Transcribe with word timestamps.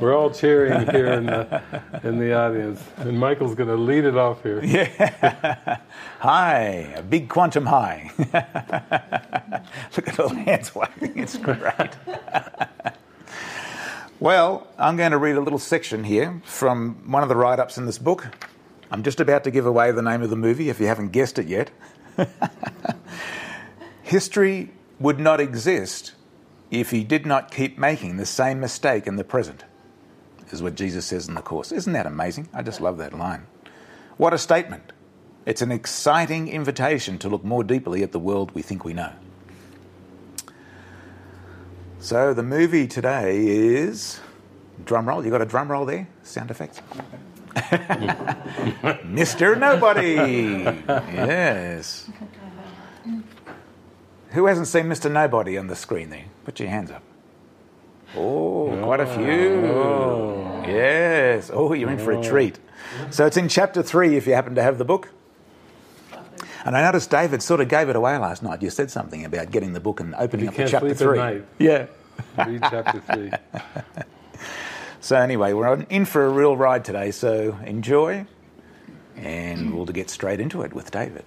We're 0.00 0.16
all 0.16 0.30
cheering 0.30 0.88
here 0.88 1.08
in 1.08 1.26
the, 1.26 1.62
in 2.02 2.18
the 2.18 2.34
audience. 2.34 2.82
And 2.96 3.20
Michael's 3.20 3.54
going 3.54 3.68
to 3.68 3.76
lead 3.76 4.04
it 4.04 4.16
off 4.16 4.42
here. 4.42 4.64
Yeah. 4.64 5.78
hi, 6.20 6.64
a 6.96 7.02
big 7.02 7.28
quantum 7.28 7.66
high. 7.66 8.10
Look 8.18 10.08
at 10.08 10.18
all 10.18 10.30
the 10.30 10.42
hands 10.46 10.74
waving. 10.74 11.18
It's 11.18 11.36
great. 11.36 11.70
well, 14.20 14.66
I'm 14.78 14.96
going 14.96 15.12
to 15.12 15.18
read 15.18 15.36
a 15.36 15.40
little 15.40 15.58
section 15.58 16.04
here 16.04 16.40
from 16.44 17.10
one 17.10 17.22
of 17.22 17.28
the 17.28 17.36
write 17.36 17.58
ups 17.58 17.76
in 17.76 17.84
this 17.84 17.98
book. 17.98 18.34
I'm 18.90 19.02
just 19.02 19.20
about 19.20 19.44
to 19.44 19.50
give 19.50 19.66
away 19.66 19.92
the 19.92 20.02
name 20.02 20.22
of 20.22 20.30
the 20.30 20.36
movie 20.36 20.70
if 20.70 20.80
you 20.80 20.86
haven't 20.86 21.10
guessed 21.10 21.38
it 21.38 21.46
yet. 21.46 21.70
History 24.02 24.70
would 24.98 25.20
not 25.20 25.40
exist 25.40 26.14
if 26.70 26.90
he 26.90 27.04
did 27.04 27.26
not 27.26 27.50
keep 27.50 27.78
making 27.78 28.16
the 28.16 28.26
same 28.26 28.60
mistake 28.60 29.06
in 29.06 29.16
the 29.16 29.24
present, 29.24 29.64
is 30.52 30.62
what 30.62 30.74
Jesus 30.74 31.06
says 31.06 31.28
in 31.28 31.34
the 31.34 31.42
Course. 31.42 31.72
Isn't 31.72 31.92
that 31.92 32.06
amazing? 32.06 32.48
I 32.52 32.62
just 32.62 32.80
love 32.80 32.98
that 32.98 33.12
line. 33.16 33.46
What 34.16 34.34
a 34.34 34.38
statement. 34.38 34.92
It's 35.46 35.62
an 35.62 35.72
exciting 35.72 36.48
invitation 36.48 37.18
to 37.18 37.28
look 37.28 37.44
more 37.44 37.64
deeply 37.64 38.02
at 38.02 38.12
the 38.12 38.18
world 38.18 38.52
we 38.52 38.62
think 38.62 38.84
we 38.84 38.92
know. 38.92 39.12
So 41.98 42.34
the 42.34 42.42
movie 42.42 42.86
today 42.86 43.46
is 43.46 44.20
drum 44.84 45.08
roll. 45.08 45.24
You 45.24 45.30
got 45.30 45.42
a 45.42 45.46
drum 45.46 45.70
roll 45.70 45.84
there? 45.86 46.08
Sound 46.22 46.50
effects. 46.50 46.80
Mr. 49.04 49.58
Nobody. 49.58 50.14
Yes. 51.14 52.08
Who 54.30 54.46
hasn't 54.46 54.68
seen 54.68 54.84
Mr. 54.84 55.10
Nobody 55.10 55.58
on 55.58 55.66
the 55.66 55.76
screen 55.76 56.10
there? 56.10 56.26
Put 56.44 56.60
your 56.60 56.68
hands 56.68 56.90
up. 56.90 57.02
Oh, 58.16 58.78
quite 58.82 59.00
a 59.00 59.06
few. 59.06 59.66
Oh. 59.66 60.64
Yes. 60.66 61.50
Oh, 61.52 61.72
you're 61.72 61.90
in 61.90 61.98
for 61.98 62.12
a 62.12 62.18
oh. 62.18 62.22
treat. 62.22 62.58
So 63.10 63.26
it's 63.26 63.36
in 63.36 63.48
chapter 63.48 63.82
three 63.82 64.16
if 64.16 64.26
you 64.26 64.34
happen 64.34 64.54
to 64.56 64.62
have 64.62 64.78
the 64.78 64.84
book. 64.84 65.10
And 66.64 66.76
I 66.76 66.82
noticed 66.82 67.10
David 67.10 67.42
sort 67.42 67.60
of 67.60 67.68
gave 67.68 67.88
it 67.88 67.96
away 67.96 68.18
last 68.18 68.42
night. 68.42 68.62
You 68.62 68.70
said 68.70 68.90
something 68.90 69.24
about 69.24 69.50
getting 69.50 69.72
the 69.72 69.80
book 69.80 70.00
and 70.00 70.14
opening 70.16 70.44
You 70.44 70.50
up 70.50 70.56
to 70.56 70.68
chapter 70.68 70.94
three. 70.94 71.18
night. 71.18 71.44
Yeah. 71.58 71.86
Read 72.46 72.60
chapter 72.62 73.00
3. 73.00 73.30
So 75.02 75.16
anyway, 75.16 75.54
we're 75.54 75.80
in 75.88 76.04
for 76.04 76.26
a 76.26 76.28
real 76.28 76.58
ride 76.58 76.84
today. 76.84 77.10
So 77.10 77.58
enjoy, 77.64 78.26
and 79.16 79.74
we'll 79.74 79.86
get 79.86 80.10
straight 80.10 80.40
into 80.40 80.60
it 80.60 80.74
with 80.74 80.90
David. 80.90 81.24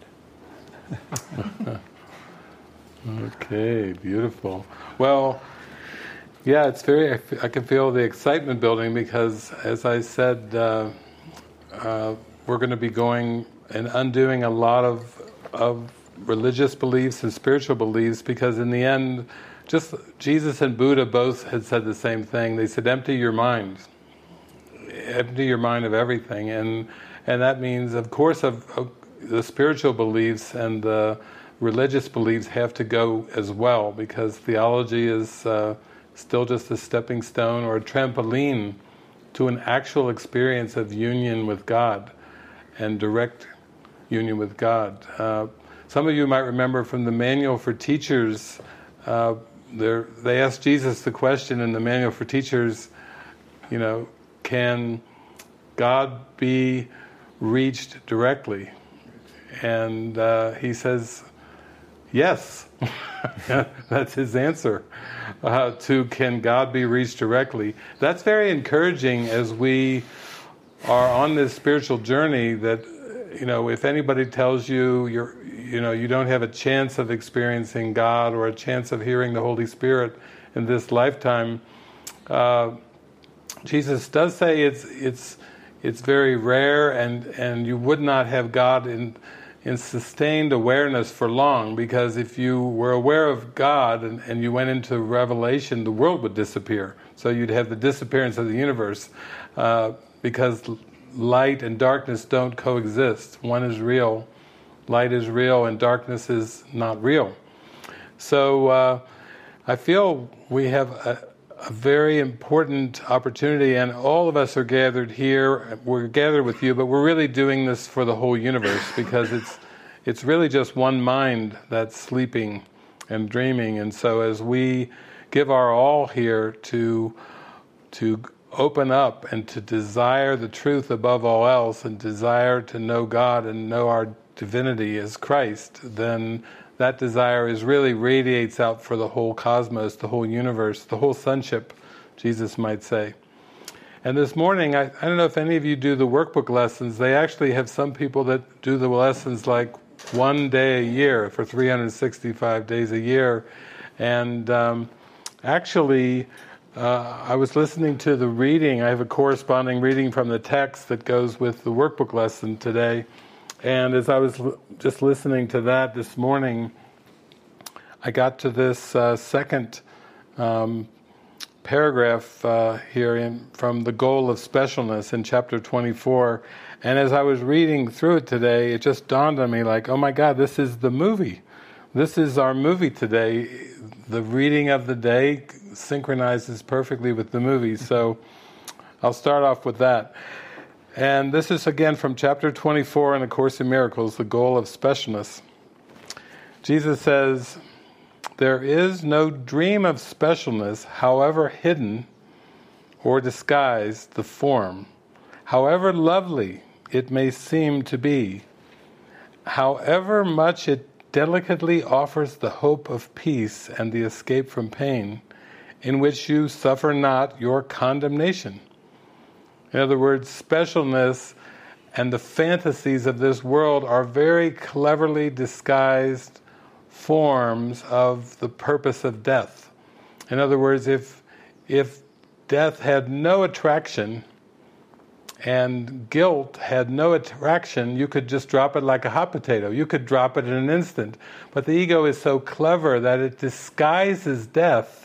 Okay, 3.06 3.92
beautiful. 3.92 4.66
Well, 4.98 5.42
yeah, 6.46 6.68
it's 6.68 6.82
very. 6.82 7.14
I 7.42 7.48
can 7.48 7.64
feel 7.64 7.92
the 7.92 8.02
excitement 8.02 8.60
building 8.60 8.94
because, 8.94 9.54
as 9.64 9.86
I 9.86 10.02
said, 10.02 10.54
uh, 10.54 10.90
uh, 11.72 12.16
we're 12.48 12.58
going 12.58 12.70
to 12.70 12.78
be 12.78 12.90
going 12.90 13.46
and 13.70 13.88
undoing 13.88 14.44
a 14.44 14.50
lot 14.50 14.84
of 14.84 15.22
of 15.54 15.92
religious 16.18 16.76
beliefs 16.76 17.24
and 17.24 17.32
spiritual 17.32 17.76
beliefs 17.76 18.22
because, 18.22 18.60
in 18.60 18.72
the 18.72 18.84
end, 18.84 19.28
just 19.68 19.94
Jesus 20.20 20.62
and 20.62 20.76
Buddha 20.76 21.06
both 21.06 21.48
had 21.48 21.64
said 21.64 21.86
the 21.86 21.96
same 21.96 22.24
thing. 22.24 22.58
They 22.58 22.68
said, 22.68 22.88
"Empty 22.88 23.16
your 23.16 23.32
mind, 23.32 23.78
empty 24.92 25.46
your 25.46 25.58
mind 25.58 25.86
of 25.86 25.94
everything," 25.94 26.50
and 26.50 26.90
and 27.26 27.42
that 27.42 27.62
means, 27.62 27.94
of 27.94 28.12
course, 28.12 28.44
of, 28.44 28.70
of 28.78 28.92
the 29.22 29.42
spiritual 29.42 29.94
beliefs 29.94 30.56
and 30.56 30.84
the 30.84 31.18
religious 31.62 32.10
beliefs 32.10 32.48
have 32.48 32.74
to 32.74 32.84
go 32.84 33.26
as 33.34 33.50
well 33.50 33.94
because 33.94 34.38
theology 34.38 35.08
is 35.08 35.46
uh, 35.46 35.76
still 36.16 36.46
just 36.46 36.70
a 36.72 36.78
stepping 36.78 37.22
stone 37.22 37.64
or 37.64 37.78
a 37.78 37.82
trampoline 37.82 38.76
to 39.34 39.48
an 39.48 39.60
actual 39.60 40.10
experience 40.10 40.78
of 40.78 40.94
union 40.94 41.48
with 41.48 41.66
God 41.66 42.12
and 42.78 43.00
direct 43.00 43.48
union 44.10 44.38
with 44.38 44.58
God. 44.58 45.06
Uh, 45.18 45.48
some 45.88 46.08
of 46.08 46.16
you 46.16 46.28
might 46.28 46.40
remember 46.40 46.84
from 46.84 47.06
the 47.06 47.12
manual 47.12 47.58
for 47.58 47.74
teachers, 47.74 48.60
uh, 49.06 49.36
they 49.74 50.42
asked 50.42 50.62
Jesus 50.62 51.02
the 51.02 51.12
question 51.12 51.60
in 51.60 51.74
the 51.74 51.80
manual 51.80 52.12
for 52.12 52.26
teachers, 52.26 52.90
you 53.72 53.80
know, 53.80 54.08
can 54.44 55.02
God 55.76 56.22
be 56.38 56.88
reached 57.40 58.06
directly? 58.06 58.70
And 59.62 60.18
uh, 60.18 60.52
he 60.54 60.74
says, 60.74 61.24
Yes, 62.14 62.68
that's 63.90 64.14
his 64.14 64.36
answer 64.36 64.84
uh, 65.44 65.72
to 65.72 66.06
can 66.06 66.42
God 66.42 66.72
be 66.72 66.86
reached 66.86 67.18
directly. 67.18 67.74
That's 68.00 68.22
very 68.22 68.52
encouraging 68.52 69.30
as 69.30 69.52
we 69.52 70.04
are 70.86 71.10
on 71.10 71.34
this 71.34 71.56
spiritual 71.56 71.98
journey. 71.98 72.54
That 72.54 72.86
you 73.40 73.48
know, 73.48 73.68
if 73.70 73.84
anybody 73.84 74.28
tells 74.28 74.70
you 74.70 75.08
you're, 75.08 75.36
you 75.44 75.82
know, 75.82 75.92
you 75.92 76.08
don't 76.08 76.28
have 76.28 76.44
a 76.44 76.48
chance 76.48 77.00
of 77.00 77.10
experiencing 77.10 77.94
God 77.94 78.34
or 78.34 78.46
a 78.46 78.54
chance 78.54 78.92
of 78.92 79.02
hearing 79.02 79.34
the 79.34 79.42
Holy 79.42 79.66
Spirit 79.66 80.16
in 80.54 80.68
this 80.68 80.92
lifetime, 80.92 81.62
uh, 82.28 82.74
Jesus 83.64 84.08
does 84.08 84.36
say 84.36 84.62
it's 84.62 84.86
it's 84.86 85.38
it's 85.82 86.02
very 86.02 86.36
rare, 86.36 86.92
and 86.92 87.26
and 87.40 87.66
you 87.66 87.76
would 87.76 88.02
not 88.02 88.28
have 88.28 88.52
God 88.52 88.86
in 88.86 89.16
in 89.66 89.78
sustained 89.78 90.52
awareness 90.52 91.12
for 91.12 91.30
long 91.30 91.76
because 91.76 92.18
if 92.18 92.38
you 92.38 92.62
were 92.62 92.92
aware 92.92 93.30
of 93.30 93.56
God 93.56 94.04
and, 94.04 94.20
and 94.28 94.44
you 94.44 94.52
went 94.52 94.70
into 94.70 95.00
revelation, 95.00 95.84
the 95.84 95.92
world 95.92 96.22
would 96.22 96.34
disappear. 96.34 96.96
So 97.16 97.30
you'd 97.30 97.50
have 97.50 97.70
the 97.70 97.76
disappearance 97.76 98.38
of 98.38 98.48
the 98.48 98.56
universe 98.56 99.10
uh, 99.56 99.94
because 100.22 100.64
light 101.16 101.64
and 101.64 101.80
darkness 101.80 102.26
don't 102.26 102.56
coexist. 102.58 103.42
One 103.42 103.64
is 103.64 103.80
real, 103.80 104.28
light 104.88 105.14
is 105.14 105.30
real, 105.30 105.66
and 105.66 105.80
darkness 105.80 106.30
is 106.30 106.64
not 106.74 107.02
real. 107.02 107.36
So 108.18 108.68
uh, 108.68 109.00
I 109.66 109.76
feel 109.78 110.30
we 110.50 110.68
have 110.68 110.92
a, 110.92 111.28
a 111.66 111.72
very 111.72 112.20
important 112.20 113.10
opportunity, 113.10 113.76
and 113.76 113.92
all 113.92 114.28
of 114.28 114.36
us 114.36 114.58
are 114.58 114.66
gathered 114.66 115.12
here. 115.12 115.80
We're 115.86 116.08
gathered 116.08 116.44
with 116.44 116.62
you, 116.62 116.76
but 116.76 116.88
we're 116.88 117.04
really 117.04 117.28
doing 117.28 117.66
this 117.66 117.88
for 117.88 118.04
the 118.04 118.16
whole 118.16 118.38
universe 118.38 118.84
because 118.96 119.32
it's 119.32 119.60
it's 120.06 120.26
really 120.26 120.50
just 120.50 120.76
one 120.76 121.02
mind 121.02 121.58
that's 121.70 121.98
sleeping 121.98 122.64
and 123.08 123.30
dreaming. 123.30 123.80
And 123.80 123.94
so, 123.94 124.22
as 124.22 124.42
we 124.42 124.90
give 125.32 125.50
our 125.50 125.72
all 125.74 126.08
here 126.08 126.52
to 126.52 127.14
to 127.92 128.22
open 128.52 128.92
up 128.92 129.32
and 129.32 129.48
to 129.48 129.62
desire 129.62 130.36
the 130.36 130.50
truth 130.50 130.92
above 130.92 131.24
all 131.24 131.48
else, 131.48 131.86
and 131.86 131.98
desire 131.98 132.62
to 132.64 132.78
know 132.78 133.06
God 133.06 133.46
and 133.46 133.70
know 133.70 133.88
our 133.88 134.10
divinity 134.36 134.98
as 134.98 135.16
Christ, 135.16 135.80
then 135.84 136.44
that 136.78 136.98
desire 136.98 137.48
is 137.48 137.64
really 137.64 137.94
radiates 137.94 138.60
out 138.60 138.82
for 138.82 138.96
the 138.96 139.08
whole 139.08 139.34
cosmos, 139.34 139.96
the 139.96 140.08
whole 140.08 140.26
universe, 140.26 140.86
the 140.86 140.98
whole 140.98 141.14
sonship, 141.14 141.74
Jesus 142.18 142.58
might 142.58 142.84
say. 142.84 143.14
And 144.04 144.18
this 144.18 144.36
morning, 144.36 144.76
I, 144.76 144.92
I 145.02 145.08
don't 145.08 145.16
know 145.16 145.26
if 145.26 145.38
any 145.38 145.56
of 145.56 145.64
you 145.64 145.76
do 145.76 145.96
the 145.96 146.08
workbook 146.08 146.50
lessons. 146.50 146.98
They 146.98 147.16
actually 147.16 147.54
have 147.54 147.70
some 147.70 147.94
people 147.94 148.24
that 148.26 148.62
do 148.62 148.78
the 148.78 148.90
lessons 148.90 149.48
like 149.48 149.74
one 150.14 150.50
day 150.50 150.80
a 150.80 150.84
year 150.84 151.30
for 151.30 151.46
365 151.46 152.68
days 152.68 152.92
a 152.92 153.00
year. 153.00 153.46
And 154.00 154.50
um, 154.50 154.90
actually, 155.44 156.28
uh, 156.76 157.24
I 157.24 157.36
was 157.36 157.56
listening 157.56 157.98
to 158.00 158.16
the 158.16 158.28
reading. 158.28 158.82
I 158.82 158.90
have 158.90 159.00
a 159.00 159.06
corresponding 159.06 159.80
reading 159.80 160.12
from 160.12 160.28
the 160.28 160.40
text 160.40 160.90
that 160.90 161.06
goes 161.06 161.40
with 161.40 161.64
the 161.64 161.72
workbook 161.72 162.14
lesson 162.14 162.58
today. 162.58 163.06
And 163.64 163.94
as 163.96 164.10
I 164.10 164.18
was 164.18 164.42
l- 164.42 164.60
just 164.78 165.02
listening 165.02 165.48
to 165.50 165.62
that 165.62 165.96
this 165.96 166.18
morning, 166.18 166.70
I 168.04 168.12
got 168.12 168.38
to 168.40 168.50
this 168.50 168.94
uh, 168.94 169.16
second 169.16 169.80
um, 170.38 170.90
paragraph 171.64 172.44
uh, 172.44 172.80
here 172.92 173.16
in, 173.16 173.48
from 173.54 173.86
the 173.86 173.94
goal 173.94 174.30
of 174.30 174.38
specialness 174.38 175.14
in 175.14 175.24
chapter 175.24 175.60
24. 175.60 176.44
And 176.84 177.00
as 177.00 177.14
I 177.14 177.22
was 177.22 177.40
reading 177.40 177.90
through 177.90 178.18
it 178.18 178.28
today, 178.28 178.74
it 178.74 178.82
just 178.82 179.08
dawned 179.08 179.40
on 179.40 179.50
me 179.50 179.64
like, 179.64 179.88
oh 179.88 179.96
my 179.96 180.12
God, 180.12 180.36
this 180.36 180.60
is 180.60 180.78
the 180.78 180.92
movie. 180.92 181.42
This 181.94 182.18
is 182.18 182.38
our 182.38 182.54
movie 182.54 182.90
today. 182.90 183.68
The 184.10 184.22
reading 184.22 184.72
of 184.72 184.88
the 184.88 184.96
day 184.96 185.46
synchronizes 185.74 186.62
perfectly 186.62 187.14
with 187.14 187.32
the 187.32 187.40
movie. 187.40 187.78
So 187.78 188.18
I'll 189.02 189.14
start 189.14 189.44
off 189.44 189.64
with 189.64 189.78
that. 189.78 190.14
And 190.96 191.34
this 191.34 191.50
is 191.50 191.66
again 191.66 191.96
from 191.96 192.14
chapter 192.14 192.52
24 192.52 193.16
in 193.16 193.24
A 193.24 193.28
Course 193.28 193.60
in 193.60 193.68
Miracles, 193.68 194.18
the 194.18 194.24
goal 194.24 194.60
of 194.60 194.66
specialness. 194.66 195.42
Jesus 196.62 197.02
says, 197.02 197.58
There 198.38 198.62
is 198.62 199.04
no 199.04 199.32
dream 199.32 199.86
of 199.86 199.96
specialness, 199.96 200.86
however 200.86 201.50
hidden 201.50 202.06
or 203.04 203.22
disguised 203.22 204.12
the 204.12 204.24
form, 204.24 204.86
however 205.46 205.92
lovely 205.92 206.62
it 206.92 207.10
may 207.10 207.32
seem 207.32 207.82
to 207.84 207.98
be, 207.98 208.44
however 209.48 210.24
much 210.24 210.68
it 210.68 210.88
delicately 211.12 211.82
offers 211.82 212.36
the 212.36 212.50
hope 212.50 212.88
of 212.90 213.14
peace 213.16 213.68
and 213.68 213.92
the 213.92 214.04
escape 214.04 214.48
from 214.48 214.70
pain. 214.70 215.22
in 215.82 216.00
which 216.00 216.30
you 216.30 216.48
suffer 216.48 216.94
not 216.94 217.42
your 217.42 217.62
condemnation. 217.62 218.60
In 219.74 219.80
other 219.80 219.98
words, 219.98 220.30
specialness 220.30 221.34
and 221.96 222.14
the 222.14 222.20
fantasies 222.20 223.06
of 223.06 223.20
this 223.20 223.44
world 223.44 223.84
are 223.84 224.04
very 224.04 224.52
cleverly 224.52 225.30
disguised 225.30 226.40
forms 226.90 227.84
of 227.90 228.40
the 228.40 228.50
purpose 228.50 229.04
of 229.04 229.24
death. 229.24 229.72
In 230.30 230.40
other 230.40 230.58
words, 230.58 230.88
if, 230.88 231.24
if 231.68 232.02
death 232.48 232.80
had 232.80 233.10
no 233.10 233.44
attraction 233.44 234.24
and 235.44 236.10
guilt 236.10 236.58
had 236.58 236.90
no 236.90 237.14
attraction, 237.14 237.98
you 237.98 238.08
could 238.08 238.30
just 238.30 238.48
drop 238.48 238.76
it 238.76 238.84
like 238.84 239.06
a 239.06 239.10
hot 239.10 239.32
potato. 239.32 239.70
You 239.72 239.86
could 239.86 240.06
drop 240.06 240.38
it 240.38 240.46
in 240.46 240.54
an 240.54 240.70
instant. 240.70 241.18
But 241.52 241.66
the 241.66 241.74
ego 241.74 242.06
is 242.06 242.22
so 242.22 242.40
clever 242.40 243.00
that 243.00 243.20
it 243.20 243.40
disguises 243.40 244.48
death 244.48 245.03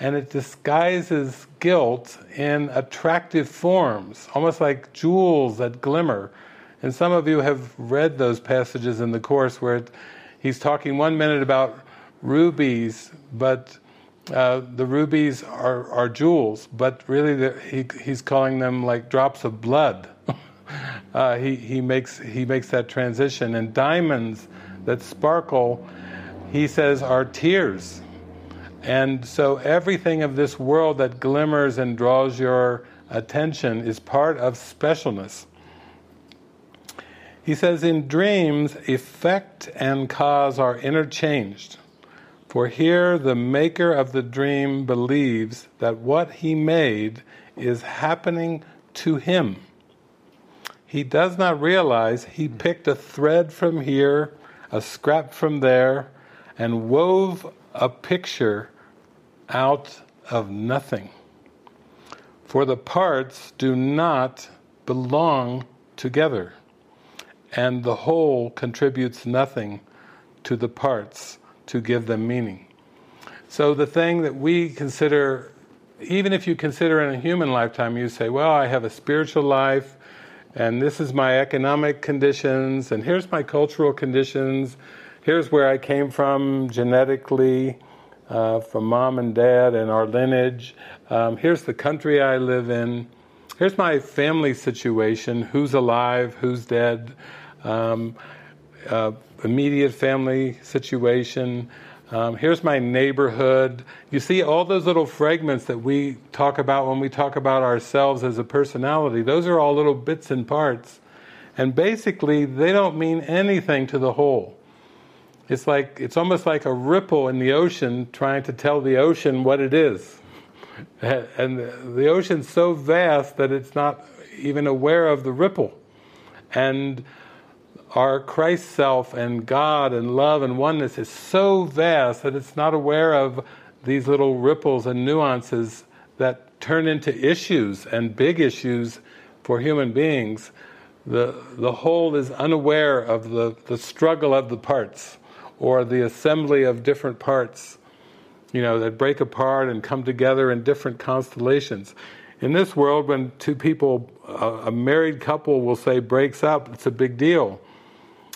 and 0.00 0.16
it 0.16 0.30
disguises 0.30 1.46
guilt 1.60 2.18
in 2.34 2.70
attractive 2.70 3.48
forms, 3.48 4.28
almost 4.34 4.60
like 4.60 4.92
jewels 4.94 5.58
that 5.58 5.82
glimmer. 5.82 6.32
And 6.82 6.94
some 6.94 7.12
of 7.12 7.28
you 7.28 7.40
have 7.40 7.78
read 7.78 8.16
those 8.16 8.40
passages 8.40 9.00
in 9.00 9.12
the 9.12 9.20
Course 9.20 9.60
where 9.60 9.76
it, 9.76 9.90
he's 10.38 10.58
talking 10.58 10.96
one 10.96 11.18
minute 11.18 11.42
about 11.42 11.78
rubies, 12.22 13.10
but 13.34 13.76
uh, 14.32 14.62
the 14.74 14.86
rubies 14.86 15.42
are, 15.42 15.90
are 15.90 16.08
jewels, 16.08 16.66
but 16.72 17.06
really 17.06 17.52
he, 17.68 17.84
he's 18.02 18.22
calling 18.22 18.58
them 18.58 18.84
like 18.84 19.10
drops 19.10 19.44
of 19.44 19.60
blood. 19.60 20.08
uh, 21.14 21.36
he, 21.36 21.56
he, 21.56 21.82
makes, 21.82 22.18
he 22.18 22.46
makes 22.46 22.68
that 22.68 22.88
transition. 22.88 23.54
And 23.54 23.74
diamonds 23.74 24.48
that 24.86 25.02
sparkle, 25.02 25.86
he 26.52 26.66
says, 26.66 27.02
are 27.02 27.26
tears. 27.26 28.00
And 28.82 29.26
so 29.26 29.56
everything 29.58 30.22
of 30.22 30.36
this 30.36 30.58
world 30.58 30.98
that 30.98 31.20
glimmers 31.20 31.78
and 31.78 31.98
draws 31.98 32.40
your 32.40 32.84
attention 33.10 33.86
is 33.86 34.00
part 34.00 34.38
of 34.38 34.54
specialness. 34.54 35.46
He 37.42 37.54
says, 37.54 37.82
in 37.82 38.06
dreams, 38.06 38.76
effect 38.86 39.70
and 39.74 40.08
cause 40.08 40.58
are 40.58 40.78
interchanged. 40.78 41.78
For 42.48 42.68
here 42.68 43.18
the 43.18 43.34
maker 43.34 43.92
of 43.92 44.12
the 44.12 44.22
dream 44.22 44.86
believes 44.86 45.68
that 45.78 45.98
what 45.98 46.32
he 46.32 46.54
made 46.54 47.22
is 47.56 47.82
happening 47.82 48.64
to 48.94 49.16
him. 49.16 49.56
He 50.86 51.04
does 51.04 51.38
not 51.38 51.60
realize 51.60 52.24
he 52.24 52.48
picked 52.48 52.88
a 52.88 52.94
thread 52.94 53.52
from 53.52 53.82
here, 53.82 54.34
a 54.72 54.80
scrap 54.80 55.32
from 55.32 55.60
there, 55.60 56.10
and 56.58 56.88
wove 56.88 57.52
a 57.80 57.88
picture 57.88 58.70
out 59.48 60.00
of 60.30 60.50
nothing. 60.50 61.08
For 62.44 62.64
the 62.64 62.76
parts 62.76 63.52
do 63.56 63.74
not 63.74 64.48
belong 64.84 65.64
together, 65.96 66.52
and 67.56 67.82
the 67.82 67.96
whole 67.96 68.50
contributes 68.50 69.24
nothing 69.24 69.80
to 70.44 70.56
the 70.56 70.68
parts 70.68 71.38
to 71.66 71.80
give 71.80 72.06
them 72.06 72.28
meaning. 72.28 72.66
So 73.48 73.72
the 73.74 73.86
thing 73.86 74.22
that 74.22 74.36
we 74.36 74.68
consider, 74.68 75.52
even 76.00 76.32
if 76.32 76.46
you 76.46 76.54
consider 76.54 77.00
in 77.00 77.14
a 77.14 77.18
human 77.18 77.50
lifetime, 77.50 77.96
you 77.96 78.08
say, 78.08 78.28
well, 78.28 78.50
I 78.50 78.66
have 78.66 78.84
a 78.84 78.90
spiritual 78.90 79.42
life, 79.42 79.96
and 80.54 80.82
this 80.82 81.00
is 81.00 81.14
my 81.14 81.40
economic 81.40 82.02
conditions, 82.02 82.92
and 82.92 83.02
here's 83.02 83.30
my 83.30 83.42
cultural 83.42 83.92
conditions, 83.92 84.76
here's 85.22 85.52
where 85.52 85.68
I 85.68 85.78
came 85.78 86.10
from 86.10 86.70
genetically, 86.70 87.78
uh, 88.28 88.60
from 88.60 88.84
mom 88.84 89.18
and 89.18 89.34
dad 89.34 89.74
and 89.74 89.90
our 89.90 90.06
lineage. 90.06 90.74
Um, 91.08 91.36
here's 91.36 91.62
the 91.62 91.74
country 91.74 92.22
I 92.22 92.38
live 92.38 92.70
in. 92.70 93.08
Here's 93.58 93.76
my 93.76 93.98
family 93.98 94.54
situation 94.54 95.42
who's 95.42 95.74
alive, 95.74 96.34
who's 96.34 96.64
dead, 96.64 97.12
um, 97.64 98.16
uh, 98.88 99.12
immediate 99.44 99.92
family 99.92 100.58
situation. 100.62 101.68
Um, 102.10 102.36
here's 102.36 102.64
my 102.64 102.78
neighborhood. 102.78 103.84
You 104.10 104.18
see, 104.18 104.42
all 104.42 104.64
those 104.64 104.86
little 104.86 105.06
fragments 105.06 105.66
that 105.66 105.78
we 105.78 106.16
talk 106.32 106.58
about 106.58 106.88
when 106.88 107.00
we 107.00 107.08
talk 107.08 107.36
about 107.36 107.62
ourselves 107.62 108.24
as 108.24 108.38
a 108.38 108.44
personality, 108.44 109.22
those 109.22 109.46
are 109.46 109.60
all 109.60 109.74
little 109.74 109.94
bits 109.94 110.30
and 110.30 110.48
parts. 110.48 111.00
And 111.58 111.74
basically, 111.74 112.46
they 112.46 112.72
don't 112.72 112.96
mean 112.96 113.20
anything 113.20 113.86
to 113.88 113.98
the 113.98 114.14
whole. 114.14 114.56
It's 115.50 115.66
like 115.66 115.98
it's 115.98 116.16
almost 116.16 116.46
like 116.46 116.64
a 116.64 116.72
ripple 116.72 117.26
in 117.26 117.40
the 117.40 117.52
ocean 117.52 118.06
trying 118.12 118.44
to 118.44 118.52
tell 118.52 118.80
the 118.80 118.96
ocean 118.96 119.42
what 119.42 119.60
it 119.60 119.74
is. 119.74 120.18
And 121.02 121.58
the 121.58 122.08
ocean's 122.08 122.48
so 122.48 122.72
vast 122.72 123.36
that 123.36 123.50
it's 123.50 123.74
not 123.74 124.06
even 124.38 124.66
aware 124.66 125.08
of 125.08 125.24
the 125.24 125.32
ripple. 125.32 125.76
And 126.54 127.04
our 127.94 128.20
Christ 128.20 128.70
self 128.70 129.12
and 129.12 129.44
God 129.44 129.92
and 129.92 130.14
love 130.16 130.42
and 130.42 130.56
oneness 130.56 130.96
is 130.96 131.08
so 131.08 131.64
vast 131.64 132.22
that 132.22 132.34
it's 132.34 132.56
not 132.56 132.72
aware 132.72 133.12
of 133.12 133.44
these 133.84 134.06
little 134.06 134.38
ripples 134.38 134.86
and 134.86 135.04
nuances 135.04 135.84
that 136.18 136.60
turn 136.60 136.86
into 136.86 137.12
issues 137.12 137.86
and 137.86 138.14
big 138.14 138.40
issues 138.40 139.00
for 139.42 139.60
human 139.60 139.92
beings. 139.92 140.52
The, 141.06 141.34
the 141.56 141.72
whole 141.72 142.14
is 142.14 142.30
unaware 142.30 143.00
of 143.00 143.30
the, 143.30 143.56
the 143.66 143.76
struggle 143.76 144.32
of 144.32 144.48
the 144.48 144.56
parts 144.56 145.18
or 145.60 145.84
the 145.84 146.04
assembly 146.04 146.64
of 146.64 146.82
different 146.82 147.20
parts, 147.20 147.78
you 148.52 148.62
know, 148.62 148.80
that 148.80 148.98
break 148.98 149.20
apart 149.20 149.68
and 149.68 149.82
come 149.82 150.02
together 150.02 150.50
in 150.50 150.64
different 150.64 150.98
constellations. 150.98 151.94
In 152.40 152.52
this 152.54 152.74
world, 152.74 153.06
when 153.06 153.30
two 153.38 153.54
people, 153.54 154.10
a 154.26 154.72
married 154.72 155.20
couple 155.20 155.60
will 155.60 155.76
say 155.76 156.00
breaks 156.00 156.42
up, 156.42 156.72
it's 156.72 156.86
a 156.86 156.90
big 156.90 157.18
deal. 157.18 157.60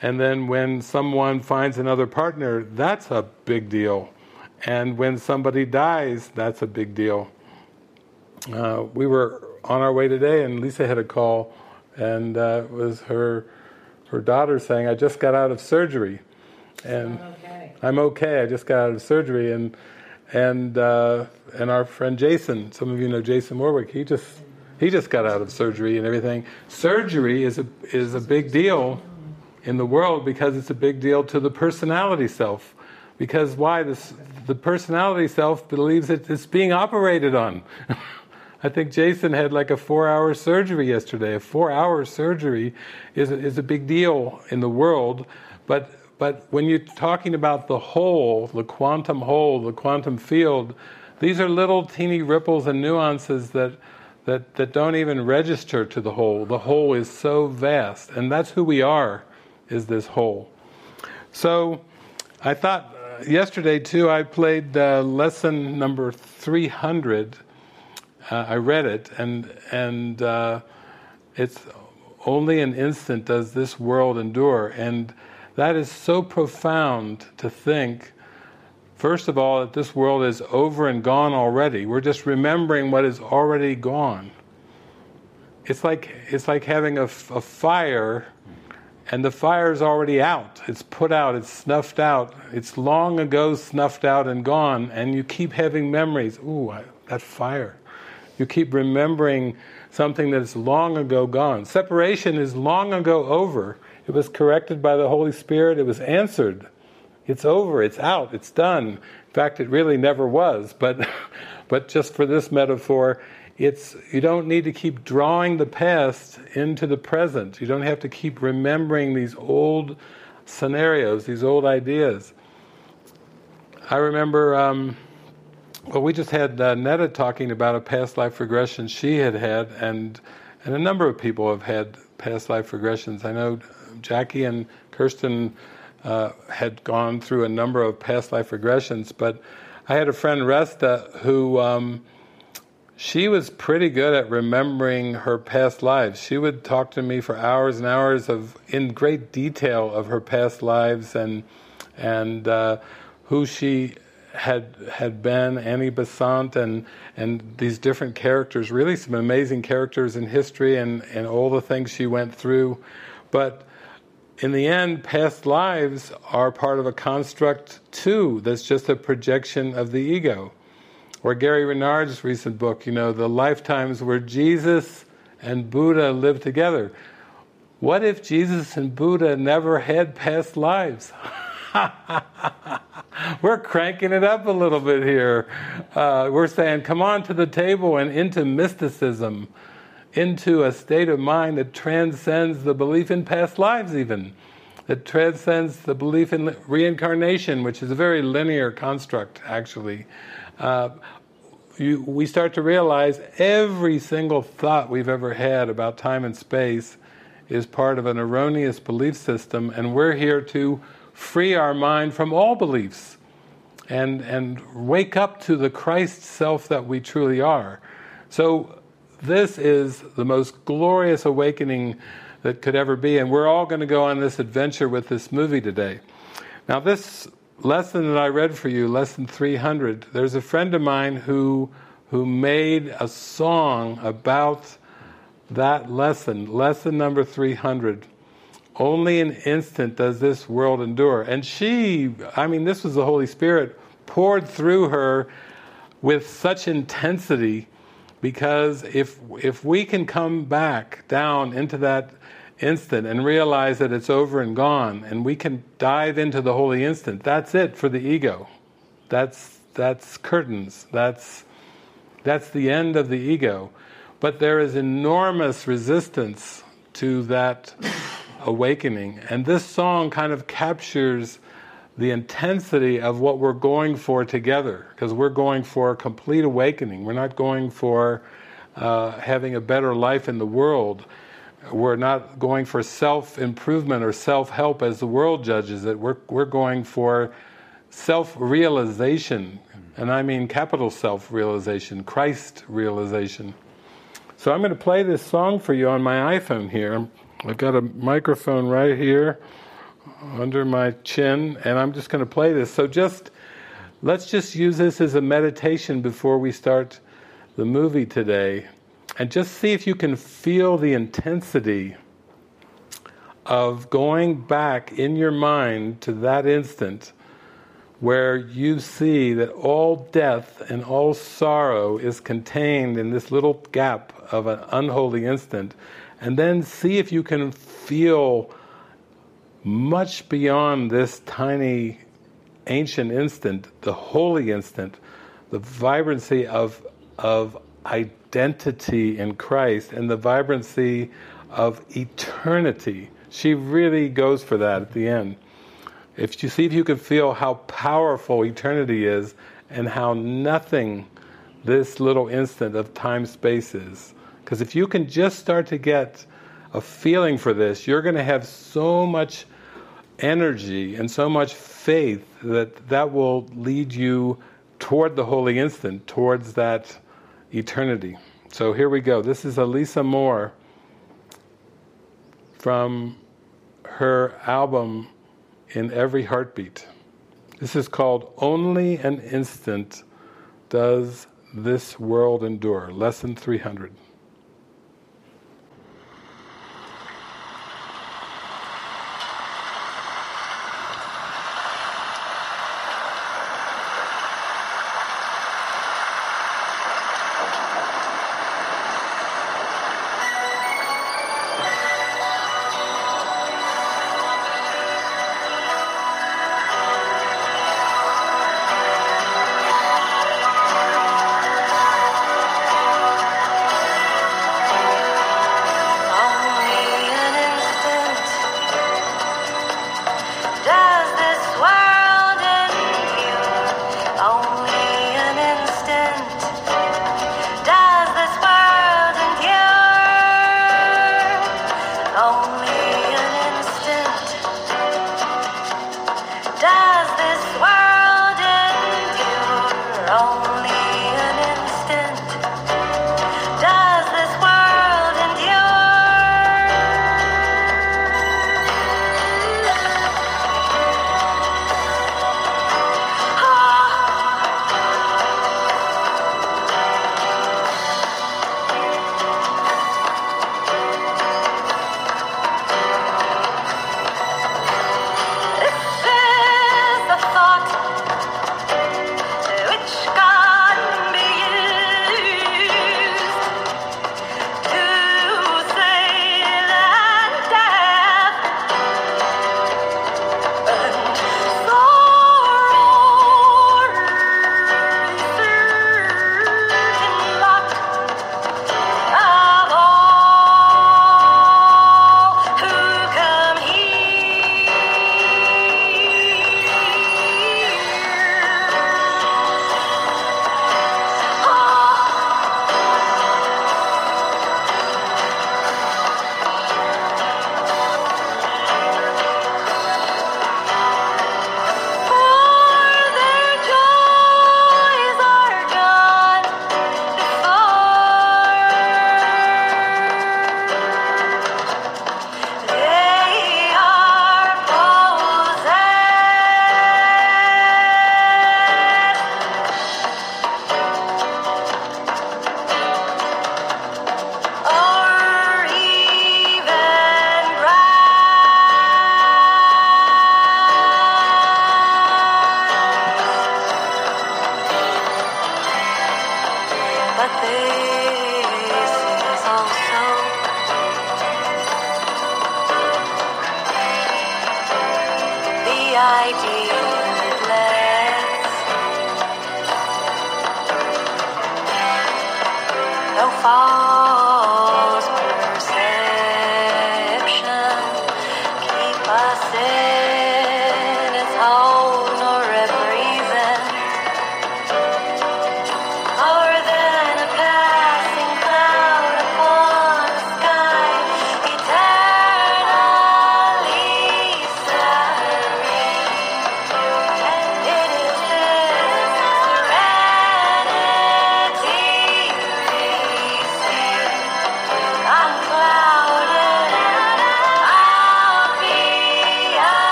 And 0.00 0.20
then 0.20 0.46
when 0.46 0.80
someone 0.80 1.40
finds 1.40 1.76
another 1.76 2.06
partner, 2.06 2.62
that's 2.62 3.10
a 3.10 3.24
big 3.44 3.68
deal. 3.68 4.08
And 4.64 4.96
when 4.96 5.18
somebody 5.18 5.66
dies, 5.66 6.30
that's 6.34 6.62
a 6.62 6.66
big 6.68 6.94
deal. 6.94 7.28
Uh, 8.52 8.84
we 8.94 9.06
were 9.06 9.44
on 9.64 9.80
our 9.80 9.92
way 9.92 10.06
today, 10.06 10.44
and 10.44 10.60
Lisa 10.60 10.86
had 10.86 10.98
a 10.98 11.04
call, 11.04 11.52
and 11.96 12.36
uh, 12.36 12.62
it 12.64 12.70
was 12.70 13.00
her 13.02 13.46
her 14.06 14.20
daughter 14.20 14.58
saying, 14.58 14.86
"I 14.86 14.94
just 14.94 15.18
got 15.18 15.34
out 15.34 15.50
of 15.50 15.60
surgery." 15.60 16.20
And 16.84 17.18
I'm 17.18 17.32
okay. 17.32 17.72
I'm 17.82 17.98
okay. 17.98 18.42
I 18.42 18.46
just 18.46 18.66
got 18.66 18.78
out 18.78 18.90
of 18.90 19.02
surgery, 19.02 19.52
and 19.52 19.76
and 20.32 20.76
uh, 20.76 21.26
and 21.54 21.70
our 21.70 21.84
friend 21.84 22.18
Jason. 22.18 22.72
Some 22.72 22.90
of 22.90 23.00
you 23.00 23.08
know 23.08 23.20
Jason 23.20 23.58
Warwick. 23.58 23.90
He 23.90 24.04
just 24.04 24.26
he 24.78 24.90
just 24.90 25.10
got 25.10 25.26
out 25.26 25.42
of 25.42 25.50
surgery 25.50 25.98
and 25.98 26.06
everything. 26.06 26.44
Surgery 26.68 27.44
is 27.44 27.58
a 27.58 27.66
is 27.92 28.14
a 28.14 28.20
big 28.20 28.52
deal 28.52 29.02
in 29.64 29.76
the 29.76 29.86
world 29.86 30.24
because 30.24 30.56
it's 30.56 30.70
a 30.70 30.74
big 30.74 31.00
deal 31.00 31.24
to 31.24 31.40
the 31.40 31.50
personality 31.50 32.28
self. 32.28 32.74
Because 33.16 33.56
why? 33.56 33.82
This 33.82 34.14
the 34.46 34.54
personality 34.54 35.28
self 35.28 35.68
believes 35.68 36.08
that 36.08 36.28
it's 36.30 36.46
being 36.46 36.72
operated 36.72 37.34
on. 37.34 37.62
I 38.62 38.68
think 38.68 38.90
Jason 38.90 39.32
had 39.34 39.52
like 39.52 39.70
a 39.70 39.76
four-hour 39.76 40.34
surgery 40.34 40.88
yesterday. 40.88 41.34
A 41.34 41.40
four-hour 41.40 42.04
surgery 42.04 42.74
is 43.14 43.30
a, 43.30 43.38
is 43.38 43.56
a 43.56 43.62
big 43.62 43.86
deal 43.86 44.42
in 44.50 44.58
the 44.58 44.68
world, 44.68 45.26
but 45.68 45.97
but 46.18 46.46
when 46.50 46.66
you're 46.66 46.80
talking 46.80 47.34
about 47.34 47.68
the 47.68 47.78
whole, 47.78 48.48
the 48.48 48.64
quantum 48.64 49.22
whole, 49.22 49.62
the 49.62 49.72
quantum 49.72 50.18
field, 50.18 50.74
these 51.20 51.40
are 51.40 51.48
little 51.48 51.84
teeny 51.84 52.22
ripples 52.22 52.66
and 52.66 52.80
nuances 52.80 53.50
that, 53.50 53.72
that, 54.24 54.56
that 54.56 54.72
don't 54.72 54.96
even 54.96 55.24
register 55.24 55.84
to 55.84 56.00
the 56.00 56.12
whole. 56.12 56.44
The 56.44 56.58
whole 56.58 56.94
is 56.94 57.10
so 57.10 57.46
vast, 57.46 58.10
and 58.10 58.30
that's 58.30 58.50
who 58.50 58.64
we 58.64 58.82
are, 58.82 59.24
is 59.68 59.86
this 59.86 60.06
whole. 60.06 60.50
So 61.32 61.84
I 62.42 62.54
thought 62.54 62.94
uh, 62.94 63.24
yesterday 63.24 63.78
too, 63.78 64.10
I 64.10 64.22
played 64.24 64.76
uh, 64.76 65.02
lesson 65.02 65.78
number 65.78 66.12
300. 66.12 67.36
Uh, 68.30 68.34
I 68.34 68.56
read 68.56 68.86
it, 68.86 69.10
and, 69.18 69.52
and 69.70 70.20
uh, 70.20 70.60
it's 71.36 71.60
only 72.26 72.60
an 72.60 72.74
instant 72.74 73.24
does 73.24 73.52
this 73.52 73.78
world 73.78 74.18
endure. 74.18 74.68
And 74.68 75.14
that 75.58 75.74
is 75.74 75.90
so 75.90 76.22
profound 76.22 77.26
to 77.36 77.50
think, 77.50 78.12
first 78.94 79.26
of 79.26 79.36
all, 79.36 79.58
that 79.58 79.72
this 79.72 79.92
world 79.92 80.22
is 80.22 80.40
over 80.52 80.86
and 80.86 81.02
gone 81.02 81.32
already. 81.32 81.84
We're 81.84 82.00
just 82.00 82.26
remembering 82.26 82.92
what 82.92 83.04
is 83.04 83.18
already 83.18 83.74
gone. 83.74 84.30
It's 85.66 85.82
like, 85.82 86.10
it's 86.28 86.46
like 86.46 86.62
having 86.62 86.96
a, 86.96 87.02
a 87.02 87.40
fire 87.40 88.28
and 89.10 89.24
the 89.24 89.32
fire 89.32 89.72
is 89.72 89.82
already 89.82 90.22
out. 90.22 90.62
It's 90.68 90.82
put 90.82 91.10
out, 91.10 91.34
it's 91.34 91.50
snuffed 91.50 91.98
out. 91.98 92.36
It's 92.52 92.78
long 92.78 93.18
ago 93.18 93.56
snuffed 93.56 94.04
out 94.04 94.28
and 94.28 94.44
gone, 94.44 94.92
and 94.92 95.12
you 95.12 95.24
keep 95.24 95.52
having 95.52 95.90
memories. 95.90 96.38
Ooh, 96.38 96.70
I, 96.70 96.84
that 97.08 97.20
fire. 97.20 97.76
You 98.38 98.46
keep 98.46 98.72
remembering 98.72 99.56
something 99.90 100.30
that 100.30 100.40
is 100.40 100.54
long 100.54 100.98
ago 100.98 101.26
gone. 101.26 101.64
Separation 101.64 102.36
is 102.36 102.54
long 102.54 102.92
ago 102.92 103.26
over, 103.26 103.78
it 104.08 104.14
was 104.14 104.28
corrected 104.30 104.80
by 104.80 104.96
the 104.96 105.06
Holy 105.06 105.32
Spirit. 105.32 105.78
It 105.78 105.84
was 105.84 106.00
answered 106.00 106.66
It's 107.26 107.44
over, 107.44 107.82
it's 107.82 107.98
out, 107.98 108.32
it's 108.32 108.50
done. 108.50 108.88
In 108.88 109.34
fact, 109.34 109.60
it 109.60 109.68
really 109.68 109.98
never 109.98 110.26
was, 110.26 110.72
but, 110.72 111.06
but 111.68 111.88
just 111.88 112.14
for 112.14 112.24
this 112.24 112.50
metaphor, 112.50 113.20
it's, 113.58 113.94
you 114.10 114.22
don't 114.22 114.46
need 114.46 114.64
to 114.64 114.72
keep 114.72 115.04
drawing 115.04 115.58
the 115.58 115.66
past 115.66 116.40
into 116.54 116.86
the 116.86 116.96
present. 116.96 117.60
You 117.60 117.66
don't 117.66 117.82
have 117.82 118.00
to 118.00 118.08
keep 118.08 118.40
remembering 118.40 119.12
these 119.12 119.34
old 119.36 119.96
scenarios, 120.46 121.26
these 121.26 121.44
old 121.44 121.66
ideas. 121.66 122.32
I 123.90 123.96
remember, 123.96 124.54
um, 124.54 124.96
well, 125.86 126.02
we 126.02 126.14
just 126.14 126.30
had 126.30 126.58
uh, 126.60 126.74
Netta 126.74 127.08
talking 127.08 127.50
about 127.50 127.74
a 127.74 127.80
past 127.80 128.16
life 128.16 128.40
regression 128.40 128.88
she 128.88 129.18
had 129.18 129.34
had, 129.34 129.68
and 129.72 130.18
and 130.64 130.74
a 130.74 130.78
number 130.78 131.06
of 131.08 131.16
people 131.16 131.50
have 131.50 131.62
had 131.62 131.96
past 132.18 132.50
life 132.50 132.72
regressions. 132.72 133.24
I 133.24 133.32
know 133.32 133.58
Jackie 134.00 134.44
and 134.44 134.66
Kirsten 134.90 135.56
uh, 136.04 136.30
had 136.48 136.82
gone 136.84 137.20
through 137.20 137.44
a 137.44 137.48
number 137.48 137.82
of 137.82 137.98
past 137.98 138.32
life 138.32 138.50
regressions, 138.50 139.12
but 139.16 139.42
I 139.88 139.94
had 139.94 140.08
a 140.08 140.12
friend 140.12 140.42
Resta 140.42 141.10
who 141.18 141.58
um, 141.58 142.02
she 142.96 143.28
was 143.28 143.48
pretty 143.48 143.90
good 143.90 144.12
at 144.12 144.28
remembering 144.28 145.14
her 145.14 145.38
past 145.38 145.84
lives. 145.84 146.20
She 146.20 146.36
would 146.36 146.64
talk 146.64 146.90
to 146.92 147.02
me 147.02 147.20
for 147.20 147.36
hours 147.36 147.78
and 147.78 147.86
hours 147.86 148.28
of 148.28 148.56
in 148.66 148.92
great 148.92 149.30
detail 149.30 149.94
of 149.94 150.06
her 150.06 150.20
past 150.20 150.62
lives 150.62 151.14
and 151.14 151.44
and 151.96 152.48
uh, 152.48 152.78
who 153.24 153.46
she 153.46 153.94
had 154.34 154.74
had 154.92 155.22
been, 155.22 155.58
Annie 155.58 155.90
Besant, 155.90 156.56
and 156.56 156.86
and 157.16 157.54
these 157.58 157.78
different 157.78 158.16
characters. 158.16 158.72
Really, 158.72 158.96
some 158.96 159.14
amazing 159.14 159.62
characters 159.62 160.16
in 160.16 160.26
history 160.26 160.76
and 160.76 161.02
and 161.14 161.24
all 161.26 161.50
the 161.50 161.62
things 161.62 161.90
she 161.90 162.06
went 162.06 162.34
through, 162.34 162.82
but. 163.30 163.62
In 164.40 164.52
the 164.52 164.68
end, 164.68 165.02
past 165.02 165.46
lives 165.46 166.12
are 166.30 166.52
part 166.52 166.78
of 166.78 166.86
a 166.86 166.92
construct 166.92 167.80
too, 167.90 168.40
that's 168.42 168.62
just 168.62 168.88
a 168.88 168.94
projection 168.94 169.74
of 169.74 169.90
the 169.90 169.98
ego. 169.98 170.52
Or 171.24 171.34
Gary 171.34 171.64
Renard's 171.64 172.22
recent 172.22 172.56
book, 172.56 172.86
you 172.86 172.92
know, 172.92 173.12
the 173.12 173.28
lifetimes 173.28 174.00
where 174.00 174.20
Jesus 174.20 175.04
and 175.42 175.68
Buddha 175.68 176.12
lived 176.12 176.42
together. 176.42 176.92
What 177.80 178.04
if 178.04 178.22
Jesus 178.22 178.76
and 178.76 178.94
Buddha 178.94 179.36
never 179.36 179.80
had 179.80 180.14
past 180.14 180.56
lives? 180.56 181.12
we're 183.42 183.58
cranking 183.58 184.12
it 184.12 184.22
up 184.22 184.46
a 184.46 184.52
little 184.52 184.80
bit 184.80 185.02
here. 185.02 185.48
Uh, 185.96 186.28
we're 186.30 186.46
saying, 186.46 186.82
come 186.82 187.02
on 187.02 187.24
to 187.24 187.34
the 187.34 187.46
table 187.46 187.96
and 187.96 188.12
into 188.12 188.44
mysticism, 188.44 189.48
into 190.14 190.64
a 190.64 190.72
state 190.72 191.08
of 191.08 191.18
mind 191.18 191.58
that 191.58 191.72
transcends 191.72 192.64
the 192.64 192.74
belief 192.74 193.10
in 193.10 193.24
past 193.24 193.58
lives, 193.58 193.94
even. 193.94 194.32
That 194.86 195.04
transcends 195.04 195.80
the 195.80 195.94
belief 195.94 196.32
in 196.32 196.56
reincarnation, 196.66 197.62
which 197.62 197.82
is 197.82 197.90
a 197.90 197.94
very 197.94 198.22
linear 198.22 198.70
construct, 198.70 199.40
actually. 199.44 200.06
Uh, 200.58 200.90
you, 201.76 202.02
we 202.02 202.26
start 202.26 202.54
to 202.54 202.62
realize 202.62 203.20
every 203.36 203.98
single 203.98 204.42
thought 204.42 204.90
we've 204.90 205.08
ever 205.08 205.34
had 205.34 205.68
about 205.68 205.98
time 205.98 206.24
and 206.24 206.36
space 206.36 206.96
is 207.48 207.66
part 207.66 207.98
of 207.98 208.06
an 208.06 208.18
erroneous 208.18 208.80
belief 208.80 209.16
system, 209.16 209.70
and 209.70 209.94
we're 209.94 210.14
here 210.14 210.40
to 210.40 210.80
free 211.12 211.54
our 211.54 211.74
mind 211.74 212.14
from 212.14 212.32
all 212.32 212.54
beliefs 212.54 213.16
and, 213.88 214.20
and 214.20 214.60
wake 214.74 215.16
up 215.16 215.40
to 215.42 215.56
the 215.56 215.70
Christ 215.70 216.22
self 216.22 216.68
that 216.68 216.86
we 216.86 217.00
truly 217.00 217.40
are. 217.40 217.80
So, 218.28 218.77
this 219.22 219.58
is 219.58 220.00
the 220.16 220.24
most 220.24 220.64
glorious 220.64 221.24
awakening 221.24 221.96
that 222.42 222.62
could 222.62 222.76
ever 222.76 222.96
be, 222.96 223.18
and 223.18 223.30
we're 223.30 223.48
all 223.48 223.66
going 223.66 223.80
to 223.80 223.86
go 223.86 224.04
on 224.04 224.20
this 224.20 224.38
adventure 224.38 224.88
with 224.88 225.08
this 225.08 225.32
movie 225.32 225.60
today. 225.60 226.00
Now, 226.68 226.80
this 226.80 227.28
lesson 227.60 228.12
that 228.12 228.18
I 228.18 228.28
read 228.28 228.56
for 228.56 228.68
you, 228.68 228.86
lesson 228.86 229.26
300, 229.26 230.06
there's 230.12 230.34
a 230.34 230.40
friend 230.40 230.74
of 230.74 230.82
mine 230.82 231.16
who, 231.16 231.70
who 232.10 232.24
made 232.24 232.94
a 233.00 233.08
song 233.08 233.98
about 234.02 234.76
that 235.50 235.90
lesson, 235.90 236.52
lesson 236.52 236.96
number 236.98 237.24
300. 237.24 238.06
Only 238.76 239.20
an 239.20 239.32
instant 239.44 239.96
does 239.96 240.20
this 240.20 240.48
world 240.48 240.80
endure. 240.80 241.22
And 241.22 241.44
she, 241.44 242.14
I 242.36 242.46
mean, 242.46 242.64
this 242.64 242.84
was 242.84 242.94
the 242.94 243.04
Holy 243.04 243.26
Spirit 243.26 243.78
poured 244.06 244.46
through 244.48 244.90
her 244.90 245.28
with 246.00 246.28
such 246.28 246.68
intensity 246.68 247.66
because 248.20 248.82
if 248.82 249.18
if 249.42 249.64
we 249.64 249.84
can 249.84 250.06
come 250.06 250.44
back 250.44 251.06
down 251.08 251.52
into 251.52 251.78
that 251.78 252.10
instant 252.60 253.06
and 253.06 253.24
realize 253.24 253.78
that 253.78 253.92
it's 253.92 254.10
over 254.10 254.40
and 254.40 254.56
gone 254.56 255.04
and 255.04 255.24
we 255.24 255.36
can 255.36 255.62
dive 255.78 256.18
into 256.18 256.40
the 256.40 256.52
holy 256.52 256.84
instant 256.84 257.22
that's 257.22 257.54
it 257.54 257.76
for 257.76 257.88
the 257.88 258.00
ego. 258.00 258.48
That's 259.08 259.58
that's 259.74 260.16
curtains. 260.18 260.86
That's 260.92 261.44
that's 262.24 262.50
the 262.50 262.70
end 262.70 262.96
of 262.96 263.08
the 263.08 263.18
ego. 263.18 263.70
But 264.20 264.40
there 264.40 264.58
is 264.58 264.74
enormous 264.74 265.66
resistance 265.68 266.64
to 266.94 267.22
that 267.24 267.74
awakening. 268.40 269.20
And 269.30 269.46
this 269.46 269.64
song 269.64 270.10
kind 270.10 270.32
of 270.32 270.48
captures 270.48 271.38
the 271.98 272.10
intensity 272.10 273.00
of 273.00 273.20
what 273.20 273.38
we're 273.38 273.52
going 273.52 273.96
for 273.96 274.24
together 274.24 274.86
because 274.94 275.12
we're 275.12 275.28
going 275.28 275.62
for 275.62 275.90
a 275.90 275.96
complete 275.96 276.44
awakening 276.44 277.04
we're 277.04 277.12
not 277.12 277.36
going 277.36 277.70
for 277.70 278.22
uh, 278.76 279.10
having 279.18 279.54
a 279.54 279.60
better 279.60 279.94
life 279.94 280.28
in 280.28 280.38
the 280.38 280.46
world 280.46 281.04
we're 281.72 281.96
not 281.96 282.38
going 282.38 282.64
for 282.64 282.82
self-improvement 282.82 284.02
or 284.02 284.12
self-help 284.12 284.82
as 284.82 285.00
the 285.00 285.06
world 285.06 285.44
judges 285.44 285.84
it. 285.84 285.98
We're, 285.98 286.16
we're 286.28 286.44
going 286.44 286.84
for 286.84 287.32
self-realization, 287.90 289.58
and 289.96 290.10
I 290.10 290.22
mean 290.22 290.48
capital 290.48 290.90
self-realization, 290.90 292.04
Christ 292.04 292.64
realization. 292.68 293.54
So 294.36 294.52
I'm 294.52 294.60
going 294.60 294.70
to 294.70 294.76
play 294.76 295.02
this 295.02 295.22
song 295.22 295.58
for 295.58 295.74
you 295.74 295.88
on 295.88 296.00
my 296.00 296.38
iPhone 296.38 296.70
here. 296.70 297.08
I've 297.44 297.56
got 297.56 297.74
a 297.74 297.80
microphone 297.82 298.68
right 298.68 298.96
here 298.96 299.40
under 300.22 300.64
my 300.64 300.92
chin, 301.04 301.58
and 301.64 301.78
I'm 301.78 301.92
just 301.92 302.10
going 302.10 302.20
to 302.20 302.30
play 302.30 302.52
this. 302.52 302.70
So 302.70 302.86
just 302.86 303.30
let's 304.02 304.30
just 304.30 304.54
use 304.54 304.76
this 304.78 305.00
as 305.00 305.14
a 305.14 305.20
meditation 305.20 306.00
before 306.00 306.38
we 306.38 306.52
start 306.52 307.00
the 307.56 307.64
movie 307.64 308.06
today. 308.06 308.66
And 309.18 309.30
just 309.30 309.52
see 309.52 309.72
if 309.72 309.86
you 309.86 309.94
can 309.94 310.16
feel 310.16 310.76
the 310.78 310.92
intensity 310.92 311.96
of 313.46 313.90
going 313.90 314.40
back 314.46 314.92
in 314.92 315.16
your 315.16 315.32
mind 315.32 316.00
to 316.02 316.12
that 316.12 316.46
instant 316.46 317.12
where 318.00 318.36
you 318.36 318.78
see 318.78 319.34
that 319.34 319.50
all 319.50 320.08
death 320.12 320.60
and 320.70 320.84
all 320.84 321.14
sorrow 321.14 321.98
is 321.98 322.20
contained 322.20 322.96
in 322.96 323.10
this 323.10 323.32
little 323.32 323.54
gap 323.72 324.12
of 324.30 324.46
an 324.46 324.60
unholy 324.70 325.24
instant. 325.24 325.74
And 326.20 326.36
then 326.36 326.62
see 326.62 326.98
if 326.98 327.10
you 327.10 327.24
can 327.24 327.50
feel 327.50 328.54
much 329.68 330.26
beyond 330.30 330.90
this 330.90 331.20
tiny 331.26 331.98
ancient 332.68 333.12
instant, 333.12 333.68
the 333.82 333.92
holy 333.92 334.50
instant, 334.50 334.96
the 335.50 335.58
vibrancy 335.58 336.46
of, 336.46 336.86
of 337.18 337.60
identity 337.84 339.18
in 339.18 339.34
Christ 339.34 339.92
and 339.92 340.10
the 340.10 340.16
vibrancy 340.16 341.10
of 341.50 341.84
eternity. 341.94 343.10
She 343.28 343.52
really 343.52 344.08
goes 344.08 344.42
for 344.42 344.56
that 344.56 344.80
at 344.80 344.92
the 344.92 345.06
end. 345.06 345.36
If 346.16 346.42
you 346.42 346.48
see 346.48 346.64
if 346.64 346.72
you 346.72 346.82
can 346.82 346.96
feel 346.96 347.34
how 347.34 347.54
powerful 347.66 348.46
eternity 348.46 349.06
is 349.06 349.34
and 349.68 349.86
how 349.86 350.14
nothing 350.14 351.06
this 351.64 352.00
little 352.00 352.28
instant 352.28 352.74
of 352.74 352.94
time 352.94 353.26
space 353.26 353.74
is. 353.74 354.14
Because 354.42 354.62
if 354.62 354.74
you 354.74 354.86
can 354.86 355.06
just 355.06 355.38
start 355.38 355.66
to 355.66 355.76
get 355.76 356.24
a 356.72 356.80
feeling 356.80 357.36
for 357.36 357.52
this, 357.52 357.86
you're 357.86 358.02
going 358.02 358.14
to 358.14 358.24
have 358.24 358.46
so 358.46 359.06
much 359.06 359.44
energy 360.18 360.96
and 360.96 361.10
so 361.10 361.28
much 361.28 361.54
faith 361.54 362.24
that 362.42 362.88
that 362.88 363.12
will 363.12 363.46
lead 363.54 363.92
you 363.92 364.38
toward 364.78 365.16
the 365.16 365.24
holy 365.24 365.58
instant, 365.58 366.06
towards 366.06 366.54
that 366.54 366.98
eternity. 367.52 368.16
So 368.50 368.72
here 368.72 368.88
we 368.88 369.00
go. 369.00 369.22
This 369.22 369.44
is 369.44 369.58
Elisa 369.58 370.02
Moore 370.02 370.52
from 372.58 373.16
her 373.84 374.34
album 374.46 375.08
In 375.70 375.92
Every 375.92 376.24
Heartbeat. 376.24 376.86
This 377.58 377.74
is 377.74 377.88
called 377.88 378.32
Only 378.38 378.98
an 378.98 379.20
Instant 379.20 380.04
Does 380.68 381.26
This 381.52 381.98
World 381.98 382.44
Endure, 382.44 382.92
Lesson 382.92 383.34
300. 383.34 383.92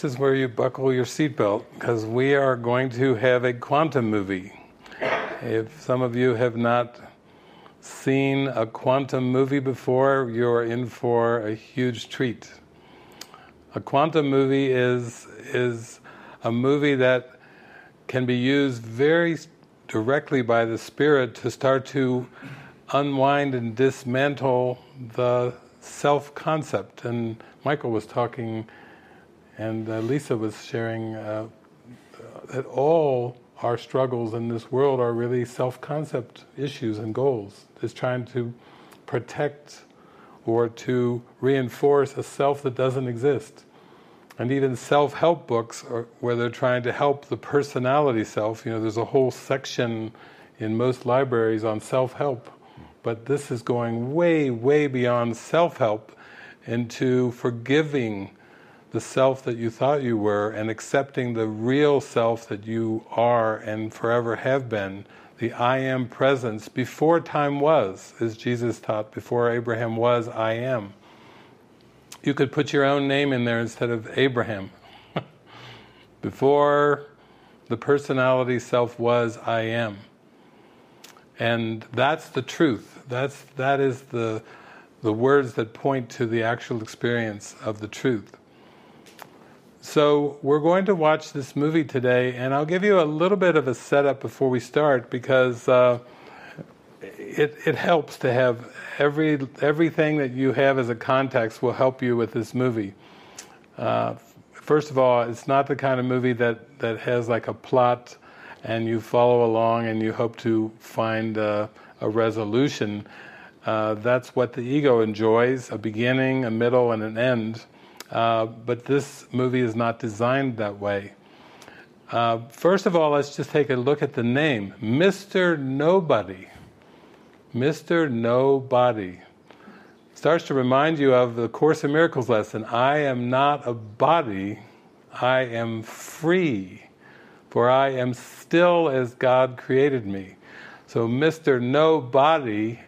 This 0.00 0.12
is 0.12 0.16
where 0.16 0.36
you 0.36 0.46
buckle 0.46 0.94
your 0.94 1.04
seatbelt 1.04 1.64
because 1.74 2.06
we 2.06 2.32
are 2.32 2.54
going 2.54 2.88
to 2.88 3.16
have 3.16 3.42
a 3.42 3.52
quantum 3.52 4.08
movie. 4.08 4.52
If 5.42 5.80
some 5.80 6.02
of 6.02 6.14
you 6.14 6.36
have 6.36 6.56
not 6.56 7.00
seen 7.80 8.46
a 8.46 8.64
quantum 8.64 9.24
movie 9.32 9.58
before, 9.58 10.30
you're 10.32 10.62
in 10.62 10.86
for 10.86 11.40
a 11.40 11.52
huge 11.52 12.10
treat. 12.10 12.48
A 13.74 13.80
quantum 13.80 14.28
movie 14.28 14.70
is 14.70 15.26
is 15.52 15.98
a 16.44 16.52
movie 16.52 16.94
that 16.94 17.40
can 18.06 18.24
be 18.24 18.36
used 18.36 18.84
very 18.84 19.36
directly 19.88 20.42
by 20.42 20.64
the 20.64 20.78
spirit 20.78 21.34
to 21.42 21.50
start 21.50 21.84
to 21.86 22.24
unwind 22.92 23.52
and 23.52 23.74
dismantle 23.74 24.78
the 25.16 25.54
self 25.80 26.32
concept. 26.36 27.04
And 27.04 27.42
Michael 27.64 27.90
was 27.90 28.06
talking, 28.06 28.64
and 29.58 29.88
uh, 29.88 29.98
Lisa 29.98 30.36
was 30.36 30.64
sharing 30.64 31.16
uh, 31.16 31.48
that 32.52 32.64
all 32.66 33.36
our 33.60 33.76
struggles 33.76 34.34
in 34.34 34.48
this 34.48 34.70
world 34.70 35.00
are 35.00 35.12
really 35.12 35.44
self 35.44 35.80
concept 35.80 36.44
issues 36.56 36.98
and 36.98 37.14
goals. 37.14 37.66
Is 37.82 37.92
trying 37.92 38.24
to 38.26 38.54
protect 39.06 39.82
or 40.46 40.68
to 40.68 41.22
reinforce 41.40 42.16
a 42.16 42.22
self 42.22 42.62
that 42.62 42.74
doesn't 42.74 43.06
exist. 43.06 43.64
And 44.38 44.52
even 44.52 44.76
self-help 44.76 45.48
books, 45.48 45.84
are, 45.90 46.06
where 46.20 46.36
they're 46.36 46.48
trying 46.48 46.84
to 46.84 46.92
help 46.92 47.26
the 47.26 47.36
personality 47.36 48.24
self, 48.24 48.64
you 48.64 48.72
know, 48.72 48.80
there's 48.80 48.96
a 48.96 49.04
whole 49.04 49.32
section 49.32 50.12
in 50.60 50.76
most 50.76 51.04
libraries 51.04 51.64
on 51.64 51.80
self-help. 51.80 52.48
But 53.02 53.26
this 53.26 53.50
is 53.50 53.62
going 53.62 54.14
way, 54.14 54.50
way 54.50 54.86
beyond 54.86 55.36
self-help 55.36 56.16
into 56.66 57.32
forgiving 57.32 58.30
the 58.90 59.00
self 59.00 59.42
that 59.42 59.56
you 59.56 59.70
thought 59.70 60.02
you 60.02 60.16
were 60.16 60.50
and 60.50 60.70
accepting 60.70 61.34
the 61.34 61.46
real 61.46 62.00
self 62.00 62.48
that 62.48 62.66
you 62.66 63.04
are 63.10 63.56
and 63.56 63.92
forever 63.92 64.36
have 64.36 64.68
been, 64.68 65.04
the 65.38 65.52
I 65.52 65.78
am 65.78 66.08
presence 66.08 66.68
before 66.68 67.20
time 67.20 67.60
was, 67.60 68.14
as 68.20 68.36
Jesus 68.36 68.80
taught, 68.80 69.12
before 69.12 69.50
Abraham 69.50 69.96
was, 69.96 70.28
I 70.28 70.54
am. 70.54 70.94
You 72.22 72.34
could 72.34 72.50
put 72.50 72.72
your 72.72 72.84
own 72.84 73.06
name 73.06 73.32
in 73.32 73.44
there 73.44 73.60
instead 73.60 73.90
of 73.90 74.18
Abraham. 74.18 74.70
before 76.22 77.06
the 77.68 77.76
personality 77.76 78.58
self 78.58 78.98
was, 78.98 79.38
I 79.38 79.60
am. 79.60 79.98
And 81.38 81.84
that's 81.92 82.30
the 82.30 82.42
truth. 82.42 83.04
That's 83.08 83.42
that 83.56 83.78
is 83.78 84.02
the 84.02 84.42
the 85.02 85.12
words 85.12 85.54
that 85.54 85.72
point 85.72 86.08
to 86.10 86.26
the 86.26 86.42
actual 86.42 86.82
experience 86.82 87.54
of 87.64 87.80
the 87.80 87.86
truth. 87.86 88.37
So 89.80 90.38
we're 90.42 90.58
going 90.58 90.86
to 90.86 90.94
watch 90.94 91.32
this 91.32 91.54
movie 91.54 91.84
today, 91.84 92.34
and 92.34 92.52
I'll 92.52 92.66
give 92.66 92.82
you 92.82 93.00
a 93.00 93.04
little 93.04 93.36
bit 93.36 93.54
of 93.54 93.68
a 93.68 93.74
setup 93.74 94.20
before 94.20 94.50
we 94.50 94.58
start 94.58 95.08
because 95.08 95.68
uh, 95.68 96.00
it 97.00 97.56
it 97.64 97.76
helps 97.76 98.18
to 98.18 98.32
have 98.32 98.74
every 98.98 99.38
everything 99.62 100.16
that 100.18 100.32
you 100.32 100.52
have 100.52 100.80
as 100.80 100.88
a 100.88 100.96
context 100.96 101.62
will 101.62 101.72
help 101.72 102.02
you 102.02 102.16
with 102.16 102.32
this 102.32 102.54
movie. 102.54 102.92
Uh, 103.76 104.14
first 104.52 104.90
of 104.90 104.98
all, 104.98 105.22
it's 105.22 105.46
not 105.46 105.68
the 105.68 105.76
kind 105.76 106.00
of 106.00 106.06
movie 106.06 106.32
that 106.32 106.80
that 106.80 106.98
has 106.98 107.28
like 107.28 107.46
a 107.46 107.54
plot 107.54 108.16
and 108.64 108.86
you 108.86 109.00
follow 109.00 109.44
along 109.44 109.86
and 109.86 110.02
you 110.02 110.12
hope 110.12 110.36
to 110.38 110.72
find 110.80 111.36
a, 111.36 111.70
a 112.00 112.08
resolution. 112.08 113.06
Uh, 113.64 113.94
that's 113.94 114.34
what 114.34 114.54
the 114.54 114.60
ego 114.60 115.02
enjoys: 115.02 115.70
a 115.70 115.78
beginning, 115.78 116.44
a 116.44 116.50
middle, 116.50 116.90
and 116.90 117.04
an 117.04 117.16
end. 117.16 117.64
Uh, 118.10 118.46
but 118.46 118.84
this 118.84 119.26
movie 119.32 119.60
is 119.60 119.74
not 119.74 119.98
designed 119.98 120.56
that 120.56 120.78
way. 120.78 121.12
Uh, 122.10 122.38
first 122.48 122.86
of 122.86 122.96
all, 122.96 123.10
let's 123.10 123.36
just 123.36 123.50
take 123.50 123.68
a 123.68 123.76
look 123.76 124.02
at 124.02 124.14
the 124.14 124.22
name 124.22 124.74
Mr. 124.80 125.58
Nobody. 125.58 126.48
Mr. 127.54 128.10
Nobody. 128.10 129.18
Starts 130.14 130.46
to 130.46 130.54
remind 130.54 130.98
you 130.98 131.14
of 131.14 131.36
the 131.36 131.48
Course 131.48 131.84
in 131.84 131.92
Miracles 131.92 132.28
lesson 132.28 132.64
I 132.64 132.98
am 132.98 133.28
not 133.30 133.66
a 133.68 133.74
body, 133.74 134.58
I 135.12 135.40
am 135.40 135.82
free, 135.82 136.82
for 137.50 137.70
I 137.70 137.90
am 137.90 138.14
still 138.14 138.88
as 138.88 139.14
God 139.14 139.56
created 139.58 140.06
me. 140.06 140.34
So, 140.86 141.06
Mr. 141.06 141.60
Nobody, 141.60 142.80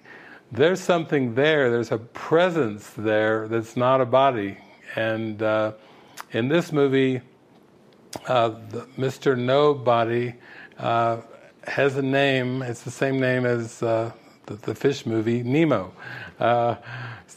there's 0.51 0.81
something 0.81 1.35
there, 1.35 1.71
there's 1.71 1.93
a 1.93 1.99
presence 1.99 2.91
there 2.97 3.47
that's 3.49 3.77
not 3.77 4.01
a 4.01 4.07
body. 4.07 4.57
And 4.97 5.43
uh, 5.43 5.73
in 6.33 6.49
this 6.49 6.73
movie, 6.73 7.21
uh, 8.27 8.51
Mr. 8.99 9.39
Nobody 9.39 10.35
uh, 10.79 11.19
has 11.67 11.97
a 11.97 12.03
name. 12.03 12.63
It's 12.63 12.83
the 12.83 12.91
same 12.91 13.21
name 13.21 13.47
as 13.47 13.83
uh, 13.83 14.13
the, 14.47 14.55
the, 14.55 14.75
fish 14.75 15.07
movie, 15.07 15.43
Nemo. 15.43 15.93
Uh, 16.39 16.77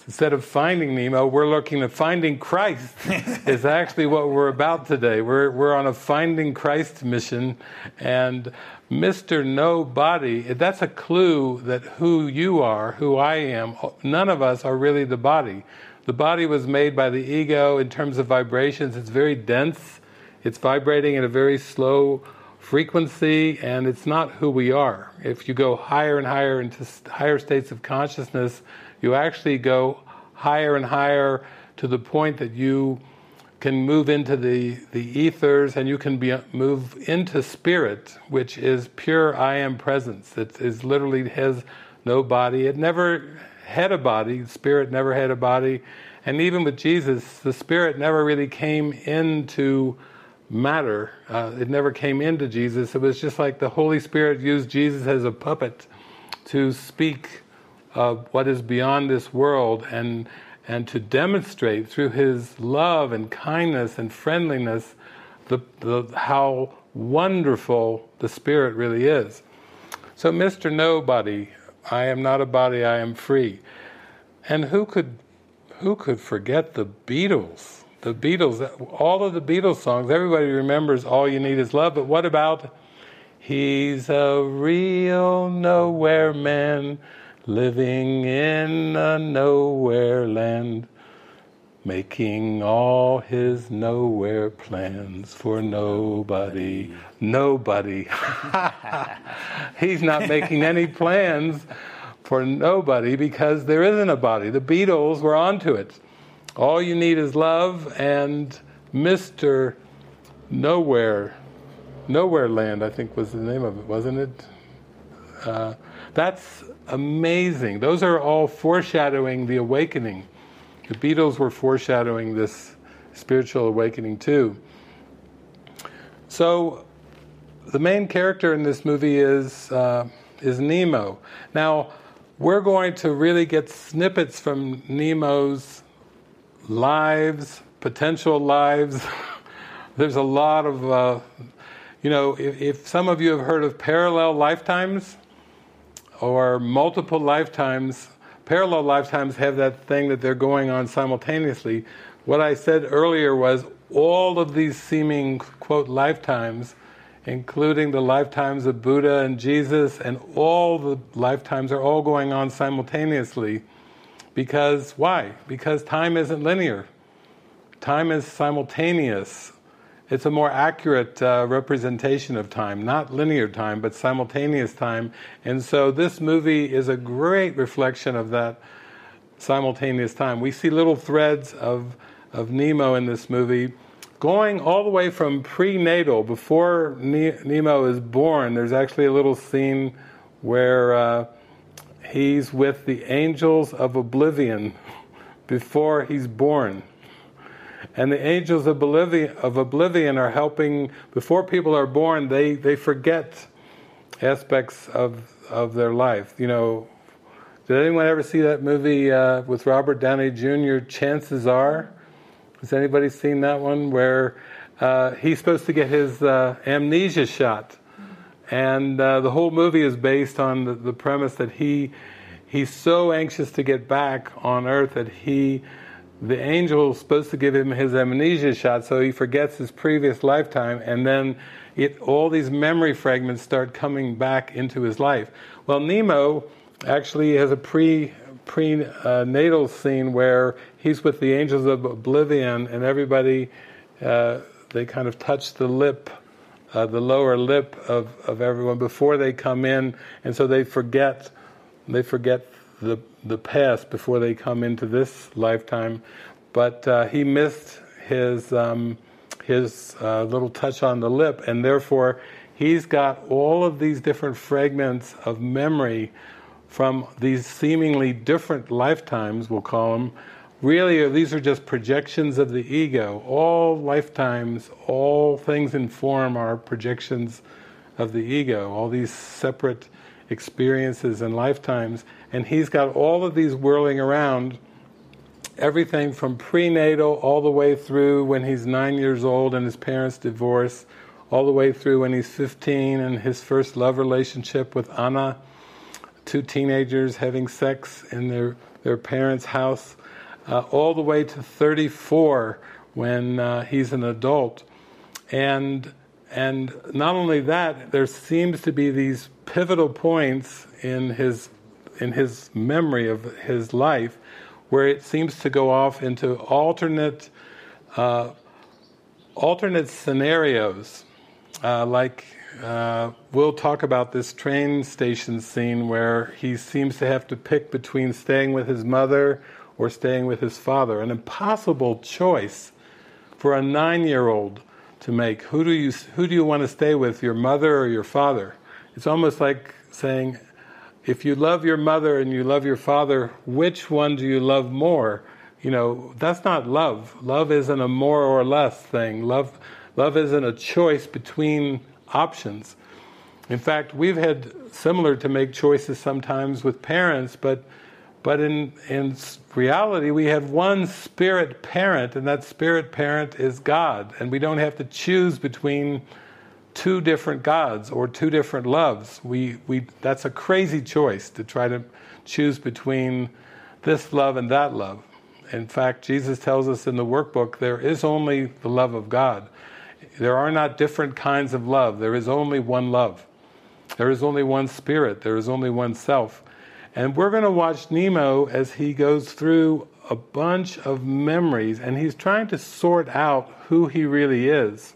instead 0.07 0.33
of 0.33 0.43
finding 0.43 0.95
Nemo, 0.95 1.27
we're 1.27 1.47
looking 1.47 1.83
at 1.83 1.91
finding 1.91 2.39
Christ. 2.39 2.95
is 3.47 3.65
actually 3.65 4.07
what 4.07 4.29
we're 4.29 4.47
about 4.47 4.87
today. 4.87 5.21
We're 5.21 5.51
we're 5.51 5.75
on 5.75 5.87
a 5.87 5.93
finding 5.93 6.53
Christ 6.53 7.03
mission, 7.03 7.57
and 7.99 8.51
Mr. 8.89 9.45
Nobody. 9.45 10.41
That's 10.41 10.81
a 10.81 10.87
clue 10.87 11.61
that 11.61 11.83
who 11.83 12.27
you 12.27 12.61
are, 12.61 12.93
who 12.93 13.17
I 13.17 13.35
am. 13.35 13.75
None 14.01 14.29
of 14.29 14.41
us 14.41 14.65
are 14.65 14.77
really 14.77 15.03
the 15.03 15.17
body. 15.17 15.63
The 16.05 16.13
body 16.13 16.45
was 16.45 16.67
made 16.67 16.97
by 16.97 17.09
the 17.09 17.23
ego 17.23 17.77
in 17.77 17.89
terms 17.89 18.17
of 18.17 18.27
vibrations. 18.27 18.97
It's 18.97 19.09
very 19.09 19.35
dense. 19.35 20.01
It's 20.43 20.57
vibrating 20.57 21.15
at 21.15 21.23
a 21.23 21.29
very 21.29 21.57
slow 21.57 22.21
frequency, 22.59 23.57
and 23.59 23.87
it's 23.87 24.05
not 24.05 24.31
who 24.31 24.49
we 24.49 24.69
are. 24.69 25.11
If 25.23 25.47
you 25.47 25.53
go 25.53 25.77
higher 25.77 26.17
and 26.17 26.27
higher 26.27 26.59
into 26.59 26.85
higher 27.09 27.39
states 27.39 27.71
of 27.71 27.81
consciousness, 27.81 28.61
you 29.01 29.15
actually 29.15 29.57
go 29.57 30.01
higher 30.33 30.75
and 30.75 30.85
higher 30.85 31.45
to 31.77 31.87
the 31.87 31.99
point 31.99 32.35
that 32.37 32.51
you 32.51 32.99
can 33.61 33.75
move 33.75 34.09
into 34.09 34.35
the, 34.35 34.77
the 34.91 35.17
ethers 35.17 35.77
and 35.77 35.87
you 35.87 35.97
can 35.97 36.17
be, 36.17 36.35
move 36.51 36.97
into 37.07 37.41
spirit, 37.41 38.17
which 38.27 38.57
is 38.57 38.89
pure 38.97 39.37
I 39.37 39.55
am 39.55 39.77
presence. 39.77 40.37
It 40.37 40.59
is 40.59 40.83
literally 40.83 41.29
has 41.29 41.63
no 42.03 42.23
body. 42.23 42.67
It 42.67 42.75
never 42.75 43.39
had 43.73 43.91
a 43.91 43.97
body, 43.97 44.41
the 44.41 44.49
spirit 44.49 44.91
never 44.91 45.13
had 45.13 45.31
a 45.31 45.36
body. 45.36 45.81
And 46.25 46.39
even 46.39 46.63
with 46.63 46.77
Jesus, 46.77 47.39
the 47.39 47.51
spirit 47.51 47.97
never 47.97 48.23
really 48.23 48.47
came 48.47 48.93
into 48.93 49.97
matter. 50.49 51.12
Uh, 51.27 51.51
it 51.59 51.69
never 51.69 51.91
came 51.91 52.21
into 52.21 52.47
Jesus. 52.47 52.95
It 52.95 53.01
was 53.01 53.19
just 53.19 53.39
like 53.39 53.59
the 53.59 53.69
Holy 53.69 53.99
Spirit 53.99 54.39
used 54.39 54.69
Jesus 54.69 55.07
as 55.07 55.25
a 55.25 55.31
puppet 55.31 55.88
to 56.45 56.71
speak 56.71 57.41
of 57.95 58.27
what 58.31 58.47
is 58.47 58.62
beyond 58.62 59.09
this 59.09 59.33
world 59.33 59.86
and 59.91 60.29
and 60.67 60.88
to 60.88 60.99
demonstrate 60.99 61.89
through 61.89 62.09
his 62.09 62.57
love 62.59 63.12
and 63.12 63.29
kindness 63.29 63.97
and 63.97 64.13
friendliness 64.13 64.95
the, 65.49 65.59
the, 65.81 66.03
how 66.15 66.73
wonderful 66.93 68.09
the 68.19 68.29
Spirit 68.29 68.75
really 68.75 69.05
is. 69.05 69.43
So, 70.15 70.31
Mr. 70.31 70.71
Nobody 70.71 71.49
I 71.89 72.06
am 72.06 72.22
not 72.22 72.41
a 72.41 72.46
body, 72.46 72.84
I 72.84 72.98
am 73.00 73.13
free. 73.13 73.60
And 74.48 74.65
who 74.65 74.86
could 74.86 75.19
who 75.80 75.96
could 75.96 76.19
forget 76.19 76.76
the 76.76 76.86
Beatles? 76.86 77.84
The 78.02 78.13
Beatles, 78.13 78.69
all 78.91 79.24
of 79.24 79.34
the 79.34 79.41
Beatles 79.41 79.78
songs, 79.78 80.10
everybody 80.10 80.46
remembers 80.46 81.06
All 81.06 81.28
You 81.28 81.39
Need 81.39 81.58
Is 81.58 81.74
Love, 81.74 81.96
but 81.96 82.06
what 82.06 82.26
about 82.26 82.76
He's 83.39 84.10
a 84.10 84.41
real 84.41 85.50
nowhere 85.50 86.34
man 86.34 87.00
living 87.46 88.24
in 88.24 88.96
a 88.96 89.19
nowhere 89.19 90.28
land? 90.28 90.88
Making 91.86 92.63
all 92.63 93.19
his 93.19 93.69
nowhere 93.69 94.50
plans 94.50 95.34
for 95.34 95.62
nobody. 95.62 96.93
Nobody. 97.19 98.08
He's 99.80 100.02
not 100.02 100.28
making 100.28 100.63
any 100.63 100.88
plans 100.88 101.65
for 102.24 102.46
nobody 102.46 103.15
because 103.15 103.65
there 103.65 103.84
isn't 103.84 104.10
a 104.10 104.15
body. 104.15 104.50
The 104.50 104.62
Beatles 104.62 105.22
were 105.22 105.36
onto 105.36 105.74
it. 105.74 106.00
All 106.56 106.82
you 106.82 106.96
need 106.96 107.17
is 107.17 107.36
love 107.36 107.93
and 108.00 108.58
Mr. 108.93 109.76
Nowhere. 110.50 111.36
Nowhere 112.08 112.48
Land, 112.48 112.84
I 112.84 112.89
think 112.89 113.17
was 113.17 113.32
the 113.32 113.39
name 113.39 113.63
of 113.63 113.78
it, 113.78 113.86
wasn't 113.86 114.19
it? 114.19 114.46
Uh, 115.46 115.74
that's 116.13 116.63
amazing. 116.88 117.80
Those 117.80 118.04
are 118.04 118.19
all 118.19 118.48
foreshadowing 118.48 119.48
the 119.48 119.58
awakening 119.58 120.28
the 120.88 120.96
Beatles 120.96 121.39
were 121.39 121.50
foreshadowing 121.50 122.36
this 122.36 122.76
spiritual 123.13 123.67
awakening 123.67 124.17
too. 124.17 124.58
So, 126.28 126.86
the 127.72 127.80
main 127.80 128.08
character 128.08 128.54
in 128.54 128.63
this 128.63 128.84
movie 128.84 129.19
is 129.19 129.72
uh, 129.72 130.08
is 130.41 130.60
Nemo. 130.60 131.17
Now, 131.54 131.91
we're 132.38 132.62
going 132.62 132.96
to 132.96 133.13
really 133.13 133.46
get 133.46 133.69
snippets 133.69 134.39
from 134.39 134.82
Nemo's 134.88 135.84
lives, 136.67 137.62
potential 137.80 138.39
lives. 138.39 139.06
There's 139.98 140.15
a 140.15 140.24
lot 140.24 140.65
of, 140.65 140.91
uh, 140.91 141.19
you 142.02 142.10
know, 142.10 142.34
if, 142.34 142.60
if 142.62 142.88
some 142.88 143.08
of 143.08 143.22
you 143.22 143.32
have 143.32 143.46
heard 143.46 143.63
of 143.63 143.78
parallel 143.78 144.34
lifetimes 144.34 145.15
or 146.19 146.60
multiple 146.60 147.19
lifetimes, 147.19 148.10
parallel 148.45 148.84
lifetimes 148.84 149.38
have 149.38 149.56
that 149.58 149.86
thing 149.86 150.10
that 150.10 150.21
they're 150.21 150.36
going 150.36 150.69
on 150.69 150.88
simultaneously. 150.88 151.86
What 152.25 152.41
I 152.41 152.53
said 152.53 152.86
earlier 152.89 153.36
was 153.36 153.65
all 153.89 154.39
of 154.39 154.53
these 154.53 154.75
seeming, 154.75 155.39
quote, 155.39 155.88
lifetimes, 155.88 156.75
including 157.25 157.91
the 157.91 158.01
lifetimes 158.01 158.65
of 158.65 158.82
Buddha 158.82 159.19
and 159.19 159.39
Jesus, 159.39 159.99
and 159.99 160.19
all 160.36 160.77
the 160.77 160.99
lifetimes 161.15 161.71
are 161.71 161.82
all 161.82 162.01
going 162.01 162.34
on 162.34 162.49
simultaneously. 162.49 163.62
Because, 164.34 164.91
why? 164.97 165.32
Because 165.47 165.84
time 165.84 166.17
isn't 166.17 166.43
linear. 166.43 166.88
Time 167.79 168.12
is 168.12 168.25
simultaneous. 168.25 169.52
It's 170.13 170.28
a 170.28 170.30
more 170.30 170.52
accurate 170.52 171.23
uh, 171.23 171.47
representation 171.49 172.38
of 172.38 172.47
time, 172.47 172.86
not 172.86 173.12
linear 173.12 173.47
time, 173.47 173.82
but 173.82 173.95
simultaneous 173.95 174.71
time. 174.71 175.12
And 175.43 175.63
so 175.63 175.89
this 175.89 176.21
movie 176.21 176.71
is 176.71 176.88
a 176.88 176.95
great 176.95 177.58
reflection 177.58 178.15
of 178.15 178.30
that 178.30 178.62
simultaneous 179.39 180.13
time. 180.13 180.39
We 180.39 180.52
see 180.52 180.69
little 180.69 180.95
threads 180.95 181.54
of, 181.54 181.95
of 182.32 182.52
Nemo 182.52 182.93
in 182.93 183.08
this 183.08 183.28
movie, 183.28 183.73
going 184.19 184.60
all 184.60 184.84
the 184.84 184.91
way 184.91 185.10
from 185.10 185.41
prenatal, 185.41 186.21
before 186.23 186.95
ne- 186.99 187.39
Nemo 187.43 187.86
is 187.86 187.99
born. 187.99 188.54
There's 188.54 188.71
actually 188.71 189.06
a 189.06 189.12
little 189.12 189.34
scene 189.34 189.97
where 190.43 190.93
uh, 190.93 191.26
he's 192.12 192.54
with 192.54 192.86
the 192.86 193.04
angels 193.06 193.73
of 193.73 193.95
oblivion 193.95 194.76
before 195.47 196.06
he's 196.06 196.28
born. 196.28 196.84
And 197.95 198.12
the 198.12 198.19
angels 198.19 198.65
of 198.65 198.82
oblivion, 198.82 199.36
of 199.38 199.58
oblivion 199.58 200.17
are 200.17 200.32
helping, 200.32 200.91
before 201.12 201.43
people 201.43 201.75
are 201.75 201.86
born, 201.86 202.27
they, 202.27 202.56
they 202.56 202.75
forget 202.75 203.47
aspects 204.21 204.88
of, 204.89 205.32
of 205.49 205.73
their 205.73 205.93
life. 205.93 206.34
You 206.39 206.47
know, 206.47 206.88
did 207.67 207.77
anyone 207.77 208.08
ever 208.08 208.23
see 208.23 208.41
that 208.41 208.63
movie 208.63 209.12
uh, 209.12 209.41
with 209.43 209.65
Robert 209.65 209.99
Downey 209.99 210.32
Jr., 210.32 210.79
Chances 210.79 211.45
Are? 211.45 211.93
Has 212.62 212.73
anybody 212.73 213.10
seen 213.10 213.41
that 213.41 213.60
one 213.60 213.91
where 213.91 214.38
uh, 214.79 215.12
he's 215.12 215.38
supposed 215.38 215.65
to 215.67 215.73
get 215.73 215.89
his 215.89 216.21
uh, 216.21 216.56
amnesia 216.65 217.25
shot? 217.25 217.77
And 218.49 218.99
uh, 218.99 219.21
the 219.21 219.32
whole 219.32 219.51
movie 219.51 219.84
is 219.84 219.95
based 219.95 220.39
on 220.39 220.65
the, 220.65 220.73
the 220.73 220.93
premise 220.93 221.36
that 221.36 221.51
he 221.51 221.91
he's 222.47 222.69
so 222.71 223.12
anxious 223.12 223.51
to 223.51 223.63
get 223.63 223.88
back 223.88 224.32
on 224.38 224.67
earth 224.67 224.93
that 224.93 225.10
he 225.10 225.63
the 226.21 226.39
angel 226.39 226.91
is 226.91 226.99
supposed 226.99 227.32
to 227.32 227.38
give 227.38 227.56
him 227.56 227.71
his 227.71 227.93
amnesia 227.93 228.54
shot 228.54 228.86
so 228.86 229.02
he 229.02 229.12
forgets 229.12 229.58
his 229.58 229.71
previous 229.71 230.23
lifetime 230.23 230.82
and 230.86 231.06
then 231.06 231.36
it, 231.76 231.99
all 232.02 232.30
these 232.30 232.49
memory 232.49 232.93
fragments 232.93 233.41
start 233.41 233.73
coming 233.73 234.15
back 234.15 234.56
into 234.56 234.82
his 234.82 234.99
life. 234.99 235.32
Well, 235.65 235.80
Nemo 235.80 236.43
actually 236.86 237.36
has 237.36 237.52
a 237.52 237.58
pre 237.58 238.13
prenatal 238.45 239.69
scene 239.69 240.12
where 240.12 240.58
he's 240.78 241.04
with 241.04 241.19
the 241.21 241.32
angels 241.32 241.65
of 241.65 241.86
oblivion 241.86 242.67
and 242.67 242.84
everybody 242.84 243.49
uh, 244.02 244.41
they 244.71 244.86
kind 244.86 245.08
of 245.08 245.17
touch 245.17 245.54
the 245.54 245.67
lip 245.67 246.10
uh, 246.73 246.86
the 246.86 246.99
lower 246.99 247.38
lip 247.38 247.76
of, 247.88 248.10
of 248.28 248.41
everyone 248.41 248.78
before 248.78 249.15
they 249.15 249.32
come 249.32 249.63
in 249.63 249.95
and 250.26 250.36
so 250.36 250.45
they 250.45 250.62
forget 250.63 251.32
they 251.88 252.02
forget 252.02 252.52
the 252.84 253.00
the 253.24 253.38
past 253.38 253.89
before 253.89 254.19
they 254.19 254.34
come 254.34 254.63
into 254.63 254.86
this 254.86 255.30
lifetime. 255.36 256.02
But 256.52 256.88
uh, 256.88 257.08
he 257.08 257.24
missed 257.24 257.80
his 258.08 258.54
um, 258.54 258.98
his 259.46 259.96
uh, 260.02 260.24
little 260.24 260.50
touch 260.50 260.84
on 260.84 261.00
the 261.00 261.10
lip, 261.10 261.43
and 261.48 261.63
therefore 261.63 262.22
he's 262.56 262.86
got 262.86 263.24
all 263.30 263.65
of 263.65 263.80
these 263.80 264.02
different 264.02 264.38
fragments 264.38 265.15
of 265.26 265.41
memory 265.41 266.12
from 266.67 267.08
these 267.19 267.46
seemingly 267.46 268.13
different 268.13 268.72
lifetimes. 268.72 269.50
We'll 269.50 269.62
call 269.62 269.93
them. 269.93 270.12
Really, 270.62 271.10
these 271.10 271.34
are 271.34 271.41
just 271.41 271.65
projections 271.65 272.38
of 272.38 272.52
the 272.52 272.62
ego. 272.62 273.22
All 273.28 273.78
lifetimes, 273.78 274.69
all 274.88 275.38
things 275.38 275.76
in 275.76 275.89
form 275.89 276.38
are 276.38 276.56
projections 276.56 277.41
of 277.98 278.13
the 278.13 278.22
ego. 278.22 278.72
All 278.72 278.88
these 278.88 279.12
separate 279.12 279.89
experiences 280.30 281.22
and 281.22 281.36
lifetimes 281.36 282.06
and 282.34 282.48
he's 282.48 282.67
got 282.67 282.96
all 282.96 283.24
of 283.24 283.36
these 283.36 283.54
whirling 283.56 284.00
around, 284.00 284.58
everything 285.58 286.12
from 286.12 286.36
prenatal 286.36 287.13
all 287.13 287.41
the 287.41 287.52
way 287.52 287.76
through 287.76 288.26
when 288.26 288.43
he's 288.43 288.65
nine 288.65 288.96
years 288.96 289.24
old 289.24 289.54
and 289.54 289.65
his 289.65 289.78
parents 289.78 290.17
divorce, 290.17 290.88
all 291.30 291.46
the 291.46 291.52
way 291.52 291.72
through 291.72 292.02
when 292.02 292.12
he's 292.12 292.28
15 292.28 293.00
and 293.00 293.19
his 293.19 293.41
first 293.41 293.78
love 293.78 294.00
relationship 294.00 294.74
with 294.74 294.89
Anna, 295.00 295.38
two 296.26 296.41
teenagers 296.41 297.15
having 297.17 297.48
sex 297.48 298.04
in 298.12 298.28
their, 298.28 298.58
their 298.82 298.98
parents' 298.98 299.46
house, 299.46 299.96
uh, 300.48 300.62
all 300.72 300.96
the 300.96 301.02
way 301.02 301.24
to 301.24 301.43
34 301.43 302.60
when 302.96 303.39
uh, 303.39 303.63
he's 303.63 303.93
an 303.93 304.04
adult. 304.04 304.63
And 305.32 305.93
and 306.36 306.74
not 306.96 307.13
only 307.13 307.41
that, 307.41 307.91
there 307.91 308.08
seems 308.08 308.62
to 308.63 308.72
be 308.72 308.89
these 308.89 309.30
pivotal 309.46 309.88
points 309.88 310.65
in 310.82 311.12
his 311.12 311.50
in 311.99 312.13
his 312.13 312.49
memory 312.53 313.10
of 313.10 313.38
his 313.39 313.73
life 313.73 314.17
where 314.69 314.88
it 314.88 315.03
seems 315.03 315.39
to 315.39 315.49
go 315.49 315.69
off 315.69 316.01
into 316.01 316.36
alternate 316.36 317.29
uh, 317.95 318.32
alternate 319.36 319.88
scenarios. 319.88 321.06
Uh, 321.63 321.86
like 321.86 322.25
uh, 322.62 323.12
we'll 323.32 323.53
talk 323.53 323.84
about 323.84 324.12
this 324.12 324.34
train 324.34 324.84
station 324.84 325.39
scene 325.41 325.88
where 325.88 326.34
he 326.38 326.58
seems 326.58 326.97
to 326.97 327.08
have 327.08 327.27
to 327.27 327.36
pick 327.36 327.71
between 327.71 328.13
staying 328.13 328.53
with 328.53 328.67
his 328.67 328.84
mother 328.84 329.41
or 329.77 329.89
staying 329.89 330.25
with 330.25 330.39
his 330.39 330.58
father. 330.58 331.01
An 331.01 331.12
impossible 331.12 331.99
choice 331.99 332.71
for 333.38 333.56
a 333.56 333.62
nine-year-old 333.62 334.62
to 335.01 335.12
make. 335.12 335.41
Who 335.43 335.63
do 335.63 335.71
you 335.71 335.91
who 335.91 336.27
do 336.27 336.34
you 336.34 336.45
want 336.45 336.62
to 336.62 336.67
stay 336.67 336.95
with 336.95 337.21
your 337.21 337.34
mother 337.34 337.77
or 337.77 337.88
your 337.88 338.03
father? 338.03 338.56
It's 338.95 339.08
almost 339.08 339.41
like 339.41 339.75
saying 339.91 340.38
if 341.05 341.25
you 341.25 341.35
love 341.35 341.65
your 341.65 341.77
mother 341.77 342.19
and 342.19 342.31
you 342.31 342.43
love 342.43 342.65
your 342.65 342.77
father, 342.77 343.31
which 343.45 343.91
one 343.91 344.15
do 344.15 344.25
you 344.25 344.39
love 344.39 344.71
more? 344.71 345.23
You 345.61 345.71
know, 345.71 346.13
that's 346.17 346.43
not 346.43 346.67
love. 346.67 347.15
Love 347.21 347.51
isn't 347.51 347.81
a 347.81 347.87
more 347.87 348.23
or 348.23 348.43
less 348.43 348.81
thing. 348.81 349.23
Love, 349.23 349.57
love 349.95 350.17
isn't 350.17 350.43
a 350.43 350.53
choice 350.53 351.07
between 351.07 351.81
options. 352.13 352.75
In 353.49 353.59
fact, 353.59 353.93
we've 353.93 354.17
had 354.17 354.73
similar 354.73 355.15
to 355.17 355.29
make 355.29 355.53
choices 355.53 355.99
sometimes 355.99 356.63
with 356.63 356.81
parents, 356.81 357.35
but 357.35 357.63
but 358.23 358.39
in 358.39 358.71
in 358.87 359.17
reality, 359.53 360.09
we 360.11 360.25
have 360.25 360.49
one 360.49 360.87
spirit 360.87 361.61
parent, 361.61 362.15
and 362.15 362.25
that 362.25 362.45
spirit 362.45 362.93
parent 362.93 363.35
is 363.35 363.59
God, 363.59 364.13
and 364.19 364.31
we 364.31 364.39
don't 364.39 364.59
have 364.59 364.77
to 364.77 364.85
choose 364.85 365.37
between 365.37 366.01
two 366.73 367.01
different 367.01 367.43
gods 367.43 367.89
or 367.89 368.07
two 368.07 368.29
different 368.29 368.65
loves. 368.65 369.21
We, 369.23 369.57
we, 369.67 369.88
that's 370.01 370.25
a 370.25 370.29
crazy 370.29 370.81
choice 370.81 371.29
to 371.31 371.43
try 371.43 371.67
to 371.67 371.83
choose 372.25 372.59
between 372.59 373.29
this 373.83 374.13
love 374.13 374.38
and 374.38 374.49
that 374.51 374.73
love. 374.73 375.03
In 375.51 375.67
fact, 375.67 376.03
Jesus 376.03 376.39
tells 376.39 376.67
us 376.67 376.88
in 376.88 376.95
the 376.95 377.05
workbook 377.05 377.59
there 377.59 377.79
is 377.79 378.03
only 378.03 378.45
the 378.62 378.69
love 378.69 378.93
of 378.93 379.09
God. 379.09 379.49
There 380.17 380.38
are 380.38 380.51
not 380.51 380.77
different 380.77 381.15
kinds 381.15 381.53
of 381.53 381.67
love, 381.67 381.99
there 381.99 382.15
is 382.15 382.27
only 382.27 382.59
one 382.59 382.91
love. 382.91 383.25
There 383.97 384.09
is 384.09 384.23
only 384.23 384.43
one 384.43 384.67
spirit, 384.67 385.21
there 385.21 385.38
is 385.38 385.47
only 385.47 385.69
one 385.69 385.93
self. 385.93 386.43
And 386.95 387.15
we're 387.15 387.31
going 387.31 387.43
to 387.43 387.51
watch 387.51 387.89
Nemo 387.91 388.45
as 388.45 388.73
he 388.73 388.93
goes 388.93 389.33
through 389.33 389.88
a 390.09 390.15
bunch 390.15 390.77
of 390.79 391.03
memories 391.05 391.79
and 391.79 391.97
he's 391.97 392.15
trying 392.15 392.47
to 392.47 392.57
sort 392.57 393.09
out 393.09 393.49
who 393.67 393.88
he 393.88 394.05
really 394.05 394.49
is. 394.49 394.93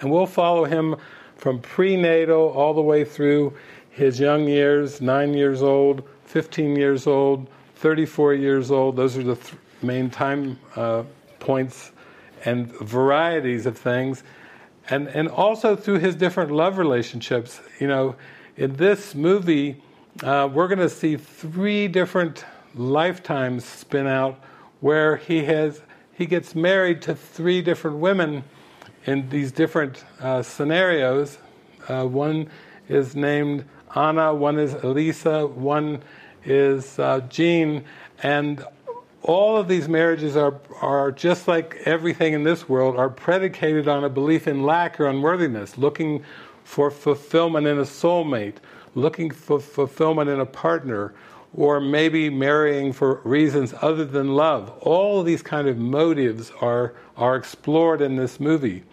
And 0.00 0.10
we'll 0.10 0.26
follow 0.26 0.64
him 0.64 0.96
from 1.36 1.60
prenatal 1.60 2.50
all 2.50 2.74
the 2.74 2.82
way 2.82 3.04
through 3.04 3.54
his 3.90 4.20
young 4.20 4.46
years, 4.46 5.00
nine 5.00 5.34
years 5.34 5.62
old, 5.62 6.08
15 6.26 6.76
years 6.76 7.06
old, 7.06 7.48
34 7.76 8.34
years 8.34 8.70
old. 8.70 8.96
Those 8.96 9.16
are 9.16 9.22
the 9.22 9.36
th- 9.36 9.54
main 9.82 10.10
time 10.10 10.58
uh, 10.76 11.02
points 11.38 11.92
and 12.44 12.68
varieties 12.78 13.66
of 13.66 13.76
things. 13.76 14.22
And, 14.88 15.08
and 15.08 15.28
also 15.28 15.76
through 15.76 15.98
his 15.98 16.14
different 16.14 16.50
love 16.50 16.78
relationships. 16.78 17.60
You 17.78 17.88
know, 17.88 18.16
in 18.56 18.76
this 18.76 19.14
movie, 19.14 19.82
uh, 20.22 20.48
we're 20.52 20.68
going 20.68 20.78
to 20.78 20.88
see 20.88 21.16
three 21.16 21.88
different 21.88 22.44
lifetimes 22.74 23.64
spin 23.64 24.06
out 24.06 24.38
where 24.80 25.16
he 25.16 25.44
has 25.44 25.82
he 26.12 26.26
gets 26.26 26.54
married 26.54 27.00
to 27.02 27.14
three 27.14 27.62
different 27.62 27.96
women 27.96 28.44
in 29.06 29.28
these 29.28 29.52
different 29.52 30.04
uh, 30.20 30.42
scenarios. 30.42 31.38
Uh, 31.88 32.04
one 32.04 32.48
is 32.88 33.16
named 33.16 33.64
Anna, 33.94 34.34
one 34.34 34.58
is 34.58 34.74
Elisa, 34.74 35.46
one 35.46 36.02
is 36.44 36.98
uh, 36.98 37.20
Jean, 37.28 37.84
and 38.22 38.64
all 39.22 39.56
of 39.56 39.68
these 39.68 39.88
marriages 39.88 40.36
are, 40.36 40.60
are 40.80 41.12
just 41.12 41.48
like 41.48 41.76
everything 41.84 42.32
in 42.32 42.44
this 42.44 42.68
world, 42.68 42.96
are 42.96 43.10
predicated 43.10 43.88
on 43.88 44.04
a 44.04 44.08
belief 44.08 44.48
in 44.48 44.62
lack 44.62 44.98
or 45.00 45.06
unworthiness, 45.06 45.76
looking 45.76 46.24
for 46.64 46.90
fulfillment 46.90 47.66
in 47.66 47.78
a 47.78 47.82
soulmate, 47.82 48.56
looking 48.94 49.30
for 49.30 49.60
fulfillment 49.60 50.30
in 50.30 50.40
a 50.40 50.46
partner, 50.46 51.12
or 51.52 51.80
maybe 51.80 52.30
marrying 52.30 52.92
for 52.92 53.20
reasons 53.24 53.74
other 53.82 54.04
than 54.04 54.34
love. 54.34 54.70
All 54.80 55.22
these 55.22 55.42
kind 55.42 55.68
of 55.68 55.76
motives 55.76 56.52
are, 56.60 56.94
are 57.16 57.36
explored 57.36 58.00
in 58.00 58.16
this 58.16 58.38
movie. 58.38 58.84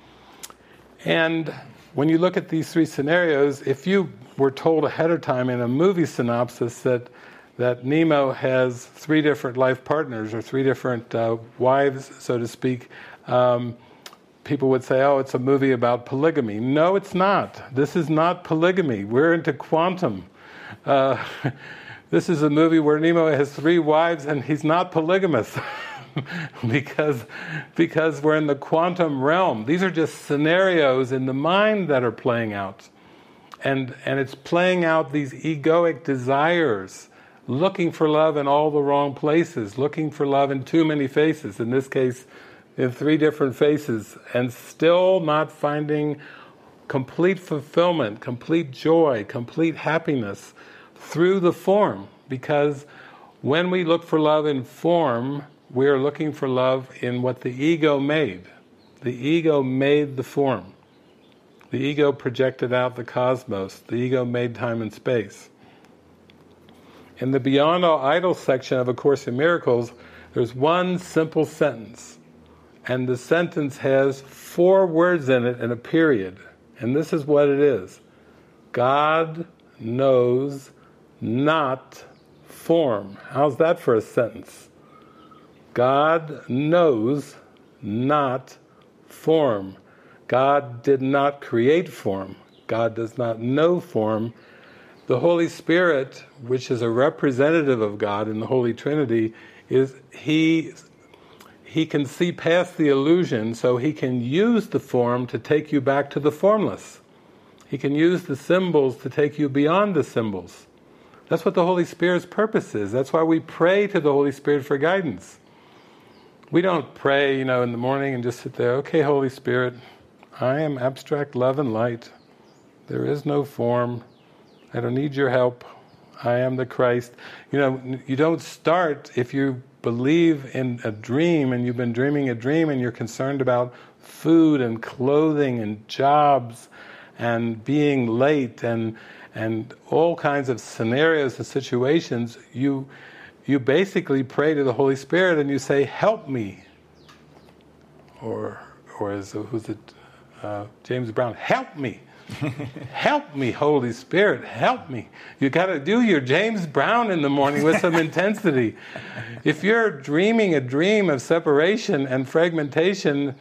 And 1.06 1.54
when 1.94 2.10
you 2.10 2.18
look 2.18 2.38
at 2.38 2.50
these 2.50 2.72
three 2.72 2.86
scenarios, 2.86 3.62
if 3.62 3.88
you 3.88 4.12
were 4.38 4.52
told 4.52 4.86
ahead 4.86 5.12
of 5.12 5.22
time 5.22 5.50
in 5.50 5.62
a 5.62 5.68
movie 5.68 6.06
synopsis 6.06 6.82
that 6.82 7.10
that 7.58 7.84
Nemo 7.84 8.32
has 8.32 8.86
three 8.86 9.22
different 9.22 9.58
life 9.58 9.84
partners 9.84 10.34
or 10.34 10.42
three 10.42 10.64
different 10.64 11.14
uh, 11.16 11.38
wives, 11.58 12.12
so 12.20 12.38
to 12.38 12.48
speak, 12.48 12.90
um, 13.26 13.76
people 14.44 14.70
would 14.70 14.84
say, 14.84 15.02
oh, 15.02 15.18
it's 15.18 15.34
a 15.34 15.40
movie 15.40 15.72
about 15.72 16.06
polygamy. 16.06 16.60
No, 16.60 16.96
it's 16.96 17.16
not. 17.16 17.62
This 17.74 17.96
is 17.96 18.10
not 18.10 18.44
polygamy. 18.44 19.06
We're 19.06 19.34
into 19.34 19.54
quantum. 19.54 20.24
Uh, 20.86 21.22
this 22.12 22.30
is 22.30 22.44
a 22.44 22.50
movie 22.50 22.80
where 22.80 23.00
Nemo 23.00 23.32
has 23.32 23.52
three 23.52 23.80
wives 23.80 24.26
and 24.26 24.44
he's 24.44 24.64
not 24.64 24.92
polygamous. 24.92 25.58
because, 26.68 27.26
because 27.76 28.22
we're 28.22 28.38
in 28.38 28.48
the 28.48 28.56
quantum 28.56 29.24
realm. 29.24 29.66
These 29.66 29.84
are 29.84 29.92
just 29.92 30.26
scenarios 30.26 31.12
in 31.12 31.26
the 31.26 31.34
mind 31.34 31.88
that 31.90 32.04
are 32.04 32.12
playing 32.12 32.54
out. 32.54 32.90
And, 33.64 33.96
and 34.06 34.20
it's 34.20 34.36
playing 34.36 34.86
out 34.86 35.12
these 35.12 35.34
egoic 35.34 36.04
desires 36.04 37.10
looking 37.48 37.92
for 37.92 38.10
love 38.10 38.38
in 38.38 38.48
all 38.48 38.70
the 38.70 38.82
wrong 38.82 39.14
places, 39.16 39.78
looking 39.78 40.12
for 40.12 40.28
love 40.28 40.52
in 40.52 40.64
too 40.64 40.84
many 40.84 41.08
faces, 41.08 41.60
in 41.60 41.72
this 41.72 41.88
case, 41.88 42.26
in 42.78 42.92
three 42.92 43.18
different 43.18 43.56
faces, 43.56 44.18
and 44.34 44.52
still 44.52 45.20
not 45.20 45.52
finding 45.52 46.20
complete 46.88 47.40
fulfillment, 47.40 48.20
complete 48.20 48.72
joy, 48.72 49.26
complete 49.28 49.76
happiness 49.76 50.54
through 50.96 51.40
the 51.40 51.54
form. 51.54 52.08
Because 52.30 52.86
when 53.42 53.72
we 53.72 53.84
look 53.84 54.04
for 54.04 54.20
love 54.20 54.46
in 54.46 54.64
form, 54.64 55.44
we 55.70 55.88
are 55.88 56.00
looking 56.00 56.32
for 56.32 56.48
love 56.48 56.90
in 57.02 57.22
what 57.22 57.42
the 57.42 57.50
ego 57.50 58.00
made. 58.00 58.44
The 59.02 59.14
ego 59.14 59.62
made 59.62 60.16
the 60.16 60.24
form. 60.24 60.74
The 61.72 61.78
ego 61.78 62.12
projected 62.12 62.72
out 62.72 62.96
the 62.96 63.04
cosmos. 63.04 63.80
The 63.80 63.96
ego 63.96 64.24
made 64.24 64.56
time 64.56 64.82
and 64.82 64.94
space. 64.94 65.50
In 67.20 67.32
the 67.32 67.40
Beyond 67.40 67.84
All 67.84 68.00
Idols 68.00 68.40
section 68.40 68.78
of 68.78 68.88
A 68.88 68.94
Course 68.94 69.28
in 69.28 69.36
Miracles, 69.36 69.92
there's 70.34 70.56
one 70.56 71.00
simple 71.00 71.46
sentence. 71.46 72.18
And 72.88 73.08
the 73.08 73.18
sentence 73.18 73.78
has 73.78 74.22
four 74.22 74.88
words 74.88 75.28
in 75.28 75.46
it 75.46 75.60
and 75.60 75.74
a 75.74 75.76
period. 75.76 76.38
And 76.80 76.96
this 76.96 77.12
is 77.12 77.26
what 77.26 77.50
it 77.50 77.60
is 77.60 78.00
God 78.72 79.46
knows 79.80 80.72
not 81.20 82.04
form. 82.46 83.18
How's 83.30 83.58
that 83.58 83.80
for 83.80 83.96
a 83.96 84.02
sentence? 84.02 84.67
God 85.78 86.50
knows 86.50 87.36
not 87.84 88.58
form. 89.06 89.78
God 90.28 90.82
did 90.82 91.04
not 91.04 91.40
create 91.40 91.88
form. 91.88 92.36
God 92.66 92.96
does 92.96 93.20
not 93.20 93.40
know 93.40 93.80
form. 93.80 94.34
The 95.06 95.20
Holy 95.20 95.48
Spirit, 95.48 96.24
which 96.42 96.72
is 96.72 96.82
a 96.82 96.90
representative 96.90 97.80
of 97.80 98.00
God 98.00 98.28
in 98.28 98.40
the 98.40 98.48
Holy 98.48 98.74
Trinity, 98.74 99.36
is 99.70 99.94
He 100.12 100.74
he 101.64 101.86
can 101.86 102.08
see 102.08 102.32
past 102.32 102.78
the 102.78 102.88
illusion, 102.88 103.54
so 103.54 103.78
he 103.78 103.94
can 103.94 104.20
use 104.20 104.70
the 104.70 104.80
form 104.80 105.28
to 105.28 105.38
take 105.38 105.72
you 105.72 105.80
back 105.80 106.10
to 106.10 106.20
the 106.20 106.32
formless. 106.32 107.02
He 107.68 107.78
can 107.78 107.94
use 107.94 108.24
the 108.24 108.36
symbols 108.36 108.98
to 109.04 109.12
take 109.12 109.38
you 109.38 109.48
beyond 109.48 109.94
the 109.94 110.04
symbols. 110.04 110.66
That's 111.30 111.46
what 111.46 111.54
the 111.54 111.66
Holy 111.66 111.86
Spirit's 111.86 112.26
purpose 112.26 112.74
is. 112.74 112.92
That's 112.92 113.14
why 113.14 113.22
we 113.22 113.42
pray 113.42 113.86
to 113.88 114.00
the 114.00 114.12
Holy 114.12 114.32
Spirit 114.32 114.66
for 114.66 114.80
guidance. 114.80 115.38
We 116.50 116.62
don't 116.62 116.96
pray, 116.96 117.38
you 117.38 117.44
know, 117.44 117.62
in 117.62 117.74
the 117.74 117.78
morning 117.78 118.14
and 118.14 118.24
just 118.24 118.40
sit 118.40 118.54
there, 118.54 118.76
okay, 118.76 119.02
Holy 119.02 119.28
Spirit, 119.28 119.74
I 120.40 120.62
am 120.62 120.78
abstract 120.78 121.36
love 121.36 121.60
and 121.60 121.74
light. 121.74 122.10
There 122.88 123.04
is 123.04 123.26
no 123.26 123.44
form. 123.44 124.02
I 124.74 124.80
don't 124.80 124.94
need 124.96 125.14
your 125.14 125.30
help. 125.30 125.66
I 126.24 126.40
am 126.40 126.56
the 126.56 126.66
Christ. 126.66 127.12
You 127.52 127.60
know, 127.60 128.00
you 128.08 128.16
don't 128.16 128.42
start 128.42 129.12
if 129.18 129.34
you 129.34 129.62
believe 129.82 130.56
in 130.56 130.80
a 130.86 130.92
dream 130.92 131.52
and 131.52 131.66
you've 131.66 131.76
been 131.76 131.92
dreaming 131.92 132.30
a 132.30 132.36
dream 132.36 132.70
and 132.70 132.80
you're 132.80 132.92
concerned 132.94 133.42
about 133.42 133.74
food 134.00 134.62
and 134.62 134.82
clothing 134.82 135.60
and 135.60 135.86
jobs 135.90 136.70
and 137.20 137.62
being 137.66 138.08
late 138.08 138.64
and 138.64 138.96
and 139.36 139.74
all 139.88 140.16
kinds 140.16 140.48
of 140.48 140.62
scenarios 140.62 141.38
and 141.38 141.46
situations, 141.46 142.38
you 142.54 142.88
you 143.48 143.60
basically 143.60 144.24
pray 144.24 144.54
to 144.54 144.64
the 144.64 144.74
Holy 144.74 144.96
Spirit 144.96 145.40
and 145.40 145.50
you 145.50 145.58
say, 145.58 145.84
"Help 145.84 146.30
me." 146.30 146.64
Or 148.22 148.60
or 149.00 149.12
as 149.12 149.32
who's 149.32 149.70
it? 149.70 149.94
Uh, 150.44 150.66
James 150.84 151.12
Brown, 151.12 151.34
"Help 151.34 151.76
me." 151.76 152.02
help 152.92 153.36
me, 153.36 153.52
Holy 153.52 153.94
Spirit, 153.94 154.44
help 154.44 154.90
me. 154.90 155.08
You 155.40 155.50
got 155.50 155.68
to 155.68 155.80
do 155.80 156.02
your 156.02 156.20
James 156.20 156.68
Brown 156.68 157.10
in 157.10 157.22
the 157.22 157.30
morning 157.30 157.64
with 157.64 157.80
some 157.80 157.96
intensity. 158.08 158.76
If 159.46 159.64
you're 159.64 159.90
dreaming 159.90 160.54
a 160.54 160.60
dream 160.60 161.10
of 161.10 161.22
separation 161.22 162.06
and 162.06 162.28
fragmentation, 162.28 163.34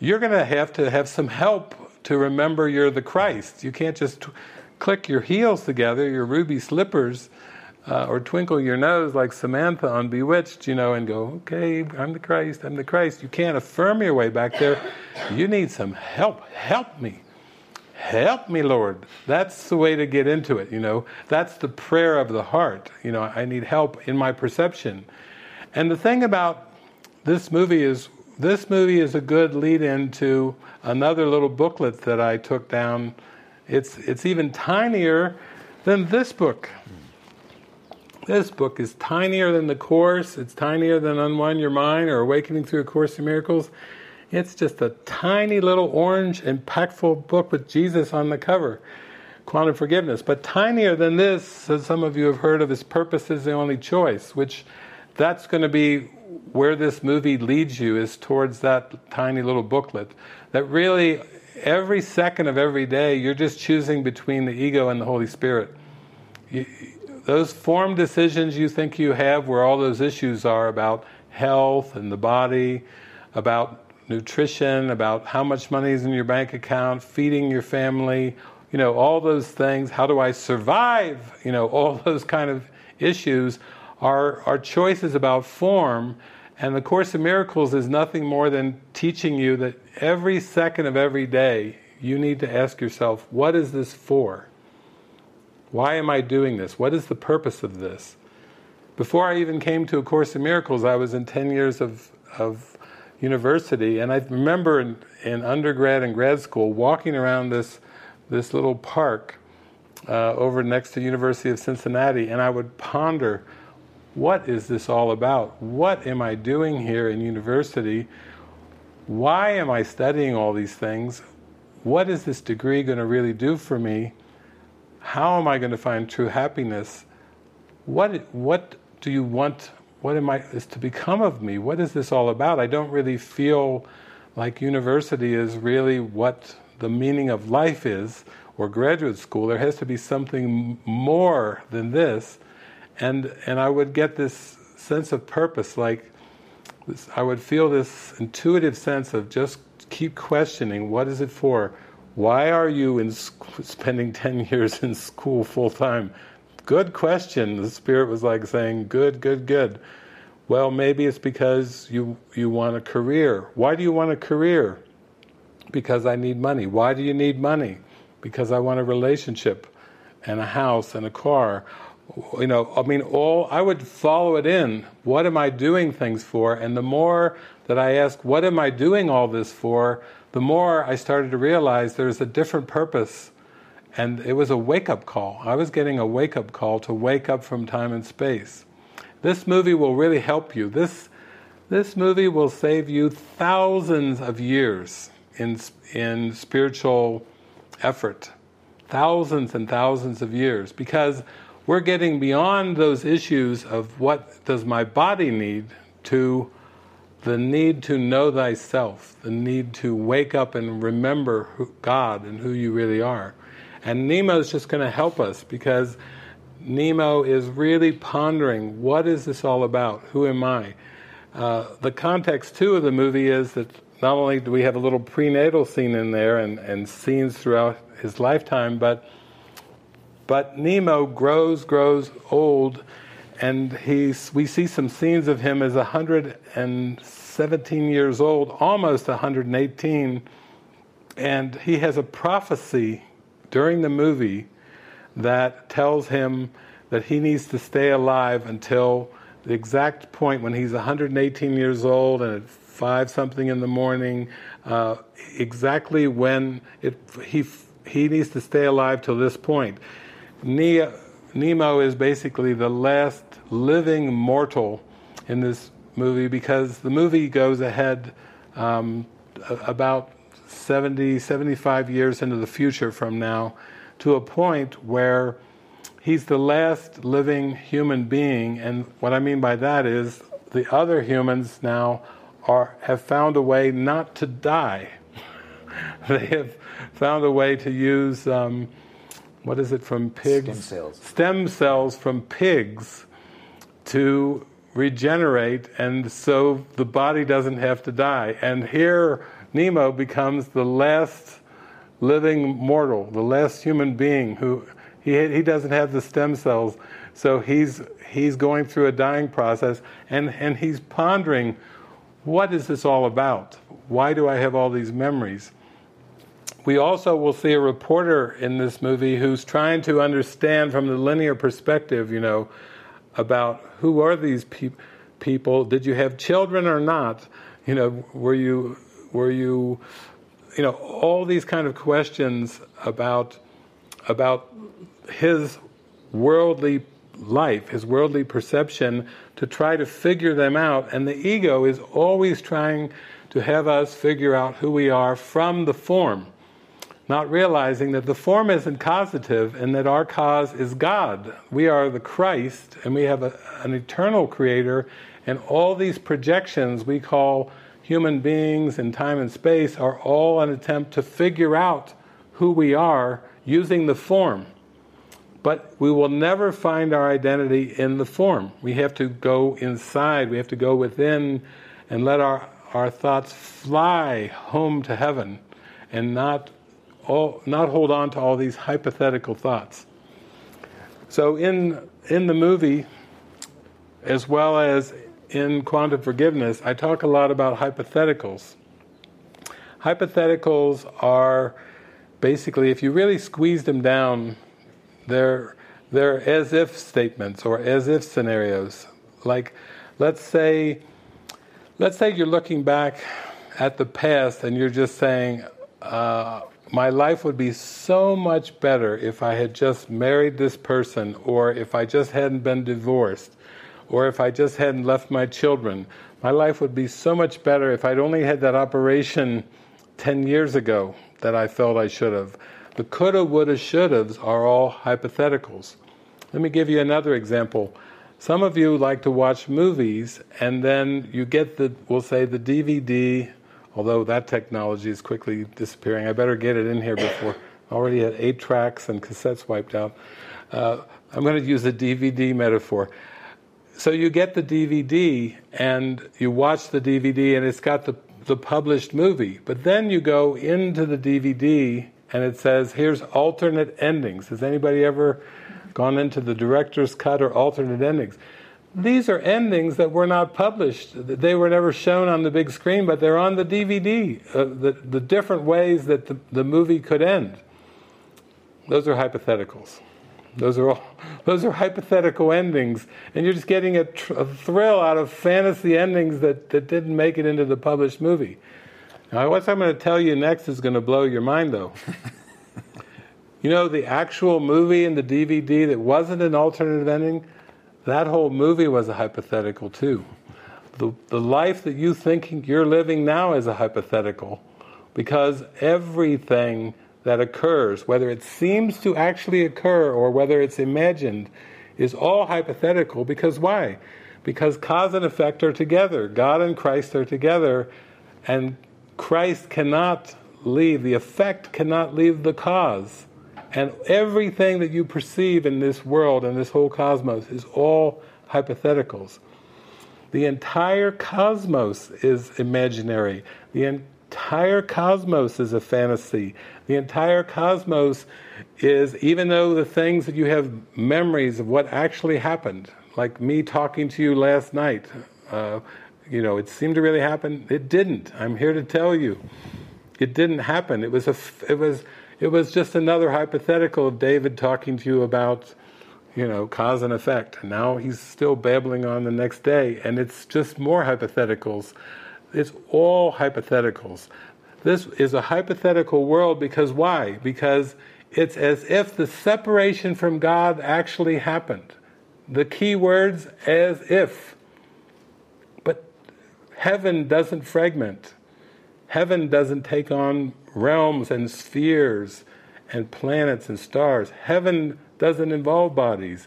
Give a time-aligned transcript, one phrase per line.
[0.00, 3.64] you're going to have to have some help to remember you're the Christ.
[3.64, 4.28] You can't just t-
[4.78, 7.30] click your heels together, your ruby slippers,
[7.88, 12.12] uh, or twinkle your nose like Samantha on Bewitched, you know, and go, okay, I'm
[12.12, 13.22] the Christ, I'm the Christ.
[13.22, 14.80] You can't affirm your way back there.
[15.32, 16.46] You need some help.
[16.50, 17.20] Help me.
[17.94, 19.06] Help me, Lord.
[19.26, 21.06] That's the way to get into it, you know.
[21.28, 22.90] That's the prayer of the heart.
[23.02, 25.04] You know, I need help in my perception.
[25.74, 26.72] And the thing about
[27.24, 28.08] this movie is
[28.38, 33.14] this movie is a good lead into another little booklet that I took down.
[33.66, 35.36] It's it's even tinier
[35.84, 36.68] than this book.
[38.26, 42.64] This book is tinier than the course, it's tinier than Unwind Your Mind or Awakening
[42.64, 43.70] Through a Course in Miracles.
[44.32, 48.80] It's just a tiny little orange, impactful book with Jesus on the cover.
[49.44, 50.22] Quantum Forgiveness.
[50.22, 53.52] But tinier than this, as some of you have heard of, His Purpose is the
[53.52, 54.64] Only Choice, which
[55.14, 56.00] that's going to be
[56.50, 60.10] where this movie leads you, is towards that tiny little booklet.
[60.50, 61.22] That really,
[61.62, 65.72] every second of every day, you're just choosing between the ego and the Holy Spirit.
[66.50, 66.66] You,
[67.26, 72.10] those form decisions you think you have, where all those issues are about health and
[72.10, 72.84] the body,
[73.34, 78.36] about nutrition, about how much money is in your bank account, feeding your family,
[78.70, 79.90] you know, all those things.
[79.90, 81.40] How do I survive?
[81.44, 82.70] You know, all those kind of
[83.00, 83.58] issues
[84.00, 86.16] are, are choices about form.
[86.60, 90.96] And the Course in Miracles is nothing more than teaching you that every second of
[90.96, 94.48] every day you need to ask yourself, what is this for?
[95.72, 96.78] Why am I doing this?
[96.78, 98.16] What is the purpose of this?
[98.96, 102.10] Before I even came to A Course in Miracles, I was in 10 years of,
[102.38, 102.76] of
[103.20, 107.80] university, and I remember in, in, undergrad and grad school walking around this
[108.28, 109.38] this little park
[110.08, 113.44] uh, over next to University of Cincinnati, and I would ponder
[114.14, 115.62] what is this all about?
[115.62, 118.08] What am I doing here in university?
[119.06, 121.22] Why am I studying all these things?
[121.84, 124.12] What is this degree going to really do for me?
[125.06, 127.04] How am I going to find true happiness?
[127.84, 129.70] What what do you want?
[130.00, 131.58] What am I is to become of me?
[131.58, 132.58] What is this all about?
[132.58, 133.86] I don't really feel
[134.34, 138.24] like university is really what the meaning of life is,
[138.58, 139.46] or graduate school.
[139.46, 142.40] There has to be something more than this,
[142.98, 146.10] and and I would get this sense of purpose, like
[147.14, 150.90] I would feel this intuitive sense of just keep questioning.
[150.90, 151.72] What is it for?
[152.16, 156.14] Why are you in spending ten years in school full time?
[156.64, 157.60] Good question.
[157.60, 159.78] The spirit was like saying, "Good, good, good."
[160.48, 163.50] Well, maybe it's because you you want a career.
[163.54, 164.78] Why do you want a career?
[165.70, 166.64] Because I need money.
[166.64, 167.76] Why do you need money?
[168.22, 169.66] Because I want a relationship
[170.24, 171.66] and a house and a car.
[172.38, 174.86] You know, I mean, all I would follow it in.
[175.04, 176.54] What am I doing things for?
[176.54, 177.36] And the more
[177.66, 180.02] that I ask, what am I doing all this for?
[180.32, 183.32] The more I started to realize there's a different purpose.
[183.96, 185.40] And it was a wake up call.
[185.42, 188.66] I was getting a wake up call to wake up from time and space.
[189.22, 190.68] This movie will really help you.
[190.68, 191.08] This,
[191.70, 195.58] this movie will save you thousands of years in,
[195.92, 197.26] in spiritual
[197.82, 198.30] effort.
[198.88, 200.72] Thousands and thousands of years.
[200.72, 201.22] Because
[201.66, 205.66] we're getting beyond those issues of what does my body need
[206.04, 206.50] to
[207.22, 212.38] the need to know thyself, the need to wake up and remember who, God and
[212.38, 213.34] who you really are.
[213.84, 215.96] And Nemo is just going to help us because
[216.60, 220.02] Nemo is really pondering what is this all about?
[220.12, 220.74] Who am I?
[221.34, 224.78] Uh, the context too of the movie is that not only do we have a
[224.78, 229.04] little prenatal scene in there and, and scenes throughout his lifetime, but
[230.26, 232.84] but Nemo grows, grows old,
[233.40, 240.22] and he's, we see some scenes of him as 117 years old, almost 118,
[241.16, 243.02] and he has a prophecy
[243.50, 244.46] during the movie
[245.16, 246.50] that tells him
[246.90, 249.10] that he needs to stay alive until
[249.44, 254.28] the exact point when he's 118 years old and at five something in the morning,
[254.64, 254.96] uh,
[255.38, 257.44] exactly when it, he
[257.86, 259.78] he needs to stay alive till this point.
[260.42, 264.82] Nemo is basically the last living mortal
[265.28, 268.12] in this movie because the movie goes ahead
[268.54, 269.06] um,
[269.66, 270.10] about
[270.46, 273.54] 70, 75 years into the future from now
[273.98, 275.36] to a point where
[276.00, 281.02] he's the last living human being, and what I mean by that is the other
[281.02, 282.02] humans now
[282.44, 284.90] are have found a way not to die.
[286.08, 286.56] they have
[286.92, 288.68] found a way to use um,
[289.46, 290.46] what is it from pigs?
[290.46, 290.98] Stem cells.
[290.98, 293.06] Stem cells from pigs
[293.84, 294.44] to
[294.74, 298.36] regenerate, and so the body doesn't have to die.
[298.42, 301.38] And here, Nemo becomes the last
[302.00, 304.66] living mortal, the last human being who
[305.00, 306.76] he he doesn't have the stem cells,
[307.14, 307.80] so he's
[308.10, 309.80] he's going through a dying process,
[310.10, 311.56] and and he's pondering,
[312.24, 313.54] what is this all about?
[313.86, 315.52] Why do I have all these memories?
[316.66, 320.96] We also will see a reporter in this movie who's trying to understand from the
[320.96, 322.48] linear perspective, you know,
[323.16, 324.72] about who are these pe-
[325.20, 325.64] people?
[325.64, 327.28] Did you have children or not?
[327.68, 328.78] You know, were you
[329.12, 329.78] were you
[330.56, 333.38] you know all these kind of questions about
[334.08, 334.52] about
[335.08, 335.58] his
[336.10, 336.82] worldly
[337.16, 339.06] life, his worldly perception,
[339.36, 340.92] to try to figure them out.
[340.92, 342.90] And the ego is always trying
[343.30, 346.26] to have us figure out who we are from the form
[347.08, 351.34] not realizing that the form isn't causative and that our cause is God.
[351.50, 354.88] We are the Christ and we have a, an eternal creator,
[355.26, 357.50] and all these projections we call
[357.82, 361.94] human beings in time and space are all an attempt to figure out
[362.32, 364.46] who we are using the form.
[365.44, 368.50] But we will never find our identity in the form.
[368.62, 371.42] We have to go inside, we have to go within
[371.88, 375.38] and let our, our thoughts fly home to heaven
[375.92, 376.50] and not
[377.06, 379.86] all, not hold on to all these hypothetical thoughts.
[381.08, 382.86] So in in the movie,
[384.02, 384.92] as well as
[385.30, 388.54] in quantum forgiveness, I talk a lot about hypotheticals.
[389.80, 391.54] Hypotheticals are
[392.20, 394.36] basically, if you really squeeze them down,
[395.06, 395.56] they're
[395.92, 398.88] they're as if statements or as if scenarios.
[399.24, 399.54] Like,
[400.00, 400.82] let's say,
[401.78, 402.98] let's say you're looking back
[403.58, 405.44] at the past and you're just saying.
[405.80, 406.40] Uh,
[406.72, 411.52] my life would be so much better if I had just married this person or
[411.52, 413.36] if I just hadn't been divorced
[413.88, 415.86] or if I just hadn't left my children.
[416.22, 419.44] My life would be so much better if I'd only had that operation
[419.98, 422.36] 10 years ago that I felt I should have.
[422.74, 425.76] The coulda, woulda, shouldas are all hypotheticals.
[426.32, 427.74] Let me give you another example.
[428.18, 432.38] Some of you like to watch movies and then you get the, we'll say, the
[432.38, 433.30] DVD,
[433.76, 436.08] although that technology is quickly disappearing.
[436.08, 437.36] I better get it in here before.
[437.70, 439.96] I already had eight tracks and cassettes wiped out.
[440.50, 440.78] Uh,
[441.12, 442.90] I'm going to use a DVD metaphor.
[443.76, 448.36] So you get the DVD and you watch the DVD and it's got the, the
[448.36, 449.40] published movie.
[449.44, 454.28] But then you go into the DVD and it says, here's alternate endings.
[454.28, 455.20] Has anybody ever
[455.74, 458.16] gone into the director's cut or alternate endings?
[458.76, 460.90] These are endings that were not published.
[460.94, 464.20] They were never shown on the big screen, but they're on the DVD.
[464.36, 467.38] Uh, the, the different ways that the, the movie could end.
[468.68, 469.80] Those are hypotheticals.
[470.36, 470.82] Those are all,
[471.24, 475.78] those are hypothetical endings, and you're just getting a, tr- a, thrill out of fantasy
[475.78, 478.36] endings that, that didn't make it into the published movie.
[479.10, 481.72] Now, what I'm going to tell you next is going to blow your mind, though.
[483.40, 487.24] you know, the actual movie and the DVD that wasn't an alternative ending,
[487.86, 490.04] that whole movie was a hypothetical too.
[490.78, 494.42] The, the life that you think you're living now is a hypothetical,
[494.92, 496.74] because everything
[497.04, 501.30] that occurs, whether it seems to actually occur or whether it's imagined,
[501.78, 503.78] is all hypothetical because why?
[504.24, 506.08] Because cause and effect are together.
[506.08, 507.70] God and Christ are together,
[508.26, 508.56] and
[508.96, 510.14] Christ cannot
[510.44, 513.05] leave, the effect cannot leave the cause.
[513.56, 519.18] And everything that you perceive in this world and this whole cosmos is all hypotheticals.
[520.10, 523.24] The entire cosmos is imaginary.
[523.54, 526.34] The entire cosmos is a fantasy.
[526.66, 528.04] The entire cosmos
[528.58, 533.42] is, even though the things that you have memories of what actually happened, like me
[533.42, 534.84] talking to you last night,
[535.30, 535.60] uh,
[536.10, 537.46] you know, it seemed to really happen.
[537.48, 538.14] It didn't.
[538.16, 539.18] I'm here to tell you,
[539.98, 540.84] it didn't happen.
[540.84, 541.16] It was a,
[541.48, 541.84] it was,
[542.18, 545.54] it was just another hypothetical of David talking to you about,
[546.14, 547.38] you know, cause and effect.
[547.42, 551.74] And now he's still babbling on the next day, and it's just more hypotheticals.
[552.32, 554.08] It's all hypotheticals.
[554.62, 557.12] This is a hypothetical world because why?
[557.22, 557.76] Because
[558.10, 561.74] it's as if the separation from God actually happened.
[562.28, 564.34] The key words, as if.
[565.64, 565.84] But
[566.56, 568.14] heaven doesn't fragment.
[568.88, 572.24] Heaven doesn't take on realms and spheres
[572.72, 574.10] and planets and stars.
[574.24, 576.26] Heaven doesn't involve bodies.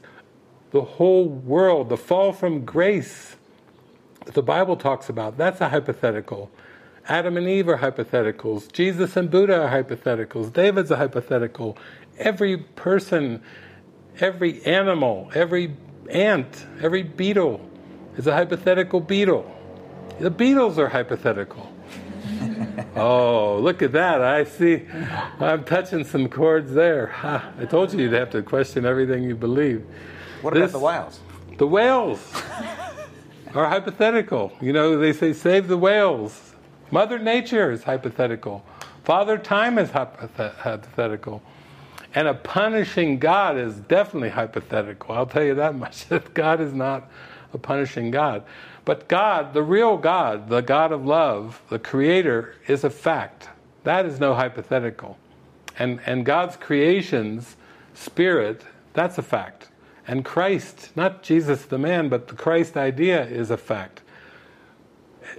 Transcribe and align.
The 0.72 0.82
whole 0.82 1.28
world, 1.28 1.90
the 1.90 1.98
fall 1.98 2.32
from 2.32 2.64
grace 2.64 3.36
that 4.26 4.36
the 4.36 4.44
Bible 4.44 4.78
talks 4.78 5.10
about, 5.10 5.38
that's 5.38 5.60
a 5.60 5.70
hypothetical. 5.70 6.52
Adam 7.08 7.38
and 7.38 7.48
Eve 7.48 7.68
are 7.68 7.80
hypotheticals. 7.80 8.72
Jesus 8.72 9.18
and 9.18 9.32
Buddha 9.32 9.64
are 9.64 9.84
hypotheticals. 9.84 10.54
David's 10.54 10.92
a 10.92 10.96
hypothetical. 10.96 11.76
Every 12.20 12.58
person, 12.58 13.42
every 14.20 14.64
animal, 14.64 15.32
every 15.34 15.76
ant, 16.12 16.68
every 16.82 17.02
beetle 17.02 17.68
is 18.16 18.28
a 18.28 18.34
hypothetical 18.34 19.00
beetle. 19.00 19.52
The 20.20 20.30
beetles 20.30 20.78
are 20.78 20.90
hypothetical. 20.90 21.69
oh, 22.96 23.60
look 23.62 23.82
at 23.82 23.92
that. 23.94 24.22
I 24.22 24.44
see. 24.44 24.86
I'm 25.40 25.64
touching 25.64 26.04
some 26.04 26.30
chords 26.30 26.74
there. 26.74 27.14
I 27.60 27.66
told 27.66 27.94
you 27.94 28.00
you'd 28.02 28.14
have 28.14 28.30
to 28.32 28.42
question 28.42 28.86
everything 28.86 29.24
you 29.24 29.36
believe. 29.36 29.86
What 30.42 30.54
This- 30.54 30.72
about 30.72 30.80
the 30.80 30.86
whales? 30.86 31.20
The 31.58 31.68
whales 31.68 32.34
are 33.54 33.68
hypothetical. 33.68 34.54
You 34.62 34.72
know, 34.74 34.98
they 34.98 35.12
say 35.14 35.34
save 35.34 35.68
the 35.68 35.78
whales. 35.78 36.54
Mother 36.92 37.20
Nature 37.20 37.72
is 37.72 37.84
hypothetical. 37.84 38.66
Father 39.04 39.38
Time 39.38 39.78
is 39.78 39.92
hypothetical. 39.92 41.42
And 42.16 42.28
a 42.28 42.34
punishing 42.34 43.20
God 43.20 43.58
is 43.58 43.76
definitely 43.76 44.30
hypothetical. 44.30 45.14
I'll 45.14 45.28
tell 45.28 45.44
you 45.44 45.56
that 45.56 45.76
much. 45.76 46.06
God 46.34 46.60
is 46.60 46.74
not 46.74 47.10
a 47.54 47.58
punishing 47.58 48.10
God. 48.10 48.44
But 48.90 49.08
God, 49.08 49.54
the 49.54 49.62
real 49.62 49.98
God, 49.98 50.50
the 50.50 50.62
God 50.62 50.92
of 50.92 51.06
love, 51.06 51.62
the 51.70 51.78
Creator, 51.78 52.56
is 52.66 52.84
a 52.84 52.90
fact. 52.90 53.48
That 53.84 54.08
is 54.08 54.20
no 54.20 54.34
hypothetical. 54.34 55.20
And, 55.78 56.00
and 56.08 56.26
God's 56.26 56.58
creations, 56.58 57.56
spirit, 57.94 58.64
that's 58.94 59.20
a 59.20 59.22
fact. 59.22 59.68
And 60.08 60.26
Christ, 60.26 60.90
not 60.96 61.22
Jesus 61.22 61.66
the 61.66 61.78
man, 61.78 62.10
but 62.10 62.30
the 62.30 62.34
Christ 62.34 62.76
idea 62.78 63.28
is 63.28 63.52
a 63.52 63.58
fact. 63.58 64.02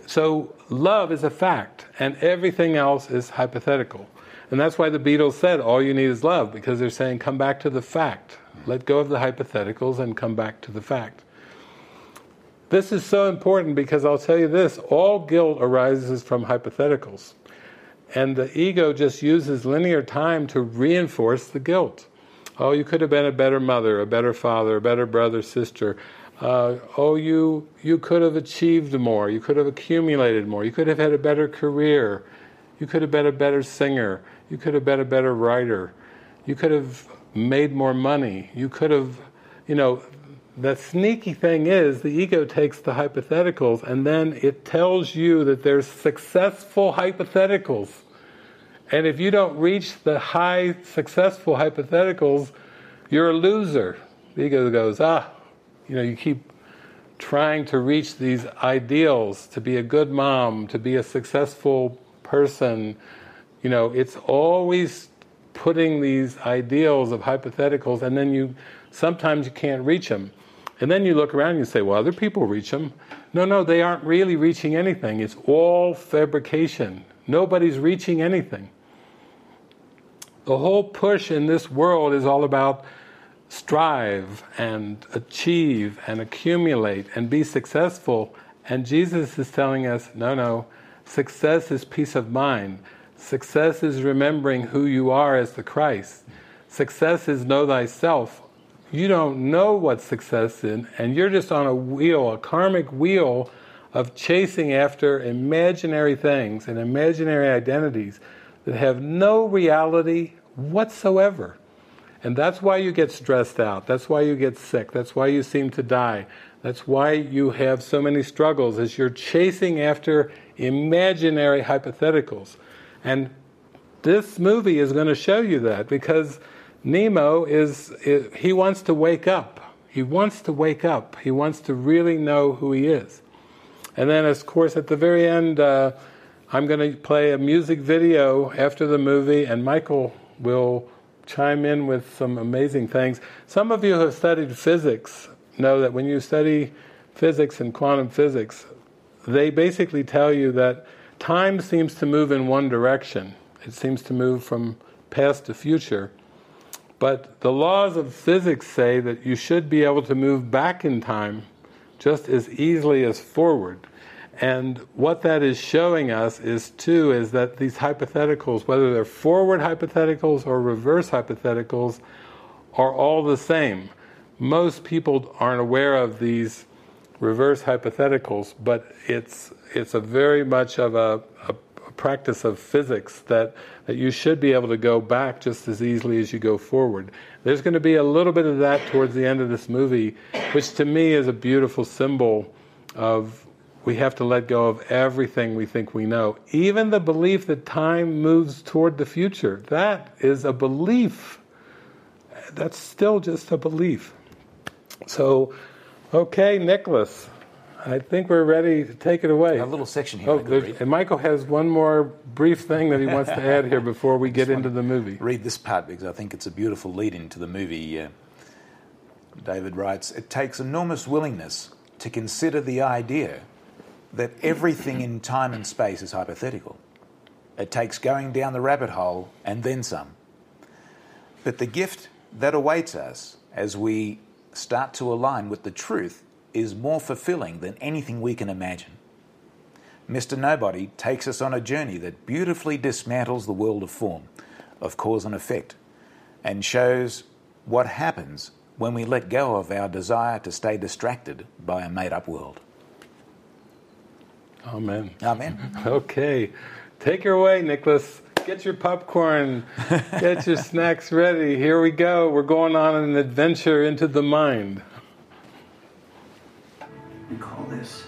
So 0.06 0.54
love 0.68 1.10
is 1.10 1.24
a 1.24 1.28
fact, 1.30 1.86
and 1.98 2.14
everything 2.18 2.76
else 2.76 3.10
is 3.10 3.30
hypothetical. 3.30 4.08
And 4.52 4.60
that's 4.60 4.78
why 4.78 4.90
the 4.90 5.00
Beatles 5.00 5.32
said, 5.32 5.58
all 5.58 5.82
you 5.82 5.92
need 5.92 6.04
is 6.04 6.22
love, 6.22 6.52
because 6.52 6.78
they're 6.78 6.88
saying, 6.88 7.18
come 7.18 7.36
back 7.36 7.58
to 7.62 7.70
the 7.70 7.82
fact. 7.82 8.38
Let 8.64 8.84
go 8.84 9.00
of 9.00 9.08
the 9.08 9.18
hypotheticals 9.18 9.98
and 9.98 10.16
come 10.16 10.36
back 10.36 10.60
to 10.60 10.70
the 10.70 10.80
fact. 10.80 11.24
This 12.70 12.92
is 12.92 13.04
so 13.04 13.28
important 13.28 13.74
because 13.74 14.04
I'll 14.04 14.16
tell 14.16 14.38
you 14.38 14.46
this 14.46 14.78
all 14.78 15.18
guilt 15.18 15.58
arises 15.60 16.22
from 16.22 16.44
hypotheticals. 16.44 17.34
And 18.14 18.36
the 18.36 18.56
ego 18.56 18.92
just 18.92 19.22
uses 19.22 19.64
linear 19.64 20.04
time 20.04 20.46
to 20.48 20.60
reinforce 20.60 21.48
the 21.48 21.58
guilt. 21.58 22.06
Oh, 22.58 22.70
you 22.70 22.84
could 22.84 23.00
have 23.00 23.10
been 23.10 23.26
a 23.26 23.32
better 23.32 23.58
mother, 23.58 24.00
a 24.00 24.06
better 24.06 24.32
father, 24.32 24.76
a 24.76 24.80
better 24.80 25.04
brother, 25.04 25.42
sister. 25.42 25.96
Uh, 26.40 26.76
oh, 26.96 27.16
you 27.16 27.66
you 27.82 27.98
could 27.98 28.22
have 28.22 28.36
achieved 28.36 28.94
more. 28.94 29.28
You 29.30 29.40
could 29.40 29.56
have 29.56 29.66
accumulated 29.66 30.46
more. 30.46 30.64
You 30.64 30.70
could 30.70 30.86
have 30.86 30.98
had 30.98 31.12
a 31.12 31.18
better 31.18 31.48
career. 31.48 32.22
You 32.78 32.86
could 32.86 33.02
have 33.02 33.10
been 33.10 33.26
a 33.26 33.32
better 33.32 33.64
singer. 33.64 34.22
You 34.48 34.58
could 34.58 34.74
have 34.74 34.84
been 34.84 35.00
a 35.00 35.04
better 35.04 35.34
writer. 35.34 35.92
You 36.46 36.54
could 36.54 36.70
have 36.70 37.08
made 37.34 37.72
more 37.72 37.94
money. 37.94 38.50
You 38.54 38.68
could 38.68 38.92
have, 38.92 39.20
you 39.66 39.74
know, 39.74 40.02
the 40.60 40.76
sneaky 40.76 41.32
thing 41.32 41.66
is 41.66 42.02
the 42.02 42.08
ego 42.08 42.44
takes 42.44 42.80
the 42.80 42.92
hypotheticals 42.92 43.82
and 43.82 44.06
then 44.06 44.38
it 44.42 44.64
tells 44.64 45.14
you 45.14 45.44
that 45.44 45.62
there's 45.62 45.86
successful 45.86 46.94
hypotheticals. 46.94 47.90
And 48.92 49.06
if 49.06 49.20
you 49.20 49.30
don't 49.30 49.56
reach 49.56 50.02
the 50.02 50.18
high 50.18 50.74
successful 50.82 51.56
hypotheticals, 51.56 52.50
you're 53.08 53.30
a 53.30 53.34
loser. 53.34 53.98
The 54.34 54.42
ego 54.42 54.70
goes, 54.70 55.00
ah, 55.00 55.30
you 55.88 55.96
know, 55.96 56.02
you 56.02 56.16
keep 56.16 56.52
trying 57.18 57.64
to 57.66 57.78
reach 57.78 58.16
these 58.16 58.46
ideals 58.62 59.46
to 59.48 59.60
be 59.60 59.76
a 59.76 59.82
good 59.82 60.10
mom, 60.10 60.66
to 60.68 60.78
be 60.78 60.96
a 60.96 61.02
successful 61.02 62.00
person. 62.22 62.96
You 63.62 63.70
know, 63.70 63.86
it's 63.86 64.16
always 64.16 65.08
putting 65.52 66.00
these 66.00 66.38
ideals 66.38 67.12
of 67.12 67.20
hypotheticals, 67.20 68.02
and 68.02 68.16
then 68.16 68.32
you 68.32 68.54
sometimes 68.90 69.46
you 69.46 69.52
can't 69.52 69.84
reach 69.84 70.08
them. 70.08 70.32
And 70.80 70.90
then 70.90 71.04
you 71.04 71.14
look 71.14 71.34
around 71.34 71.50
and 71.50 71.58
you 71.58 71.64
say, 71.66 71.82
well, 71.82 71.98
other 71.98 72.12
people 72.12 72.46
reach 72.46 72.70
them. 72.70 72.92
No, 73.34 73.44
no, 73.44 73.62
they 73.62 73.82
aren't 73.82 74.02
really 74.02 74.36
reaching 74.36 74.74
anything. 74.74 75.20
It's 75.20 75.36
all 75.44 75.92
fabrication. 75.94 77.04
Nobody's 77.26 77.78
reaching 77.78 78.22
anything. 78.22 78.70
The 80.46 80.56
whole 80.56 80.84
push 80.84 81.30
in 81.30 81.46
this 81.46 81.70
world 81.70 82.14
is 82.14 82.24
all 82.24 82.44
about 82.44 82.84
strive 83.50 84.42
and 84.56 85.04
achieve 85.12 86.00
and 86.06 86.20
accumulate 86.20 87.06
and 87.14 87.28
be 87.28 87.44
successful. 87.44 88.34
And 88.68 88.86
Jesus 88.86 89.38
is 89.38 89.50
telling 89.50 89.86
us 89.86 90.10
no, 90.14 90.34
no, 90.34 90.66
success 91.04 91.70
is 91.70 91.84
peace 91.84 92.14
of 92.14 92.30
mind. 92.30 92.78
Success 93.16 93.82
is 93.82 94.02
remembering 94.02 94.62
who 94.62 94.86
you 94.86 95.10
are 95.10 95.36
as 95.36 95.52
the 95.52 95.62
Christ. 95.62 96.24
Success 96.68 97.28
is 97.28 97.44
know 97.44 97.66
thyself. 97.66 98.40
You 98.92 99.06
don't 99.06 99.50
know 99.50 99.74
what 99.74 100.00
success 100.00 100.64
is, 100.64 100.84
and 100.98 101.14
you're 101.14 101.30
just 101.30 101.52
on 101.52 101.66
a 101.66 101.74
wheel, 101.74 102.32
a 102.32 102.38
karmic 102.38 102.90
wheel 102.92 103.50
of 103.94 104.14
chasing 104.14 104.72
after 104.72 105.22
imaginary 105.22 106.16
things 106.16 106.66
and 106.66 106.78
imaginary 106.78 107.48
identities 107.48 108.20
that 108.64 108.74
have 108.74 109.00
no 109.00 109.44
reality 109.44 110.32
whatsoever. 110.56 111.56
And 112.22 112.36
that's 112.36 112.60
why 112.60 112.76
you 112.76 112.92
get 112.92 113.10
stressed 113.10 113.58
out. 113.60 113.86
That's 113.86 114.08
why 114.08 114.22
you 114.22 114.36
get 114.36 114.58
sick. 114.58 114.92
That's 114.92 115.16
why 115.16 115.28
you 115.28 115.42
seem 115.42 115.70
to 115.70 115.82
die. 115.82 116.26
That's 116.62 116.86
why 116.86 117.12
you 117.12 117.50
have 117.50 117.82
so 117.82 118.02
many 118.02 118.22
struggles, 118.22 118.78
is 118.78 118.98
you're 118.98 119.08
chasing 119.08 119.80
after 119.80 120.30
imaginary 120.56 121.62
hypotheticals. 121.62 122.56
And 123.02 123.30
this 124.02 124.38
movie 124.38 124.78
is 124.78 124.92
going 124.92 125.06
to 125.06 125.14
show 125.14 125.40
you 125.40 125.60
that 125.60 125.88
because 125.88 126.40
Nemo 126.82 127.44
is, 127.44 127.90
is, 128.04 128.32
he 128.34 128.52
wants 128.52 128.82
to 128.82 128.94
wake 128.94 129.28
up. 129.28 129.60
He 129.88 130.02
wants 130.02 130.40
to 130.42 130.52
wake 130.52 130.84
up. 130.84 131.16
He 131.22 131.30
wants 131.30 131.60
to 131.62 131.74
really 131.74 132.16
know 132.16 132.52
who 132.52 132.72
he 132.72 132.86
is. 132.86 133.22
And 133.96 134.08
then, 134.08 134.24
of 134.24 134.46
course, 134.46 134.76
at 134.76 134.86
the 134.86 134.96
very 134.96 135.28
end, 135.28 135.60
uh, 135.60 135.92
I'm 136.52 136.66
going 136.66 136.92
to 136.92 136.96
play 136.96 137.32
a 137.32 137.38
music 137.38 137.80
video 137.80 138.52
after 138.52 138.86
the 138.86 138.98
movie, 138.98 139.44
and 139.44 139.64
Michael 139.64 140.14
will 140.38 140.88
chime 141.26 141.64
in 141.64 141.86
with 141.86 142.16
some 142.16 142.38
amazing 142.38 142.88
things. 142.88 143.20
Some 143.46 143.70
of 143.70 143.84
you 143.84 143.94
who 143.94 144.00
have 144.00 144.14
studied 144.14 144.56
physics 144.56 145.28
know 145.58 145.80
that 145.80 145.92
when 145.92 146.06
you 146.06 146.18
study 146.20 146.72
physics 147.14 147.60
and 147.60 147.74
quantum 147.74 148.08
physics, 148.08 148.66
they 149.26 149.50
basically 149.50 150.02
tell 150.02 150.32
you 150.32 150.50
that 150.52 150.86
time 151.18 151.60
seems 151.60 151.94
to 151.96 152.06
move 152.06 152.32
in 152.32 152.46
one 152.46 152.68
direction. 152.68 153.34
It 153.64 153.74
seems 153.74 154.02
to 154.02 154.14
move 154.14 154.42
from 154.42 154.76
past 155.10 155.44
to 155.46 155.54
future. 155.54 156.10
But 157.00 157.40
the 157.40 157.50
laws 157.50 157.96
of 157.96 158.14
physics 158.14 158.68
say 158.68 159.00
that 159.00 159.26
you 159.26 159.34
should 159.34 159.68
be 159.68 159.82
able 159.82 160.02
to 160.02 160.14
move 160.14 160.50
back 160.50 160.84
in 160.84 161.00
time 161.00 161.42
just 161.98 162.28
as 162.28 162.48
easily 162.50 163.04
as 163.04 163.18
forward. 163.18 163.80
And 164.40 164.78
what 164.94 165.22
that 165.22 165.42
is 165.42 165.58
showing 165.58 166.10
us 166.10 166.40
is 166.40 166.70
too 166.70 167.12
is 167.12 167.30
that 167.32 167.56
these 167.56 167.76
hypotheticals, 167.76 168.66
whether 168.66 168.92
they're 168.92 169.04
forward 169.04 169.60
hypotheticals 169.60 170.46
or 170.46 170.60
reverse 170.60 171.10
hypotheticals, 171.10 172.00
are 172.74 172.92
all 172.92 173.24
the 173.24 173.36
same. 173.36 173.88
Most 174.38 174.84
people 174.84 175.34
aren't 175.40 175.60
aware 175.60 175.96
of 175.96 176.18
these 176.18 176.66
reverse 177.18 177.62
hypotheticals, 177.62 178.54
but 178.62 178.94
it's 179.06 179.52
it's 179.74 179.94
a 179.94 180.00
very 180.00 180.44
much 180.44 180.78
of 180.78 180.94
a, 180.94 181.22
a, 181.46 181.54
practice 182.00 182.44
of 182.44 182.58
physics 182.58 183.20
that, 183.26 183.54
that 183.84 183.96
you 183.96 184.10
should 184.10 184.40
be 184.40 184.54
able 184.54 184.68
to 184.68 184.76
go 184.78 185.02
back 185.02 185.38
just 185.38 185.68
as 185.68 185.82
easily 185.82 186.18
as 186.18 186.32
you 186.32 186.38
go 186.38 186.56
forward. 186.56 187.12
There's 187.44 187.60
going 187.60 187.74
to 187.74 187.80
be 187.80 187.96
a 187.96 188.02
little 188.02 188.32
bit 188.32 188.46
of 188.46 188.58
that 188.58 188.80
towards 188.88 189.14
the 189.14 189.26
end 189.26 189.42
of 189.42 189.50
this 189.50 189.68
movie, 189.68 190.16
which 190.52 190.72
to 190.76 190.86
me 190.86 191.12
is 191.12 191.28
a 191.28 191.32
beautiful 191.32 191.84
symbol 191.84 192.52
of 192.96 193.46
we 193.84 193.96
have 193.96 194.14
to 194.16 194.24
let 194.24 194.48
go 194.48 194.66
of 194.66 194.80
everything 194.90 195.54
we 195.54 195.66
think 195.66 195.94
we 195.94 196.06
know. 196.06 196.38
Even 196.52 196.90
the 196.90 197.00
belief 197.00 197.46
that 197.46 197.66
time 197.66 198.20
moves 198.22 198.62
toward 198.62 198.96
the 198.98 199.06
future, 199.06 199.62
that 199.68 200.14
is 200.20 200.44
a 200.44 200.52
belief. 200.52 201.38
That's 202.52 202.78
still 202.78 203.20
just 203.20 203.52
a 203.52 203.56
belief. 203.56 204.14
So, 205.06 205.54
okay, 206.12 206.58
Nicholas, 206.58 207.28
I 207.86 207.98
think 207.98 208.28
we're 208.28 208.44
ready 208.44 208.84
to 208.84 208.94
take 208.94 209.24
it 209.24 209.30
away. 209.30 209.58
A 209.58 209.66
little 209.66 209.86
section 209.86 210.20
here. 210.20 210.30
Oh, 210.30 210.38
and 210.38 210.88
Michael 210.88 211.18
has 211.18 211.44
one 211.44 211.68
more 211.68 212.04
brief 212.04 212.62
thing 212.62 212.90
that 212.90 213.00
he 213.00 213.06
wants 213.06 213.30
to 213.30 213.42
add 213.42 213.66
here 213.66 213.80
before 213.80 214.18
we 214.18 214.30
get 214.40 214.50
into 214.50 214.70
the 214.70 214.82
movie. 214.82 215.16
read 215.16 215.42
this 215.44 215.58
part 215.58 215.86
because 215.86 216.04
I 216.04 216.12
think 216.12 216.34
it's 216.34 216.46
a 216.46 216.50
beautiful 216.50 216.92
lead 216.92 217.14
into 217.14 217.38
the 217.38 217.46
movie. 217.46 218.00
Uh, 218.00 218.08
David 219.44 219.76
writes 219.76 220.10
It 220.10 220.30
takes 220.30 220.60
enormous 220.60 221.06
willingness 221.06 221.70
to 222.00 222.10
consider 222.10 222.60
the 222.60 222.82
idea 222.82 223.40
that 224.12 224.32
everything 224.42 225.00
in 225.00 225.20
time 225.20 225.52
and 225.52 225.66
space 225.66 226.02
is 226.02 226.12
hypothetical. 226.12 226.78
It 227.56 227.70
takes 227.70 227.98
going 227.98 228.32
down 228.32 228.52
the 228.52 228.60
rabbit 228.60 228.90
hole 228.90 229.30
and 229.44 229.62
then 229.62 229.82
some. 229.82 230.16
But 231.44 231.58
the 231.58 231.66
gift 231.66 232.08
that 232.32 232.54
awaits 232.54 232.94
us 232.94 233.36
as 233.54 233.76
we 233.76 234.18
start 234.52 234.94
to 234.94 235.12
align 235.12 235.48
with 235.48 235.62
the 235.62 235.70
truth 235.70 236.22
is 236.52 236.74
more 236.74 237.00
fulfilling 237.00 237.60
than 237.60 237.76
anything 237.80 238.20
we 238.20 238.34
can 238.34 238.48
imagine. 238.48 238.92
Mr. 240.10 240.36
Nobody 240.36 240.88
takes 240.96 241.28
us 241.28 241.40
on 241.40 241.54
a 241.54 241.60
journey 241.60 241.96
that 241.98 242.26
beautifully 242.26 242.76
dismantles 242.76 243.46
the 243.46 243.52
world 243.52 243.82
of 243.82 243.90
form, 243.90 244.24
of 244.80 244.96
cause 244.96 245.24
and 245.24 245.34
effect, 245.34 245.76
and 246.42 246.64
shows 246.64 247.24
what 247.64 247.86
happens 247.86 248.50
when 248.76 248.94
we 248.94 249.04
let 249.04 249.28
go 249.28 249.56
of 249.56 249.70
our 249.70 249.88
desire 249.88 250.38
to 250.40 250.50
stay 250.50 250.76
distracted 250.76 251.46
by 251.64 251.82
a 251.82 251.88
made 251.88 252.12
up 252.12 252.26
world. 252.26 252.60
Amen. 254.66 255.10
Amen. 255.22 255.76
Okay, 255.86 256.50
take 256.98 257.22
her 257.24 257.32
away, 257.32 257.62
Nicholas. 257.62 258.20
Get 258.46 258.64
your 258.64 258.74
popcorn, 258.74 259.64
get 260.18 260.46
your 260.46 260.56
snacks 260.56 261.12
ready. 261.12 261.56
Here 261.56 261.80
we 261.80 261.90
go. 261.90 262.30
We're 262.30 262.42
going 262.42 262.74
on 262.74 262.96
an 262.96 263.16
adventure 263.16 263.84
into 263.84 264.08
the 264.08 264.22
mind. 264.22 264.82
We 267.30 267.36
call 267.36 267.64
this 267.66 268.06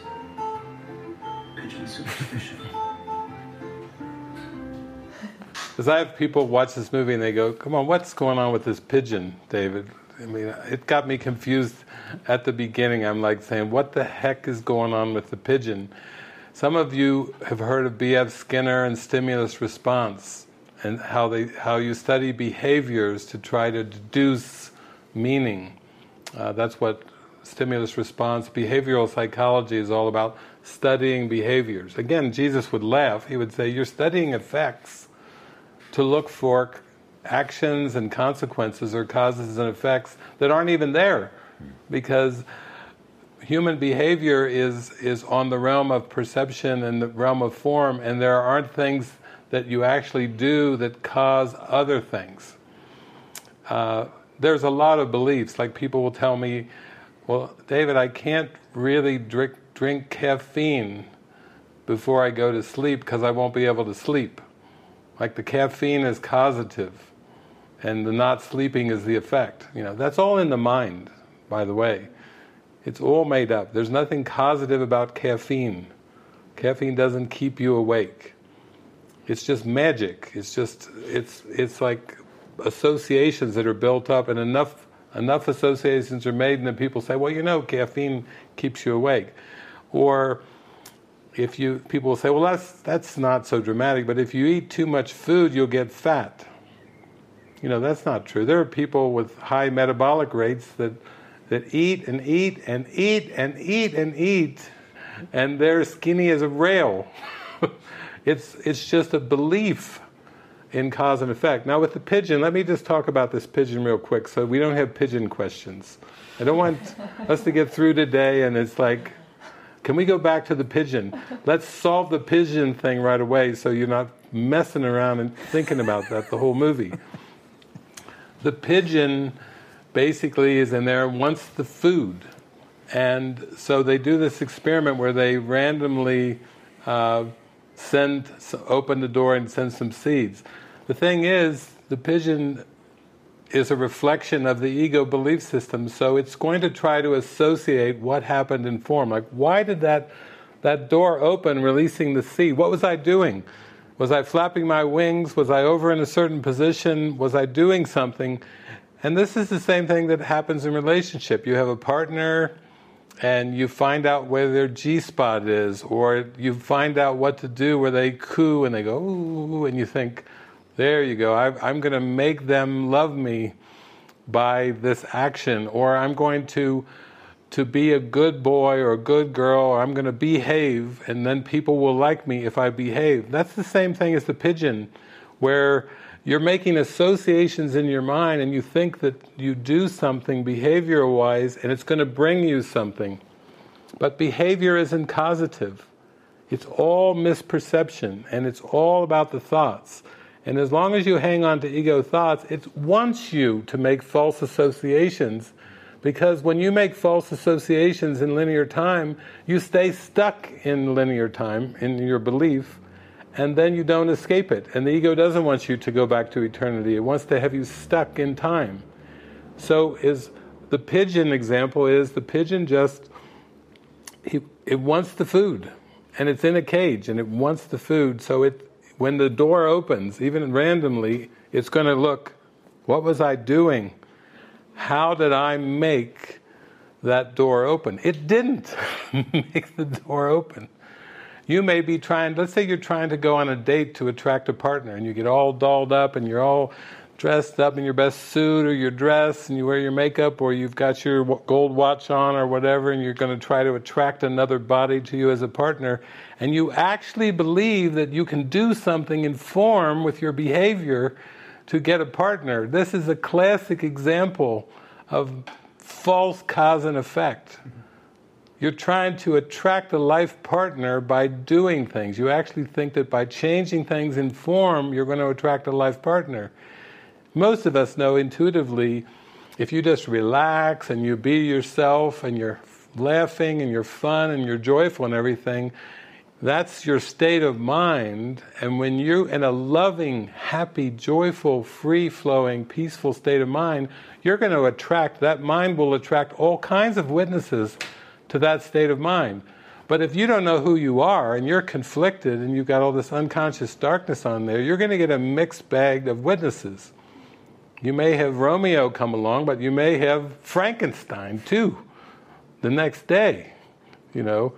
pigeon 1.55 1.87
superstition. 1.87 2.59
Because 5.71 5.87
I 5.89 5.99
have 5.99 6.17
people 6.17 6.49
watch 6.49 6.75
this 6.75 6.93
movie 6.93 7.15
and 7.15 7.23
they 7.23 7.31
go, 7.31 7.53
"Come 7.53 7.75
on, 7.75 7.87
what's 7.87 8.15
going 8.15 8.39
on 8.39 8.53
with 8.53 8.65
this 8.65 8.81
pigeon, 8.81 9.37
David?" 9.49 9.89
I 10.21 10.27
mean, 10.27 10.53
it 10.69 10.87
got 10.87 11.07
me 11.07 11.19
confused 11.19 11.77
at 12.27 12.45
the 12.45 12.53
beginning. 12.53 13.07
I'm 13.07 13.23
like 13.23 13.43
saying, 13.43 13.71
"What 13.71 13.93
the 13.93 14.03
heck 14.03 14.49
is 14.49 14.61
going 14.61 14.93
on 14.93 15.15
with 15.15 15.31
the 15.31 15.37
pigeon?" 15.37 15.89
Some 16.53 16.75
of 16.75 16.93
you 16.93 17.35
have 17.47 17.61
heard 17.61 17.87
of 17.87 17.97
B.F. 17.97 18.31
Skinner 18.31 18.85
and 18.85 18.99
stimulus 18.99 19.61
response, 19.61 20.49
and 20.83 21.01
how 21.01 21.29
they 21.29 21.47
how 21.47 21.77
you 21.77 21.95
study 21.95 22.33
behaviors 22.33 23.25
to 23.27 23.39
try 23.39 23.71
to 23.71 23.85
deduce 23.85 24.73
meaning. 25.15 25.79
Uh, 26.37 26.53
that's 26.53 26.81
what 26.81 27.03
stimulus 27.45 27.97
response 27.97 28.49
behavioral 28.49 29.09
psychology 29.09 29.77
is 29.77 29.91
all 29.91 30.09
about. 30.09 30.37
Studying 30.65 31.29
behaviors. 31.29 31.99
Again, 31.99 32.33
Jesus 32.33 32.71
would 32.71 32.85
laugh. 32.85 33.27
He 33.27 33.37
would 33.37 33.53
say, 33.53 33.69
"You're 33.69 33.85
studying 33.85 34.33
effects." 34.33 35.09
to 35.93 36.03
look 36.03 36.29
for 36.29 36.71
actions 37.25 37.95
and 37.95 38.11
consequences 38.11 38.95
or 38.95 39.05
causes 39.05 39.59
and 39.59 39.69
effects 39.69 40.17
that 40.39 40.51
aren't 40.51 40.71
even 40.71 40.93
there 40.93 41.31
because 41.89 42.43
human 43.41 43.79
behavior 43.79 44.47
is 44.47 44.91
is 45.01 45.23
on 45.25 45.49
the 45.49 45.59
realm 45.59 45.93
of 45.93 46.09
perception 46.09 46.83
and 46.83 47.01
the 47.01 47.07
realm 47.09 47.43
of 47.43 47.55
form 47.55 48.01
and 48.01 48.21
there 48.21 48.41
aren't 48.41 48.73
things 48.73 49.13
that 49.51 49.67
you 49.67 49.85
actually 49.85 50.27
do 50.27 50.77
that 50.77 51.03
cause 51.03 51.55
other 51.61 52.01
things 52.01 52.57
uh, 53.69 54.07
there's 54.41 54.65
a 54.65 54.71
lot 54.71 54.99
of 54.99 55.13
beliefs 55.13 55.59
like 55.59 55.75
people 55.75 56.03
will 56.03 56.11
tell 56.11 56.37
me 56.37 56.67
well 57.27 57.55
david 57.67 57.97
i 57.97 58.09
can't 58.09 58.51
really 58.75 59.19
drink 59.19 59.55
drink 59.75 60.11
caffeine 60.11 61.05
before 61.87 62.25
i 62.25 62.31
go 62.31 62.53
to 62.53 62.63
sleep 62.63 63.01
because 63.01 63.23
i 63.23 63.31
won't 63.31 63.55
be 63.55 63.67
able 63.67 63.85
to 63.85 63.95
sleep 63.95 64.41
like 65.21 65.35
the 65.35 65.43
caffeine 65.43 66.03
is 66.03 66.19
causative 66.19 67.13
and 67.83 68.07
the 68.07 68.13
not 68.13 68.43
sleeping 68.43 68.89
is 68.89 69.05
the 69.05 69.17
effect. 69.17 69.67
You 69.75 69.83
know, 69.83 69.95
that's 69.95 70.19
all 70.19 70.39
in 70.39 70.51
the 70.51 70.57
mind, 70.57 71.11
by 71.49 71.65
the 71.65 71.75
way. 71.75 72.09
It's 72.85 73.01
all 73.01 73.25
made 73.25 73.53
up. 73.53 73.73
There's 73.73 73.91
nothing 73.91 74.25
causative 74.25 74.81
about 74.81 75.15
caffeine. 75.15 75.87
Caffeine 76.57 76.95
doesn't 76.95 77.29
keep 77.29 77.61
you 77.61 77.77
awake. 77.77 78.35
It's 79.27 79.45
just 79.45 79.65
magic. 79.65 80.31
It's 80.35 80.55
just 80.55 80.89
it's 81.05 81.43
it's 81.49 81.81
like 81.81 82.19
associations 82.65 83.55
that 83.55 83.67
are 83.67 83.75
built 83.75 84.11
up 84.11 84.29
and 84.29 84.39
enough 84.39 84.82
enough 85.15 85.49
associations 85.49 86.27
are 86.27 86.33
made 86.33 86.59
and 86.59 86.67
then 86.67 86.77
people 86.77 87.01
say, 87.01 87.17
well, 87.17 87.33
you 87.33 87.43
know, 87.43 87.63
caffeine 87.63 88.25
keeps 88.57 88.87
you 88.87 88.95
awake. 88.95 89.29
Or 89.93 90.43
if 91.35 91.59
you 91.59 91.81
people 91.89 92.11
will 92.11 92.17
say, 92.17 92.31
well, 92.31 92.43
that's 92.43 92.73
that's 92.83 93.17
not 93.17 93.47
so 93.47 93.61
dramatic, 93.61 94.07
but 94.07 94.19
if 94.19 94.35
you 94.35 94.47
eat 94.47 94.71
too 94.71 94.87
much 94.87 95.13
food, 95.13 95.55
you'll 95.55 95.67
get 95.67 95.91
fat. 95.91 96.47
You 97.63 97.69
know, 97.69 97.81
that's 97.81 98.05
not 98.05 98.27
true. 98.27 98.45
There 98.45 98.59
are 98.59 98.65
people 98.65 99.13
with 99.13 99.39
high 99.39 99.71
metabolic 99.71 100.35
rates 100.35 100.67
that 100.79 100.93
that 101.49 101.75
eat 101.75 102.09
and 102.09 102.27
eat 102.27 102.63
and 102.67 102.87
eat 102.91 103.31
and 103.37 103.59
eat 103.59 103.95
and 103.95 104.17
eat, 104.17 104.71
and 105.33 105.59
they're 105.59 105.85
skinny 105.85 106.31
as 106.31 106.41
a 106.43 106.49
rail. 106.49 107.07
it's, 108.25 108.55
it's 108.55 108.89
just 108.89 109.13
a 109.15 109.21
belief 109.21 110.01
in 110.73 110.91
cause 110.91 111.23
and 111.23 111.31
effect. 111.31 111.67
Now, 111.67 111.81
with 111.81 111.93
the 111.93 112.01
pigeon, 112.01 112.41
let 112.41 112.53
me 112.53 112.65
just 112.65 112.85
talk 112.85 113.09
about 113.09 113.31
this 113.31 113.47
pigeon 113.47 113.85
real 113.85 113.99
quick 113.99 114.27
so 114.27 114.45
we 114.45 114.59
don't 114.59 114.77
have 114.77 114.95
pigeon 114.95 115.29
questions. 115.29 115.99
I 116.41 116.45
don't 116.45 116.57
want 116.57 116.97
us 117.29 117.45
to 117.45 117.53
get 117.53 117.71
through 117.71 117.95
today 117.95 118.43
and 118.43 118.57
it's 118.57 118.79
like, 118.79 119.13
can 119.83 119.97
we 119.97 120.05
go 120.05 120.17
back 120.17 120.47
to 120.47 120.55
the 120.55 120.65
pigeon? 120.65 121.21
Let's 121.45 121.69
solve 121.69 122.11
the 122.11 122.19
pigeon 122.19 122.75
thing 122.75 123.01
right 123.01 123.21
away 123.21 123.55
so 123.55 123.71
you're 123.71 123.87
not 123.87 124.09
messing 124.33 124.85
around 124.85 125.21
and 125.21 125.37
thinking 125.37 125.81
about 125.81 126.09
that 126.09 126.31
the 126.31 126.39
whole 126.39 126.55
movie. 126.55 126.93
The 128.43 128.53
pigeon 128.53 129.33
basically 129.93 130.59
is 130.59 130.73
in 130.73 130.85
there 130.85 131.07
and 131.07 131.21
wants 131.21 131.47
the 131.49 131.65
food. 131.65 132.25
And 132.93 133.47
so 133.57 133.83
they 133.83 133.99
do 133.99 134.19
this 134.19 134.41
experiment 134.41 134.97
where 134.97 135.13
they 135.13 135.37
randomly 135.37 136.41
uh, 136.87 137.25
send, 137.75 138.31
open 138.69 139.01
the 139.01 139.09
door 139.09 139.35
and 139.35 139.51
send 139.51 139.73
some 139.73 139.93
seeds. 139.93 140.43
The 140.87 140.95
thing 140.95 141.25
is, 141.25 141.71
the 141.89 141.97
pigeon 141.97 142.65
is 143.51 143.71
a 143.71 143.77
reflection 143.77 144.47
of 144.47 144.61
the 144.61 144.67
ego 144.67 145.05
belief 145.05 145.43
system, 145.43 145.89
so 145.89 146.17
it's 146.17 146.35
going 146.35 146.61
to 146.63 146.71
try 146.71 147.01
to 147.01 147.15
associate 147.15 147.99
what 147.99 148.25
happened 148.25 148.67
in 148.67 148.81
form. 148.81 149.11
Like, 149.11 149.27
why 149.31 149.63
did 149.63 149.81
that, 149.83 150.11
that 150.63 150.91
door 150.91 151.21
open, 151.21 151.63
releasing 151.63 152.15
the 152.15 152.23
seed? 152.23 152.57
What 152.57 152.71
was 152.71 152.83
I 152.83 152.97
doing? 152.97 153.45
Was 153.99 154.11
I 154.11 154.25
flapping 154.25 154.67
my 154.67 154.83
wings? 154.83 155.37
Was 155.37 155.51
I 155.51 155.63
over 155.63 155.93
in 155.93 156.01
a 156.01 156.07
certain 156.07 156.43
position? 156.43 157.17
Was 157.17 157.35
I 157.35 157.47
doing 157.47 157.87
something? 157.87 158.43
And 159.05 159.17
this 159.17 159.37
is 159.37 159.49
the 159.49 159.61
same 159.61 159.87
thing 159.87 160.09
that 160.09 160.21
happens 160.21 160.65
in 160.65 160.75
relationship. 160.75 161.47
You 161.47 161.55
have 161.55 161.69
a 161.69 161.77
partner 161.77 162.57
and 163.21 163.57
you 163.57 163.69
find 163.69 164.07
out 164.07 164.27
where 164.27 164.51
their 164.53 164.67
G 164.67 164.99
spot 164.99 165.47
is, 165.47 165.83
or 165.85 166.25
you 166.39 166.55
find 166.55 166.99
out 166.99 167.19
what 167.19 167.39
to 167.39 167.49
do 167.49 167.79
where 167.79 167.91
they 167.91 168.11
coo 168.11 168.65
and 168.65 168.75
they 168.75 168.83
go, 168.83 168.99
ooh, 168.99 169.67
and 169.67 169.77
you 169.77 169.87
think, 169.87 170.25
there 170.77 171.03
you 171.03 171.15
go. 171.15 171.35
I, 171.35 171.71
am 171.71 171.81
going 171.81 171.93
to 171.93 172.01
make 172.01 172.47
them 172.47 172.91
love 172.91 173.17
me 173.17 173.55
by 174.29 174.71
this 174.71 175.05
action, 175.13 175.67
or 175.67 175.97
I'm 175.97 176.15
going 176.15 176.47
to 176.49 176.85
to 177.51 177.67
be 177.67 177.93
a 177.93 178.01
good 178.01 178.43
boy 178.43 178.79
or 178.79 178.93
a 178.93 178.99
good 178.99 179.35
girl, 179.35 179.63
or 179.63 179.83
I'm 179.83 179.93
going 179.93 180.07
to 180.07 180.13
behave, 180.13 181.07
and 181.07 181.27
then 181.27 181.43
people 181.43 181.79
will 181.79 181.95
like 181.95 182.27
me 182.27 182.47
if 182.47 182.57
I 182.57 182.71
behave. 182.71 183.31
That's 183.31 183.53
the 183.53 183.63
same 183.63 183.93
thing 183.93 184.15
as 184.15 184.25
the 184.25 184.33
pigeon, 184.33 184.91
where 185.39 185.87
you're 186.25 186.41
making 186.41 186.79
associations 186.79 187.75
in 187.75 187.87
your 187.87 188.03
mind 188.03 188.41
and 188.41 188.53
you 188.53 188.63
think 188.63 189.01
that 189.01 189.21
you 189.37 189.55
do 189.55 189.89
something 189.89 190.45
behavior 190.45 191.07
wise 191.07 191.57
and 191.57 191.73
it's 191.73 191.83
going 191.83 191.99
to 191.99 192.07
bring 192.07 192.45
you 192.45 192.63
something. 192.63 193.21
But 193.99 194.19
behavior 194.19 194.77
isn't 194.77 195.07
causative. 195.09 195.87
It's 196.49 196.65
all 196.65 197.15
misperception 197.15 198.25
and 198.31 198.47
it's 198.47 198.61
all 198.61 199.03
about 199.03 199.33
the 199.33 199.41
thoughts. 199.41 200.05
And 200.45 200.59
as 200.59 200.73
long 200.73 200.95
as 200.95 201.07
you 201.07 201.17
hang 201.17 201.45
on 201.45 201.61
to 201.61 201.69
ego 201.69 202.03
thoughts, 202.03 202.45
it 202.51 202.77
wants 202.77 203.33
you 203.33 203.63
to 203.67 203.79
make 203.79 204.03
false 204.03 204.43
associations 204.43 205.53
because 206.03 206.43
when 206.43 206.59
you 206.59 206.73
make 206.73 206.97
false 206.97 207.31
associations 207.31 208.23
in 208.23 208.35
linear 208.35 208.67
time, 208.67 209.17
you 209.47 209.61
stay 209.61 209.93
stuck 209.93 210.51
in 210.65 210.97
linear 210.97 211.29
time, 211.29 211.77
in 211.81 211.99
your 211.99 212.19
belief, 212.19 212.81
and 213.37 213.55
then 213.55 213.75
you 213.75 213.85
don't 213.85 214.09
escape 214.09 214.51
it. 214.51 214.67
And 214.75 214.85
the 214.85 214.91
ego 214.91 215.15
doesn't 215.15 215.45
want 215.45 215.69
you 215.69 215.77
to 215.77 215.93
go 215.93 216.05
back 216.07 216.33
to 216.33 216.43
eternity, 216.43 216.97
it 216.97 217.01
wants 217.01 217.25
to 217.27 217.39
have 217.39 217.55
you 217.55 217.65
stuck 217.65 218.19
in 218.19 218.35
time. 218.35 218.83
So, 219.57 219.95
is 219.97 220.31
the 220.73 220.79
pigeon 220.79 221.33
example 221.33 221.87
is 221.87 222.13
the 222.13 222.23
pigeon 222.23 222.67
just 222.67 223.11
he, 224.25 224.41
it 224.65 224.81
wants 224.81 225.13
the 225.13 225.27
food 225.27 225.71
and 226.19 226.31
it's 226.31 226.45
in 226.45 226.57
a 226.57 226.63
cage 226.63 227.11
and 227.11 227.21
it 227.21 227.29
wants 227.29 227.65
the 227.65 227.77
food 227.77 228.23
so 228.23 228.43
it 228.43 228.72
when 229.03 229.19
the 229.19 229.29
door 229.29 229.67
opens, 229.67 230.23
even 230.23 230.53
randomly, 230.53 231.29
it's 231.51 231.69
going 231.69 231.87
to 231.87 231.95
look, 231.97 232.35
what 232.85 233.03
was 233.03 233.21
I 233.21 233.35
doing? 233.35 233.93
How 234.75 235.13
did 235.15 235.33
I 235.33 235.57
make 235.57 236.39
that 237.03 237.35
door 237.35 237.65
open? 237.65 237.99
It 238.05 238.29
didn't 238.29 238.73
make 239.13 239.75
the 239.75 239.87
door 239.87 240.29
open. 240.29 240.69
You 241.49 241.65
may 241.65 241.81
be 241.81 241.99
trying, 241.99 242.37
let's 242.37 242.53
say 242.53 242.63
you're 242.63 242.77
trying 242.77 243.09
to 243.09 243.17
go 243.17 243.35
on 243.35 243.49
a 243.49 243.57
date 243.57 243.97
to 243.97 244.07
attract 244.07 244.49
a 244.49 244.53
partner 244.53 244.95
and 244.95 245.05
you 245.05 245.15
get 245.15 245.27
all 245.27 245.53
dolled 245.53 245.93
up 245.93 246.15
and 246.15 246.29
you're 246.29 246.41
all 246.41 246.73
dressed 247.19 247.59
up 247.59 247.79
in 247.79 247.85
your 247.85 247.95
best 247.95 248.31
suit 248.31 248.67
or 248.67 248.73
your 248.73 248.93
dress 248.93 249.49
and 249.49 249.59
you 249.59 249.67
wear 249.67 249.79
your 249.79 249.91
makeup 249.91 250.41
or 250.41 250.53
you've 250.53 250.77
got 250.77 251.05
your 251.05 251.25
gold 251.47 251.75
watch 251.75 252.09
on 252.09 252.37
or 252.37 252.47
whatever 252.47 252.93
and 252.93 253.03
you're 253.03 253.15
going 253.15 253.37
to 253.37 253.45
try 253.45 253.65
to 253.65 253.75
attract 253.75 254.23
another 254.23 254.61
body 254.61 255.01
to 255.01 255.17
you 255.17 255.33
as 255.33 255.43
a 255.43 255.49
partner 255.49 256.01
and 256.43 256.53
you 256.53 256.73
actually 256.73 257.31
believe 257.31 257.95
that 257.95 258.13
you 258.13 258.25
can 258.25 258.49
do 258.49 258.75
something 258.75 259.23
in 259.23 259.33
form 259.33 260.03
with 260.03 260.21
your 260.21 260.33
behavior 260.33 261.15
to 261.67 261.79
get 261.79 262.01
a 262.01 262.05
partner. 262.05 262.67
This 262.67 262.95
is 262.95 263.07
a 263.07 263.15
classic 263.15 263.85
example 263.85 264.69
of 265.09 265.45
false 265.79 266.43
cause 266.43 266.85
and 266.85 266.97
effect. 266.97 267.61
You're 268.59 268.73
trying 268.73 269.17
to 269.19 269.37
attract 269.37 269.93
a 269.93 270.01
life 270.01 270.43
partner 270.43 271.01
by 271.01 271.29
doing 271.29 271.87
things. 271.87 272.19
You 272.19 272.29
actually 272.29 272.65
think 272.65 272.95
that 272.95 273.09
by 273.09 273.25
changing 273.27 273.85
things 273.85 274.17
in 274.17 274.29
form, 274.29 274.93
you're 274.93 275.05
going 275.05 275.21
to 275.21 275.29
attract 275.29 275.69
a 275.69 275.73
life 275.73 276.03
partner. 276.03 276.51
Most 277.35 277.67
of 277.67 277.77
us 277.77 277.97
know 277.97 278.17
intuitively 278.17 279.07
if 279.59 279.71
you 279.71 279.81
just 279.81 280.09
relax 280.09 280.91
and 280.91 281.05
you 281.05 281.17
be 281.17 281.47
yourself 281.47 282.25
and 282.25 282.37
you're 282.37 282.59
laughing 282.97 283.63
and 283.63 283.71
you're 283.71 283.85
fun 283.85 284.31
and 284.31 284.45
you're 284.45 284.59
joyful 284.59 285.05
and 285.05 285.15
everything, 285.15 285.71
that's 286.43 286.85
your 286.85 286.99
state 286.99 287.45
of 287.45 287.61
mind. 287.61 288.43
And 288.61 288.81
when 288.81 288.99
you're 288.99 289.29
in 289.29 289.45
a 289.45 289.53
loving, 289.53 290.27
happy, 290.27 290.91
joyful, 290.91 291.63
free 291.63 292.09
flowing, 292.09 292.65
peaceful 292.65 293.13
state 293.13 293.41
of 293.41 293.49
mind, 293.49 293.89
you're 294.23 294.37
going 294.37 294.51
to 294.51 294.65
attract, 294.65 295.21
that 295.21 295.41
mind 295.41 295.79
will 295.79 295.95
attract 295.95 296.39
all 296.41 296.59
kinds 296.59 296.97
of 296.97 297.13
witnesses 297.13 297.79
to 298.29 298.41
that 298.41 298.63
state 298.63 298.91
of 298.91 298.99
mind. 298.99 299.43
But 299.87 300.03
if 300.03 300.17
you 300.17 300.27
don't 300.27 300.43
know 300.43 300.61
who 300.61 300.75
you 300.75 301.01
are 301.01 301.37
and 301.37 301.47
you're 301.47 301.63
conflicted 301.63 302.41
and 302.41 302.57
you've 302.57 302.67
got 302.67 302.83
all 302.83 302.93
this 302.93 303.13
unconscious 303.13 303.77
darkness 303.77 304.27
on 304.27 304.47
there, 304.47 304.61
you're 304.61 304.77
going 304.77 304.91
to 304.91 304.99
get 304.99 305.13
a 305.13 305.19
mixed 305.19 305.69
bag 305.69 306.09
of 306.09 306.25
witnesses. 306.25 306.93
You 307.81 307.93
may 307.93 308.17
have 308.17 308.39
Romeo 308.39 308.91
come 308.91 309.15
along, 309.15 309.45
but 309.45 309.61
you 309.61 309.71
may 309.71 309.99
have 309.99 310.37
Frankenstein 310.39 311.41
too 311.45 311.79
the 312.63 312.71
next 312.71 313.07
day. 313.07 313.53
You 314.13 314.23
know, 314.25 314.55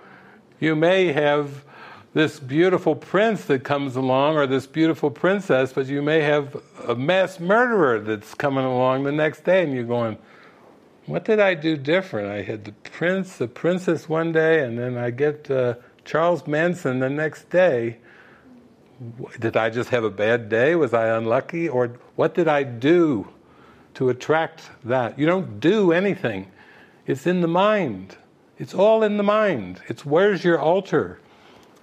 you 0.61 0.77
may 0.77 1.13
have 1.13 1.65
this 2.15 2.41
beautiful 2.41 2.97
prince 2.97 3.45
that 3.47 3.65
comes 3.65 3.97
along 3.97 4.37
or 4.37 4.47
this 4.47 4.67
beautiful 4.67 5.11
princess, 5.11 5.73
but 5.73 5.87
you 5.87 6.01
may 6.01 6.21
have 6.21 6.57
a 6.87 6.95
mass 6.95 7.39
murderer 7.39 8.01
that's 8.01 8.35
coming 8.35 8.65
along 8.65 9.03
the 9.03 9.13
next 9.13 9.45
day 9.45 9.63
and 9.63 9.75
you're 9.75 9.85
going, 9.85 10.17
what 11.07 11.25
did 11.25 11.41
I 11.41 11.55
do 11.55 11.77
different? 11.77 12.31
I 12.31 12.43
had 12.43 12.65
the 12.65 12.73
prince, 12.73 13.37
the 13.37 13.49
princess 13.49 14.09
one 14.09 14.33
day, 14.33 14.65
and 14.65 14.79
then 14.79 14.97
I 14.97 15.11
get 15.11 15.51
uh, 15.51 15.75
Charles 16.05 16.47
Manson 16.47 17.01
the 17.01 17.11
next 17.11 17.51
day 17.51 17.99
did 19.41 19.57
I 19.57 19.71
just 19.71 19.91
have 19.91 20.05
a 20.05 20.11
bad 20.11 20.49
day? 20.49 20.75
Was 20.75 20.95
I 20.95 21.17
unlucky? 21.17 21.69
Or 21.69 21.89
what 22.17 22.35
did 22.35 22.49
I 22.49 22.63
do 22.63 23.29
to 23.95 24.09
attract 24.09 24.63
that? 24.85 25.19
You 25.19 25.27
don't 25.27 25.61
do 25.61 25.93
anything. 25.93 26.51
It's 27.07 27.27
in 27.27 27.41
the 27.41 27.49
mind. 27.49 28.17
It's 28.59 28.75
all 28.75 29.03
in 29.03 29.17
the 29.17 29.23
mind. 29.23 29.83
It's 29.89 30.05
where's 30.05 30.45
your 30.45 30.59
altar? 30.59 31.21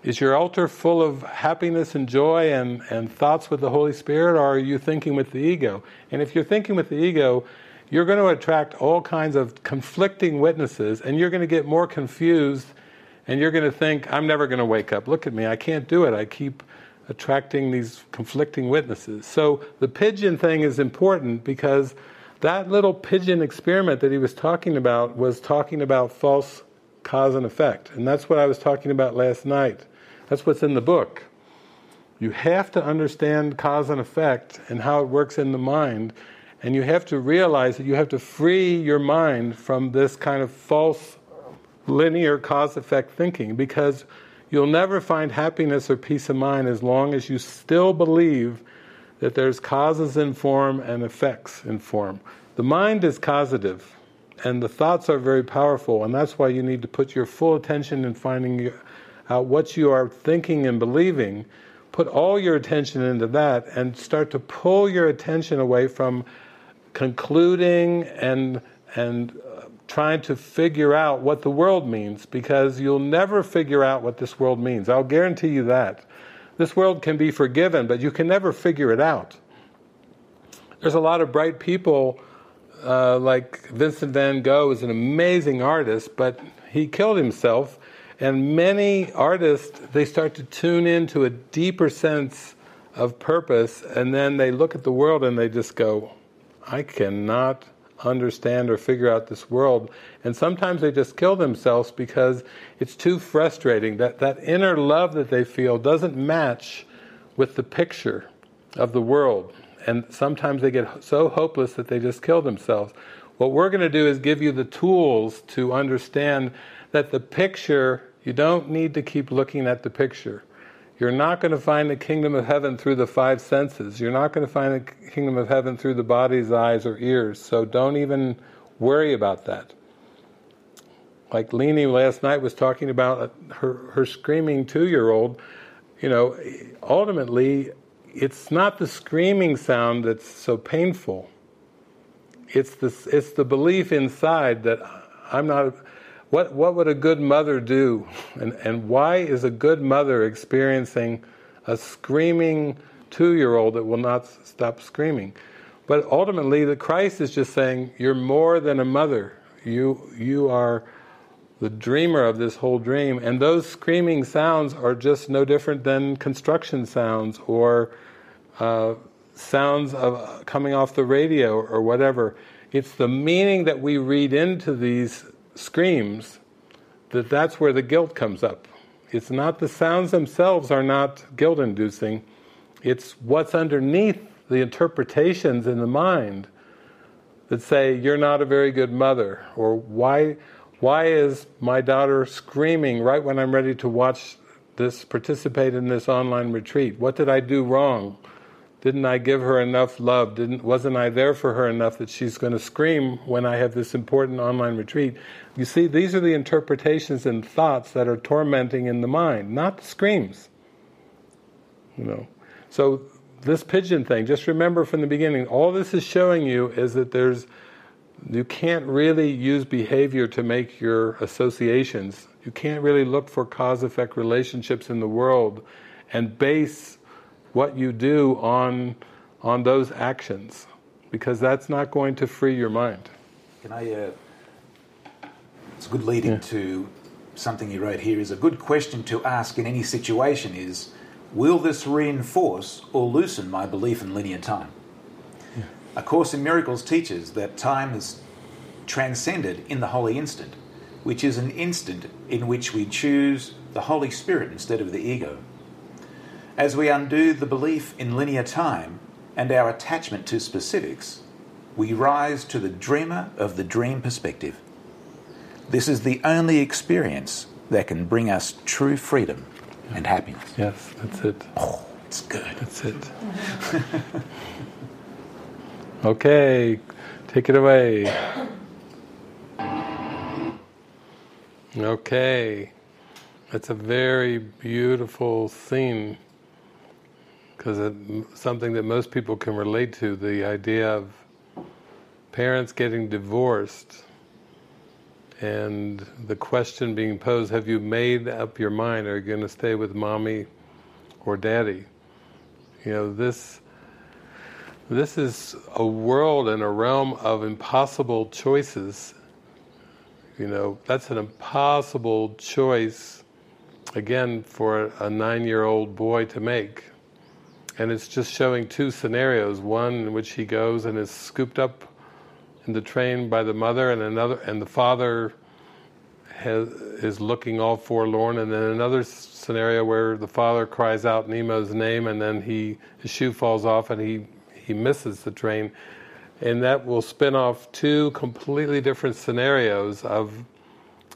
Is 0.03 0.19
your 0.19 0.35
altar 0.35 0.67
full 0.67 0.99
of 0.99 1.21
happiness 1.21 1.93
and 1.93 2.09
joy 2.09 2.51
and, 2.51 2.81
and 2.89 3.11
thoughts 3.11 3.51
with 3.51 3.59
the 3.59 3.69
Holy 3.69 3.93
Spirit, 3.93 4.33
or 4.33 4.43
are 4.43 4.57
you 4.57 4.79
thinking 4.79 5.15
with 5.15 5.29
the 5.29 5.37
ego? 5.37 5.83
And 6.09 6.23
if 6.23 6.33
you're 6.33 6.43
thinking 6.43 6.75
with 6.75 6.89
the 6.89 6.95
ego, 6.95 7.43
you're 7.91 8.05
going 8.05 8.17
to 8.17 8.27
attract 8.27 8.73
all 8.75 9.01
kinds 9.01 9.35
of 9.35 9.61
conflicting 9.63 10.39
witnesses, 10.39 11.01
and 11.01 11.19
you're 11.19 11.29
going 11.29 11.41
to 11.41 11.47
get 11.47 11.67
more 11.67 11.85
confused, 11.85 12.65
and 13.27 13.39
you're 13.39 13.51
going 13.51 13.63
to 13.63 13.71
think, 13.71 14.11
I'm 14.11 14.25
never 14.25 14.47
going 14.47 14.57
to 14.57 14.65
wake 14.65 14.91
up. 14.91 15.07
Look 15.07 15.27
at 15.27 15.33
me, 15.33 15.45
I 15.45 15.55
can't 15.55 15.87
do 15.87 16.05
it. 16.05 16.15
I 16.15 16.25
keep 16.25 16.63
attracting 17.07 17.69
these 17.69 18.03
conflicting 18.11 18.69
witnesses. 18.69 19.27
So 19.27 19.63
the 19.79 19.87
pigeon 19.87 20.35
thing 20.35 20.61
is 20.61 20.79
important 20.79 21.43
because 21.43 21.93
that 22.39 22.71
little 22.71 22.95
pigeon 22.95 23.43
experiment 23.43 23.99
that 23.99 24.11
he 24.11 24.17
was 24.17 24.33
talking 24.33 24.77
about 24.77 25.15
was 25.15 25.39
talking 25.39 25.79
about 25.79 26.11
false 26.11 26.63
cause 27.03 27.35
and 27.35 27.45
effect. 27.45 27.91
And 27.91 28.07
that's 28.07 28.29
what 28.29 28.39
I 28.39 28.47
was 28.47 28.57
talking 28.57 28.89
about 28.89 29.15
last 29.15 29.45
night. 29.45 29.85
That's 30.31 30.45
what's 30.45 30.63
in 30.63 30.73
the 30.73 30.81
book. 30.81 31.25
You 32.17 32.31
have 32.31 32.71
to 32.71 32.81
understand 32.81 33.57
cause 33.57 33.89
and 33.89 33.99
effect 33.99 34.61
and 34.69 34.79
how 34.79 35.01
it 35.01 35.09
works 35.09 35.37
in 35.37 35.51
the 35.51 35.57
mind. 35.57 36.13
And 36.63 36.73
you 36.73 36.83
have 36.83 37.05
to 37.07 37.19
realize 37.19 37.75
that 37.75 37.85
you 37.85 37.95
have 37.95 38.07
to 38.09 38.19
free 38.19 38.77
your 38.77 38.99
mind 38.99 39.57
from 39.57 39.91
this 39.91 40.15
kind 40.15 40.41
of 40.41 40.49
false 40.49 41.17
linear 41.85 42.37
cause 42.37 42.77
effect 42.77 43.11
thinking 43.11 43.55
because 43.55 44.05
You'll 44.51 44.67
never 44.67 44.99
find 44.99 45.31
happiness 45.31 45.89
or 45.89 45.95
peace 45.95 46.29
of 46.29 46.35
mind 46.35 46.67
as 46.67 46.83
long 46.83 47.13
as 47.13 47.29
you 47.29 47.37
still 47.37 47.93
believe 47.93 48.61
that 49.19 49.33
there's 49.33 49.61
causes 49.61 50.17
in 50.17 50.33
form 50.33 50.81
and 50.81 51.03
effects 51.03 51.63
in 51.63 51.79
form. 51.79 52.19
The 52.57 52.63
mind 52.63 53.03
is 53.05 53.17
causative. 53.17 53.95
and 54.43 54.61
the 54.61 54.67
thoughts 54.69 55.07
are 55.07 55.19
very 55.19 55.43
powerful, 55.43 56.03
and 56.03 56.13
that's 56.13 56.39
why 56.39 56.47
you 56.47 56.63
need 56.63 56.81
to 56.81 56.87
put 56.87 57.13
your 57.13 57.27
full 57.27 57.55
attention 57.55 58.03
in 58.03 58.15
finding 58.15 58.71
out 59.29 59.45
what 59.45 59.77
you 59.77 59.91
are 59.91 60.09
thinking 60.09 60.67
and 60.67 60.79
believing. 60.79 61.45
Put 61.91 62.07
all 62.07 62.39
your 62.39 62.55
attention 62.55 63.01
into 63.01 63.27
that, 63.27 63.67
and 63.75 63.95
start 63.97 64.31
to 64.31 64.39
pull 64.39 64.89
your 64.89 65.09
attention 65.09 65.59
away 65.59 65.87
from 65.87 66.23
concluding 66.93 68.03
and 68.03 68.61
and 68.95 69.31
uh, 69.31 69.63
trying 69.87 70.21
to 70.21 70.35
figure 70.35 70.93
out 70.93 71.21
what 71.21 71.41
the 71.41 71.49
world 71.49 71.87
means, 71.87 72.25
because 72.25 72.79
you'll 72.79 72.99
never 72.99 73.43
figure 73.43 73.83
out 73.83 74.01
what 74.01 74.17
this 74.17 74.39
world 74.39 74.59
means. 74.59 74.87
I'll 74.87 75.03
guarantee 75.03 75.49
you 75.49 75.63
that. 75.65 76.05
This 76.57 76.75
world 76.75 77.01
can 77.01 77.17
be 77.17 77.31
forgiven, 77.31 77.87
but 77.87 77.99
you 77.99 78.11
can 78.11 78.27
never 78.27 78.53
figure 78.53 78.91
it 78.91 79.01
out. 79.01 79.37
There's 80.79 80.93
a 80.93 80.99
lot 80.99 81.21
of 81.21 81.31
bright 81.31 81.59
people, 81.59 82.19
uh, 82.83 83.19
like 83.19 83.67
Vincent 83.69 84.13
van 84.13 84.41
Gogh 84.41 84.71
is 84.71 84.81
an 84.83 84.89
amazing 84.89 85.61
artist, 85.61 86.15
but 86.15 86.39
he 86.69 86.87
killed 86.87 87.17
himself. 87.17 87.79
And 88.21 88.55
many 88.55 89.11
artists, 89.13 89.79
they 89.93 90.05
start 90.05 90.35
to 90.35 90.43
tune 90.43 90.85
into 90.85 91.25
a 91.25 91.29
deeper 91.31 91.89
sense 91.89 92.53
of 92.95 93.17
purpose, 93.17 93.81
and 93.81 94.13
then 94.13 94.37
they 94.37 94.51
look 94.51 94.75
at 94.75 94.83
the 94.83 94.91
world 94.91 95.23
and 95.23 95.37
they 95.37 95.49
just 95.49 95.75
go, 95.75 96.11
I 96.67 96.83
cannot 96.83 97.65
understand 98.03 98.69
or 98.69 98.77
figure 98.77 99.11
out 99.11 99.27
this 99.27 99.49
world. 99.49 99.89
And 100.23 100.35
sometimes 100.35 100.81
they 100.81 100.91
just 100.91 101.17
kill 101.17 101.35
themselves 101.35 101.91
because 101.91 102.43
it's 102.79 102.95
too 102.95 103.17
frustrating. 103.17 103.97
That, 103.97 104.19
that 104.19 104.43
inner 104.43 104.77
love 104.77 105.13
that 105.13 105.29
they 105.29 105.43
feel 105.43 105.79
doesn't 105.79 106.15
match 106.15 106.85
with 107.37 107.55
the 107.55 107.63
picture 107.63 108.29
of 108.75 108.93
the 108.93 109.01
world. 109.01 109.53
And 109.87 110.05
sometimes 110.09 110.61
they 110.61 110.69
get 110.69 111.03
so 111.03 111.27
hopeless 111.27 111.73
that 111.73 111.87
they 111.87 111.97
just 111.97 112.21
kill 112.21 112.43
themselves. 112.43 112.93
What 113.37 113.51
we're 113.51 113.71
going 113.71 113.81
to 113.81 113.89
do 113.89 114.05
is 114.05 114.19
give 114.19 114.43
you 114.43 114.51
the 114.51 114.63
tools 114.63 115.41
to 115.47 115.73
understand 115.73 116.51
that 116.91 117.09
the 117.09 117.19
picture, 117.19 118.10
you 118.23 118.33
don't 118.33 118.69
need 118.69 118.93
to 118.93 119.01
keep 119.01 119.31
looking 119.31 119.67
at 119.67 119.83
the 119.83 119.89
picture. 119.89 120.43
You're 120.99 121.11
not 121.11 121.41
going 121.41 121.51
to 121.51 121.57
find 121.57 121.89
the 121.89 121.95
kingdom 121.95 122.35
of 122.35 122.45
heaven 122.45 122.77
through 122.77 122.95
the 122.95 123.07
five 123.07 123.41
senses. 123.41 123.99
You're 123.99 124.11
not 124.11 124.33
going 124.33 124.45
to 124.45 124.51
find 124.51 124.73
the 124.75 125.09
kingdom 125.09 125.35
of 125.35 125.47
heaven 125.47 125.75
through 125.75 125.95
the 125.95 126.03
body's 126.03 126.51
eyes 126.51 126.85
or 126.85 126.97
ears. 126.99 127.41
So 127.41 127.65
don't 127.65 127.97
even 127.97 128.35
worry 128.77 129.13
about 129.13 129.45
that. 129.45 129.73
Like 131.33 131.53
Leni 131.53 131.87
last 131.87 132.21
night 132.21 132.41
was 132.41 132.53
talking 132.53 132.89
about 132.91 133.33
her, 133.49 133.91
her 133.93 134.05
screaming 134.05 134.65
two 134.65 134.87
year 134.87 135.09
old. 135.09 135.41
You 136.01 136.09
know, 136.09 136.37
ultimately, 136.83 137.71
it's 138.13 138.51
not 138.51 138.77
the 138.77 138.87
screaming 138.87 139.57
sound 139.57 140.03
that's 140.03 140.27
so 140.27 140.57
painful. 140.57 141.29
It's 142.49 142.75
the, 142.75 142.93
it's 143.11 143.31
the 143.33 143.45
belief 143.45 143.91
inside 143.91 144.63
that 144.63 144.79
I'm 145.31 145.47
not. 145.47 145.73
What, 146.31 146.53
what 146.53 146.75
would 146.75 146.87
a 146.87 146.93
good 146.93 147.19
mother 147.19 147.59
do? 147.59 148.07
And, 148.35 148.53
and 148.53 148.87
why 148.87 149.17
is 149.17 149.43
a 149.43 149.49
good 149.49 149.81
mother 149.81 150.25
experiencing 150.25 151.23
a 151.67 151.75
screaming 151.75 152.77
two 153.09 153.33
year 153.33 153.55
old 153.55 153.73
that 153.73 153.83
will 153.83 153.97
not 153.97 154.25
stop 154.47 154.81
screaming? 154.81 155.33
But 155.87 156.05
ultimately, 156.09 156.63
the 156.63 156.77
Christ 156.77 157.19
is 157.19 157.31
just 157.31 157.51
saying, 157.53 157.91
You're 157.97 158.15
more 158.15 158.61
than 158.61 158.79
a 158.79 158.85
mother. 158.85 159.33
You, 159.65 160.09
you 160.17 160.49
are 160.49 160.85
the 161.59 161.69
dreamer 161.69 162.23
of 162.23 162.37
this 162.37 162.55
whole 162.55 162.79
dream. 162.79 163.17
And 163.19 163.41
those 163.41 163.67
screaming 163.67 164.23
sounds 164.23 164.73
are 164.73 164.95
just 164.95 165.29
no 165.29 165.43
different 165.43 165.83
than 165.83 166.15
construction 166.15 166.85
sounds 166.85 167.39
or 167.45 167.91
uh, 168.57 168.95
sounds 169.35 169.93
of 169.93 170.45
coming 170.45 170.73
off 170.73 170.95
the 170.95 171.03
radio 171.03 171.55
or 171.55 171.81
whatever. 171.81 172.37
It's 172.71 172.93
the 172.93 173.09
meaning 173.09 173.65
that 173.65 173.81
we 173.81 173.97
read 173.97 174.31
into 174.31 174.73
these 174.73 175.25
screams, 175.55 176.39
that 177.09 177.29
that's 177.29 177.59
where 177.59 177.73
the 177.73 177.81
guilt 177.81 178.15
comes 178.15 178.43
up. 178.43 178.67
It's 179.11 179.29
not 179.29 179.59
the 179.59 179.67
sounds 179.67 180.11
themselves 180.11 180.71
are 180.71 180.83
not 180.83 181.25
guilt 181.35 181.59
inducing, 181.59 182.23
it's 182.83 183.11
what's 183.21 183.53
underneath 183.53 184.19
the 184.49 184.57
interpretations 184.57 185.67
in 185.67 185.79
the 185.79 185.87
mind 185.87 186.47
that 187.49 187.61
say, 187.61 187.93
You're 187.95 188.17
not 188.17 188.41
a 188.41 188.45
very 188.45 188.71
good 188.71 188.91
mother, 188.91 189.45
or 189.55 189.75
why, 189.75 190.37
why 190.79 191.07
is 191.07 191.47
my 191.59 191.81
daughter 191.81 192.25
screaming 192.25 193.01
right 193.01 193.23
when 193.23 193.37
I'm 193.37 193.53
ready 193.53 193.75
to 193.75 193.89
watch 193.89 194.37
this, 194.77 195.03
participate 195.03 195.75
in 195.75 195.87
this 195.87 196.07
online 196.07 196.51
retreat? 196.51 196.97
What 196.99 197.15
did 197.17 197.29
I 197.29 197.41
do 197.41 197.63
wrong? 197.63 198.17
Didn't 198.81 199.05
I 199.05 199.19
give 199.19 199.41
her 199.41 199.61
enough 199.61 199.99
love? 199.99 200.35
Didn't 200.35 200.63
wasn't 200.63 200.97
I 200.97 201.09
there 201.09 201.35
for 201.35 201.53
her 201.53 201.69
enough 201.69 201.99
that 201.99 202.09
she's 202.09 202.39
going 202.39 202.53
to 202.53 202.59
scream 202.59 203.17
when 203.27 203.45
I 203.45 203.57
have 203.57 203.75
this 203.75 203.93
important 203.93 204.39
online 204.39 204.75
retreat? 204.75 205.17
You 205.55 205.65
see, 205.65 205.85
these 205.85 206.15
are 206.15 206.19
the 206.19 206.33
interpretations 206.33 207.27
and 207.27 207.47
thoughts 207.47 207.91
that 207.91 208.07
are 208.07 208.17
tormenting 208.17 208.87
in 208.87 209.01
the 209.01 209.07
mind, 209.07 209.53
not 209.53 209.77
the 209.77 209.83
screams. 209.83 210.49
You 211.95 212.05
know, 212.05 212.27
so 212.71 213.03
this 213.41 213.63
pigeon 213.63 214.03
thing. 214.03 214.25
Just 214.25 214.47
remember 214.47 214.83
from 214.83 215.01
the 215.01 215.07
beginning, 215.07 215.45
all 215.45 215.71
this 215.71 215.93
is 215.93 216.03
showing 216.03 216.47
you 216.47 216.69
is 216.69 216.95
that 216.95 217.11
there's 217.11 217.45
you 218.29 218.43
can't 218.43 218.85
really 218.85 219.31
use 219.31 219.65
behavior 219.65 220.27
to 220.27 220.43
make 220.43 220.79
your 220.79 221.13
associations. 221.15 222.27
You 222.43 222.51
can't 222.51 222.83
really 222.83 223.05
look 223.05 223.29
for 223.29 223.45
cause-effect 223.45 224.15
relationships 224.15 224.89
in 224.89 224.99
the 224.99 225.07
world 225.07 225.65
and 226.13 226.37
base 226.37 226.97
what 227.53 227.77
you 227.77 227.91
do 227.91 228.37
on 228.41 228.95
on 229.41 229.63
those 229.63 229.91
actions 229.91 230.67
because 231.09 231.39
that's 231.39 231.67
not 231.67 231.91
going 231.91 232.15
to 232.15 232.27
free 232.27 232.55
your 232.55 232.69
mind. 232.69 233.09
Can 233.61 233.71
I? 233.73 233.91
Uh, 233.91 234.11
it's 235.77 235.87
a 235.87 235.89
good 235.89 236.03
lead 236.03 236.25
into 236.25 236.87
something 237.35 237.71
you 237.71 237.81
wrote 237.81 237.99
here. 237.99 238.19
Is 238.19 238.31
a 238.31 238.35
good 238.35 238.59
question 238.59 239.03
to 239.03 239.23
ask 239.25 239.57
in 239.57 239.65
any 239.65 239.83
situation. 239.83 240.55
Is 240.55 240.89
will 241.33 241.59
this 241.59 241.87
reinforce 241.87 242.83
or 242.93 243.07
loosen 243.07 243.49
my 243.49 243.65
belief 243.65 244.01
in 244.01 244.13
linear 244.13 244.37
time? 244.37 244.71
A 245.95 246.01
Course 246.01 246.33
in 246.33 246.41
Miracles 246.41 246.83
teaches 246.83 247.31
that 247.33 247.57
time 247.57 247.93
is 247.93 248.21
transcended 248.87 249.65
in 249.67 249.81
the 249.81 249.87
holy 249.87 250.17
instant, 250.17 250.53
which 251.03 251.21
is 251.21 251.37
an 251.37 251.51
instant 251.51 252.09
in 252.29 252.47
which 252.47 252.73
we 252.73 252.85
choose 252.85 253.55
the 253.73 253.81
Holy 253.81 254.09
Spirit 254.09 254.53
instead 254.53 254.79
of 254.79 254.93
the 254.93 254.99
ego. 255.01 255.39
As 256.61 256.77
we 256.77 256.89
undo 256.89 257.33
the 257.33 257.47
belief 257.47 257.95
in 257.97 258.15
linear 258.15 258.43
time 258.43 258.99
and 259.35 259.51
our 259.51 259.67
attachment 259.67 260.27
to 260.27 260.39
specifics, 260.39 261.21
we 261.75 261.91
rise 261.91 262.45
to 262.45 262.59
the 262.59 262.69
dreamer 262.69 263.31
of 263.35 263.57
the 263.57 263.63
dream 263.63 263.99
perspective. 263.99 264.59
This 265.71 265.87
is 265.87 266.01
the 266.01 266.21
only 266.23 266.59
experience 266.59 267.47
that 267.71 267.87
can 267.87 268.05
bring 268.05 268.29
us 268.29 268.53
true 268.63 268.95
freedom 268.95 269.47
and 269.89 270.05
happiness. 270.05 270.53
Yes, 270.55 270.93
that's 270.97 271.21
it. 271.21 271.41
Oh, 271.57 271.83
it's 272.05 272.21
good. 272.21 272.55
That's 272.57 272.85
it. 272.85 273.11
okay, 276.05 276.79
take 277.27 277.49
it 277.49 277.55
away. 277.55 278.15
Okay, 281.75 282.71
that's 283.49 283.71
a 283.71 283.73
very 283.73 284.37
beautiful 284.37 285.49
scene 285.49 286.17
because 287.61 287.77
it's 287.77 288.41
something 288.41 288.73
that 288.73 288.81
most 288.81 289.11
people 289.11 289.37
can 289.37 289.55
relate 289.55 289.93
to 289.93 290.15
the 290.15 290.43
idea 290.43 290.91
of 290.91 291.13
parents 292.31 292.71
getting 292.71 293.07
divorced 293.07 294.03
and 295.41 296.03
the 296.25 296.35
question 296.35 296.95
being 296.95 297.19
posed 297.19 297.51
have 297.51 297.67
you 297.67 297.79
made 297.79 298.27
up 298.27 298.57
your 298.57 298.71
mind? 298.71 299.05
Are 299.05 299.17
you 299.17 299.21
going 299.21 299.41
to 299.41 299.47
stay 299.47 299.75
with 299.75 299.93
mommy 299.93 300.47
or 301.23 301.37
daddy? 301.37 301.85
You 302.83 302.93
know 302.93 303.13
this 303.13 303.61
this 304.89 305.19
is 305.19 305.55
a 305.75 305.85
world 305.85 306.49
and 306.49 306.63
a 306.63 306.67
realm 306.67 307.13
of 307.13 307.43
impossible 307.43 308.29
choices. 308.29 309.13
You 310.39 310.47
know 310.47 310.79
that's 310.87 311.11
an 311.11 311.19
impossible 311.19 312.33
choice 312.39 313.23
again 313.93 314.41
for 314.41 314.91
a 314.99 315.11
nine-year-old 315.11 315.95
boy 315.95 316.25
to 316.25 316.39
make 316.39 316.85
and 317.77 317.91
it's 317.91 318.07
just 318.07 318.31
showing 318.31 318.67
two 318.67 318.91
scenarios. 318.91 319.59
One 319.59 319.93
in 319.93 320.13
which 320.13 320.31
he 320.31 320.45
goes 320.45 320.85
and 320.85 320.97
is 320.97 321.09
scooped 321.09 321.59
up 321.59 321.83
in 322.67 322.73
the 322.73 322.81
train 322.81 323.29
by 323.29 323.43
the 323.43 323.53
mother 323.53 323.91
and 323.91 324.01
another 324.01 324.35
and 324.45 324.61
the 324.61 324.65
father 324.65 325.33
has, 326.33 326.69
is 326.69 327.19
looking 327.19 327.59
all 327.59 327.77
forlorn. 327.77 328.37
And 328.39 328.51
then 328.51 328.63
another 328.63 329.03
scenario 329.03 329.83
where 329.83 330.17
the 330.17 330.27
father 330.27 330.65
cries 330.65 331.05
out 331.05 331.29
Nemo's 331.29 331.73
name 331.73 332.07
and 332.07 332.21
then 332.21 332.41
he 332.41 332.77
his 332.99 333.11
shoe 333.11 333.33
falls 333.33 333.65
off 333.65 333.89
and 333.89 334.01
he 334.01 334.25
he 334.53 334.73
misses 334.73 335.21
the 335.21 335.31
train. 335.31 335.71
And 336.41 336.63
that 336.63 336.85
will 336.85 337.01
spin 337.01 337.35
off 337.35 337.71
two 337.71 338.11
completely 338.11 338.81
different 338.81 339.15
scenarios 339.15 340.03
of 340.03 340.33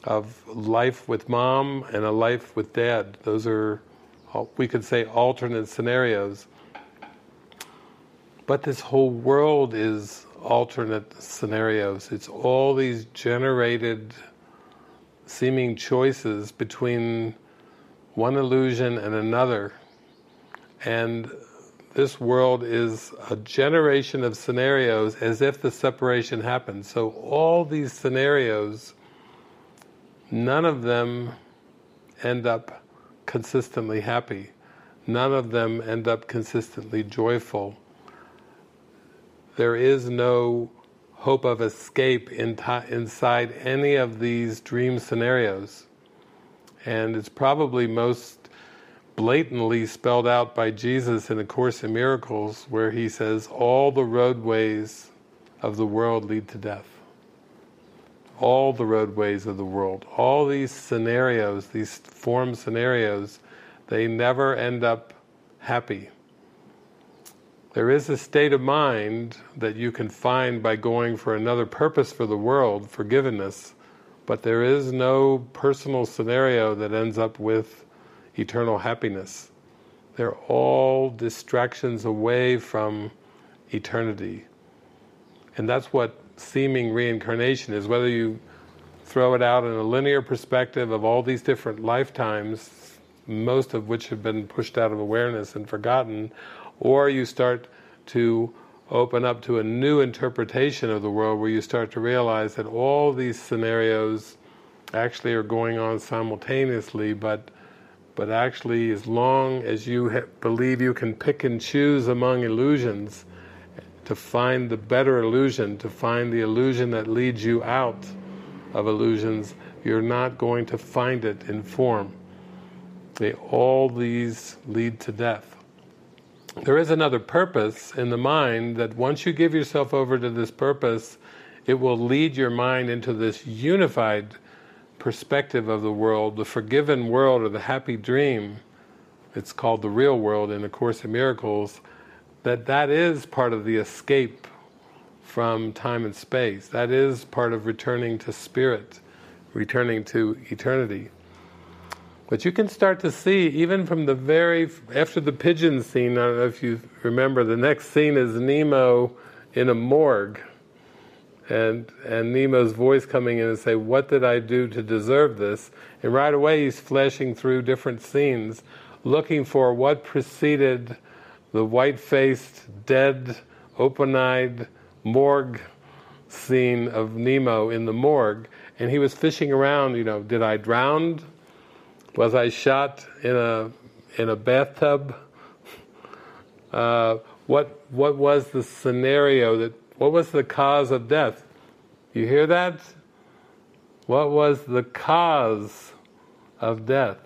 of 0.03 0.47
life 0.47 1.07
with 1.07 1.27
mom 1.27 1.83
and 1.91 2.05
a 2.05 2.11
life 2.11 2.55
with 2.55 2.73
dad. 2.73 3.17
Those 3.23 3.47
are 3.47 3.81
we 4.57 4.67
could 4.67 4.83
say 4.83 5.05
alternate 5.05 5.67
scenarios 5.67 6.47
But 8.45 8.61
this 8.61 8.79
whole 8.79 9.09
world 9.09 9.73
is 9.73 10.25
alternate 10.43 11.19
scenarios. 11.21 12.11
It's 12.11 12.27
all 12.27 12.75
these 12.75 13.05
generated 13.05 14.13
seeming 15.25 15.75
choices 15.75 16.51
between 16.51 17.33
one 18.13 18.35
illusion 18.35 18.99
and 18.99 19.15
another. 19.15 19.73
And 20.83 21.31
this 21.95 22.19
world 22.19 22.63
is 22.63 23.13
a 23.31 23.35
generation 23.37 24.23
of 24.23 24.37
scenarios 24.37 25.15
as 25.15 25.41
if 25.41 25.61
the 25.61 25.71
separation 25.71 26.41
happened. 26.41 26.85
So 26.85 27.09
all 27.11 27.65
these 27.65 27.91
scenarios, 27.91 28.93
none 30.29 30.65
of 30.65 30.83
them 30.83 31.31
end 32.21 32.45
up 32.45 32.84
consistently 33.25 34.01
happy. 34.01 34.51
None 35.07 35.33
of 35.33 35.51
them 35.51 35.81
end 35.81 36.07
up 36.07 36.27
consistently 36.27 37.03
joyful. 37.03 37.77
There 39.55 39.75
is 39.75 40.09
no 40.09 40.71
hope 41.13 41.45
of 41.45 41.61
escape 41.61 42.31
in 42.31 42.57
inside 42.89 43.51
any 43.53 43.95
of 43.95 44.19
these 44.19 44.59
dream 44.59 44.99
scenarios. 44.99 45.87
And 46.85 47.15
it's 47.15 47.29
probably 47.29 47.87
most 47.87 48.49
blatantly 49.15 49.85
spelled 49.85 50.27
out 50.27 50.53
by 50.53 50.71
Jesus 50.71 51.29
in 51.29 51.39
A 51.39 51.45
Course 51.45 51.83
in 51.83 51.93
Miracles, 51.93 52.65
where 52.69 52.91
he 52.91 53.09
says, 53.09 53.47
All 53.47 53.91
the 53.91 54.03
roadways 54.03 55.09
of 55.61 55.77
the 55.77 55.85
world 55.85 56.25
lead 56.25 56.47
to 56.49 56.57
death. 56.57 56.94
All 58.39 58.73
the 58.73 58.85
roadways 58.85 59.45
of 59.45 59.57
the 59.57 59.65
world, 59.65 60.05
all 60.17 60.45
these 60.45 60.71
scenarios, 60.71 61.67
these 61.67 61.97
form 61.97 62.53
scenarios, 62.53 63.39
they 63.87 64.07
never 64.07 64.55
end 64.55 64.83
up 64.83 65.13
happy. 65.59 66.09
There 67.73 67.89
is 67.89 68.09
a 68.09 68.17
state 68.17 68.53
of 68.53 68.61
mind 68.61 69.37
that 69.57 69.75
you 69.75 69.91
can 69.91 70.09
find 70.09 70.63
by 70.63 70.75
going 70.77 71.17
for 71.17 71.35
another 71.35 71.65
purpose 71.65 72.11
for 72.11 72.25
the 72.25 72.37
world, 72.37 72.89
forgiveness, 72.89 73.73
but 74.25 74.43
there 74.43 74.63
is 74.63 74.91
no 74.91 75.39
personal 75.53 76.05
scenario 76.05 76.73
that 76.75 76.93
ends 76.93 77.17
up 77.17 77.37
with 77.39 77.85
eternal 78.37 78.77
happiness. 78.77 79.51
They're 80.15 80.35
all 80.47 81.09
distractions 81.09 82.05
away 82.05 82.57
from 82.57 83.11
eternity. 83.71 84.45
And 85.57 85.67
that's 85.67 85.91
what 85.91 86.19
seeming 86.37 86.91
reincarnation 86.91 87.73
is, 87.73 87.87
whether 87.87 88.07
you 88.07 88.39
throw 89.05 89.33
it 89.33 89.41
out 89.41 89.63
in 89.63 89.71
a 89.71 89.83
linear 89.83 90.21
perspective 90.21 90.91
of 90.91 91.03
all 91.03 91.21
these 91.23 91.41
different 91.41 91.83
lifetimes, 91.83 92.97
most 93.27 93.73
of 93.73 93.87
which 93.87 94.09
have 94.09 94.21
been 94.21 94.47
pushed 94.47 94.77
out 94.77 94.91
of 94.91 94.99
awareness 94.99 95.55
and 95.55 95.69
forgotten, 95.69 96.31
or 96.79 97.09
you 97.09 97.25
start 97.25 97.67
to 98.07 98.53
open 98.91 99.25
up 99.25 99.41
to 99.41 99.59
a 99.59 99.63
new 99.63 100.01
interpretation 100.01 100.89
of 100.89 101.01
the 101.01 101.09
world 101.09 101.39
where 101.39 101.49
you 101.49 101.61
start 101.61 101.91
to 101.91 101.99
realize 101.99 102.55
that 102.55 102.65
all 102.65 103.13
these 103.13 103.39
scenarios 103.39 104.37
actually 104.93 105.33
are 105.33 105.43
going 105.43 105.77
on 105.77 105.99
simultaneously, 105.99 107.13
but 107.13 107.49
but 108.15 108.29
actually 108.29 108.91
as 108.91 109.05
long 109.05 109.61
as 109.63 109.85
you 109.85 110.25
believe 110.39 110.79
you 110.79 110.93
can 110.93 111.13
pick 111.13 111.43
and 111.43 111.59
choose 111.59 112.07
among 112.07 112.43
illusions 112.43 113.25
to 114.05 114.15
find 114.15 114.69
the 114.69 114.77
better 114.77 115.19
illusion, 115.19 115.77
to 115.79 115.89
find 115.89 116.31
the 116.31 116.41
illusion 116.41 116.91
that 116.91 117.07
leads 117.07 117.43
you 117.43 117.63
out 117.63 118.05
of 118.73 118.87
illusions, 118.87 119.55
you're 119.83 120.01
not 120.01 120.37
going 120.37 120.65
to 120.67 120.77
find 120.77 121.25
it 121.25 121.49
in 121.49 121.63
form. 121.63 122.11
They 123.15 123.33
all 123.33 123.89
these 123.89 124.57
lead 124.67 124.99
to 125.01 125.11
death 125.11 125.55
there 126.63 126.77
is 126.77 126.89
another 126.89 127.19
purpose 127.19 127.93
in 127.95 128.09
the 128.09 128.17
mind 128.17 128.77
that 128.77 128.95
once 128.95 129.25
you 129.25 129.33
give 129.33 129.53
yourself 129.53 129.93
over 129.93 130.17
to 130.17 130.29
this 130.29 130.51
purpose, 130.51 131.17
it 131.65 131.73
will 131.73 131.97
lead 131.97 132.37
your 132.37 132.49
mind 132.49 132.89
into 132.89 133.11
this 133.11 133.45
unified 133.45 134.35
perspective 134.97 135.67
of 135.67 135.81
the 135.81 135.91
world, 135.91 136.37
the 136.37 136.45
forgiven 136.45 137.07
world 137.09 137.41
or 137.41 137.49
the 137.49 137.59
happy 137.59 137.97
dream. 137.97 138.57
It's 139.35 139.51
called 139.51 139.81
the 139.81 139.89
real 139.89 140.17
world 140.17 140.49
in 140.49 140.63
A 140.63 140.69
Course 140.69 141.03
in 141.03 141.11
Miracles. 141.11 141.81
That 142.45 142.67
that 142.67 142.91
is 142.91 143.25
part 143.25 143.53
of 143.53 143.65
the 143.65 143.77
escape 143.77 144.45
from 145.23 145.73
time 145.73 146.05
and 146.05 146.15
space. 146.15 146.67
That 146.67 146.91
is 146.91 147.25
part 147.25 147.53
of 147.53 147.65
returning 147.65 148.19
to 148.19 148.31
spirit, 148.31 148.99
returning 149.55 150.03
to 150.03 150.37
eternity. 150.51 151.09
But 152.29 152.45
you 152.45 152.51
can 152.51 152.67
start 152.69 152.99
to 152.99 153.11
see, 153.11 153.47
even 153.47 153.87
from 153.87 154.05
the 154.05 154.13
very, 154.13 154.69
after 154.93 155.19
the 155.19 155.31
pigeon 155.31 155.81
scene, 155.81 156.11
I 156.11 156.21
don't 156.27 156.37
know 156.37 156.45
if 156.45 156.61
you 156.61 156.81
remember, 157.01 157.43
the 157.43 157.57
next 157.57 157.89
scene 157.89 158.15
is 158.15 158.35
Nemo 158.35 159.11
in 159.55 159.69
a 159.69 159.73
morgue. 159.73 160.39
And, 161.49 161.91
and 162.05 162.31
Nemo's 162.31 162.73
voice 162.73 163.07
coming 163.07 163.39
in 163.39 163.49
and 163.49 163.57
say, 163.57 163.73
what 163.73 164.07
did 164.07 164.23
I 164.23 164.37
do 164.37 164.67
to 164.67 164.83
deserve 164.83 165.39
this? 165.39 165.71
And 166.03 166.13
right 166.13 166.33
away 166.33 166.65
he's 166.65 166.79
flashing 166.79 167.33
through 167.33 167.63
different 167.63 168.03
scenes, 168.03 168.61
looking 169.03 169.45
for 169.45 169.73
what 169.73 170.03
preceded 170.03 170.97
the 171.55 171.63
white-faced, 171.63 172.85
dead, 172.85 173.33
open-eyed 173.77 174.67
morgue 175.05 175.61
scene 176.27 176.89
of 176.89 177.15
Nemo 177.15 177.69
in 177.69 177.85
the 177.85 177.93
morgue. 177.93 178.49
And 178.77 178.91
he 178.91 178.99
was 178.99 179.13
fishing 179.13 179.53
around, 179.53 179.95
you 179.95 180.03
know, 180.03 180.21
did 180.21 180.41
I 180.41 180.57
drown? 180.57 181.21
Was 182.17 182.35
I 182.35 182.49
shot 182.49 183.05
in 183.23 183.37
a 183.37 183.71
in 184.17 184.27
a 184.27 184.35
bathtub? 184.35 185.15
Uh, 186.73 187.19
what 187.47 187.85
what 187.89 188.17
was 188.17 188.49
the 188.49 188.61
scenario 188.61 189.57
that? 189.59 189.73
What 189.97 190.11
was 190.11 190.31
the 190.31 190.43
cause 190.43 190.91
of 190.91 191.07
death? 191.07 191.41
You 192.13 192.27
hear 192.27 192.47
that? 192.47 192.81
What 194.07 194.29
was 194.29 194.65
the 194.65 194.83
cause 194.83 195.93
of 196.59 196.85
death? 196.85 197.24